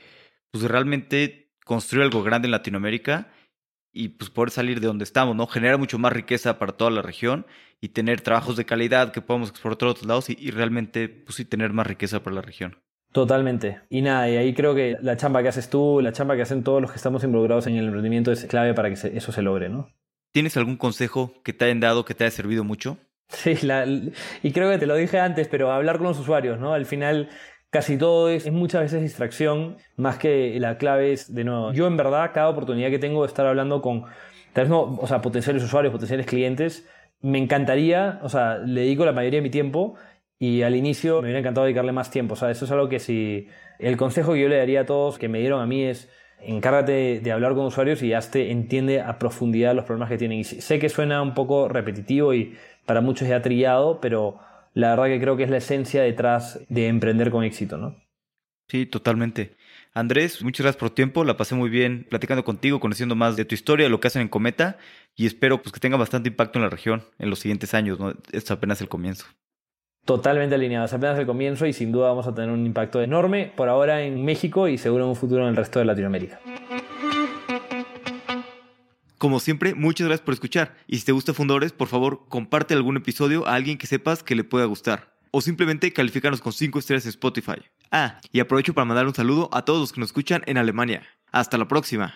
pues, 0.50 0.64
realmente 0.64 1.52
construir 1.64 2.04
algo 2.04 2.22
grande 2.22 2.46
en 2.46 2.52
Latinoamérica 2.52 3.30
y 3.96 4.10
pues 4.10 4.28
poder 4.28 4.50
salir 4.50 4.80
de 4.80 4.86
donde 4.86 5.04
estamos, 5.04 5.34
¿no? 5.34 5.46
Generar 5.46 5.78
mucho 5.78 5.98
más 5.98 6.12
riqueza 6.12 6.58
para 6.58 6.72
toda 6.72 6.90
la 6.90 7.00
región 7.00 7.46
y 7.80 7.88
tener 7.88 8.20
trabajos 8.20 8.56
de 8.56 8.66
calidad 8.66 9.10
que 9.10 9.22
podamos 9.22 9.48
exportar 9.48 9.88
a 9.88 9.92
otros 9.92 10.06
lados 10.06 10.28
y, 10.28 10.50
realmente, 10.50 11.08
pues 11.08 11.36
sí, 11.36 11.46
tener 11.46 11.72
más 11.72 11.86
riqueza 11.86 12.22
para 12.22 12.36
la 12.36 12.42
región. 12.42 12.76
Totalmente. 13.12 13.80
Y 13.88 14.02
nada, 14.02 14.28
y 14.28 14.36
ahí 14.36 14.52
creo 14.52 14.74
que 14.74 14.98
la 15.00 15.16
chamba 15.16 15.42
que 15.42 15.48
haces 15.48 15.70
tú, 15.70 16.00
la 16.02 16.12
chamba 16.12 16.36
que 16.36 16.42
hacen 16.42 16.62
todos 16.62 16.82
los 16.82 16.90
que 16.90 16.98
estamos 16.98 17.24
involucrados 17.24 17.66
en 17.66 17.76
el 17.76 17.86
emprendimiento 17.86 18.30
es 18.32 18.44
clave 18.44 18.74
para 18.74 18.92
que 18.92 19.16
eso 19.16 19.32
se 19.32 19.40
logre, 19.40 19.70
¿no? 19.70 19.88
¿Tienes 20.32 20.58
algún 20.58 20.76
consejo 20.76 21.32
que 21.42 21.54
te 21.54 21.64
hayan 21.64 21.80
dado 21.80 22.04
que 22.04 22.14
te 22.14 22.24
haya 22.24 22.30
servido 22.30 22.64
mucho? 22.64 22.98
Sí, 23.28 23.58
y 24.42 24.52
creo 24.52 24.70
que 24.70 24.78
te 24.78 24.86
lo 24.86 24.94
dije 24.94 25.18
antes, 25.18 25.48
pero 25.48 25.72
hablar 25.72 25.96
con 25.96 26.06
los 26.06 26.18
usuarios, 26.18 26.60
¿no? 26.60 26.74
Al 26.74 26.86
final 26.86 27.28
casi 27.70 27.96
todo 27.96 28.28
es, 28.28 28.50
muchas 28.50 28.82
veces 28.82 29.02
distracción, 29.02 29.76
más 29.96 30.18
que 30.18 30.58
la 30.60 30.78
clave 30.78 31.12
es, 31.12 31.34
de 31.34 31.44
nuevo, 31.44 31.72
yo 31.72 31.86
en 31.86 31.96
verdad 31.96 32.30
cada 32.32 32.48
oportunidad 32.48 32.90
que 32.90 32.98
tengo 32.98 33.22
de 33.22 33.28
estar 33.28 33.46
hablando 33.46 33.82
con, 33.82 34.02
tal 34.52 34.64
vez 34.64 34.68
no, 34.68 34.96
o 35.00 35.06
sea, 35.06 35.20
potenciales 35.20 35.62
usuarios, 35.62 35.92
potenciales 35.92 36.26
clientes, 36.26 36.88
me 37.20 37.38
encantaría, 37.38 38.20
o 38.22 38.28
sea, 38.28 38.58
le 38.58 38.82
dedico 38.82 39.04
la 39.04 39.12
mayoría 39.12 39.38
de 39.38 39.42
mi 39.42 39.50
tiempo 39.50 39.94
y 40.38 40.62
al 40.62 40.76
inicio 40.76 41.14
me 41.16 41.26
hubiera 41.28 41.40
encantado 41.40 41.64
dedicarle 41.64 41.92
más 41.92 42.10
tiempo, 42.10 42.34
o 42.34 42.36
sea, 42.36 42.50
eso 42.50 42.64
es 42.64 42.70
algo 42.70 42.88
que 42.88 42.98
si, 42.98 43.48
el 43.78 43.96
consejo 43.96 44.32
que 44.34 44.42
yo 44.42 44.48
le 44.48 44.58
daría 44.58 44.82
a 44.82 44.86
todos 44.86 45.18
que 45.18 45.28
me 45.28 45.40
dieron 45.40 45.60
a 45.60 45.66
mí 45.66 45.84
es, 45.84 46.08
encárgate 46.40 47.20
de 47.20 47.32
hablar 47.32 47.54
con 47.54 47.64
usuarios 47.66 48.02
y 48.02 48.12
hazte 48.12 48.50
entiende 48.50 49.00
a 49.00 49.18
profundidad 49.18 49.74
los 49.74 49.84
problemas 49.84 50.08
que 50.08 50.18
tienen. 50.18 50.38
Y 50.38 50.44
sé 50.44 50.78
que 50.78 50.88
suena 50.88 51.22
un 51.22 51.34
poco 51.34 51.68
repetitivo 51.68 52.34
y 52.34 52.56
para 52.84 53.00
muchos 53.00 53.28
ya 53.28 53.42
trillado, 53.42 54.00
pero 54.00 54.38
la 54.76 54.90
verdad 54.90 55.06
que 55.06 55.18
creo 55.18 55.38
que 55.38 55.44
es 55.44 55.50
la 55.50 55.56
esencia 55.56 56.02
detrás 56.02 56.60
de 56.68 56.88
emprender 56.88 57.30
con 57.30 57.44
éxito, 57.44 57.78
¿no? 57.78 57.96
Sí, 58.68 58.84
totalmente. 58.84 59.56
Andrés, 59.94 60.42
muchas 60.42 60.64
gracias 60.64 60.78
por 60.78 60.90
tu 60.90 60.96
tiempo, 60.96 61.24
la 61.24 61.38
pasé 61.38 61.54
muy 61.54 61.70
bien 61.70 62.06
platicando 62.10 62.44
contigo, 62.44 62.78
conociendo 62.78 63.14
más 63.14 63.36
de 63.36 63.46
tu 63.46 63.54
historia, 63.54 63.86
de 63.86 63.90
lo 63.90 64.00
que 64.00 64.08
hacen 64.08 64.20
en 64.20 64.28
Cometa 64.28 64.76
y 65.14 65.24
espero 65.24 65.62
pues, 65.62 65.72
que 65.72 65.80
tenga 65.80 65.96
bastante 65.96 66.28
impacto 66.28 66.58
en 66.58 66.64
la 66.64 66.68
región 66.68 67.04
en 67.18 67.30
los 67.30 67.38
siguientes 67.38 67.72
años, 67.72 67.98
¿no? 67.98 68.12
Es 68.32 68.50
apenas 68.50 68.82
el 68.82 68.90
comienzo. 68.90 69.24
Totalmente 70.04 70.56
alineado, 70.56 70.84
es 70.84 70.92
apenas 70.92 71.18
el 71.18 71.24
comienzo 71.24 71.64
y 71.64 71.72
sin 71.72 71.90
duda 71.90 72.08
vamos 72.08 72.26
a 72.26 72.34
tener 72.34 72.50
un 72.50 72.66
impacto 72.66 73.00
enorme 73.00 73.50
por 73.56 73.70
ahora 73.70 74.02
en 74.02 74.26
México 74.26 74.68
y 74.68 74.76
seguro 74.76 75.04
en 75.04 75.10
un 75.10 75.16
futuro 75.16 75.44
en 75.44 75.48
el 75.48 75.56
resto 75.56 75.78
de 75.78 75.86
Latinoamérica. 75.86 76.38
Como 79.18 79.40
siempre, 79.40 79.74
muchas 79.74 80.06
gracias 80.06 80.24
por 80.24 80.34
escuchar. 80.34 80.76
Y 80.86 80.98
si 80.98 81.06
te 81.06 81.12
gusta 81.12 81.32
Fundadores, 81.32 81.72
por 81.72 81.88
favor, 81.88 82.26
comparte 82.28 82.74
algún 82.74 82.96
episodio 82.96 83.46
a 83.46 83.54
alguien 83.54 83.78
que 83.78 83.86
sepas 83.86 84.22
que 84.22 84.34
le 84.34 84.44
pueda 84.44 84.66
gustar. 84.66 85.16
O 85.30 85.40
simplemente 85.40 85.92
califícanos 85.92 86.40
con 86.40 86.52
5 86.52 86.78
estrellas 86.78 87.04
en 87.04 87.10
Spotify. 87.10 87.62
Ah, 87.90 88.20
y 88.32 88.40
aprovecho 88.40 88.74
para 88.74 88.84
mandar 88.84 89.06
un 89.06 89.14
saludo 89.14 89.48
a 89.52 89.64
todos 89.64 89.80
los 89.80 89.92
que 89.92 90.00
nos 90.00 90.08
escuchan 90.10 90.42
en 90.46 90.58
Alemania. 90.58 91.02
Hasta 91.32 91.58
la 91.58 91.68
próxima. 91.68 92.14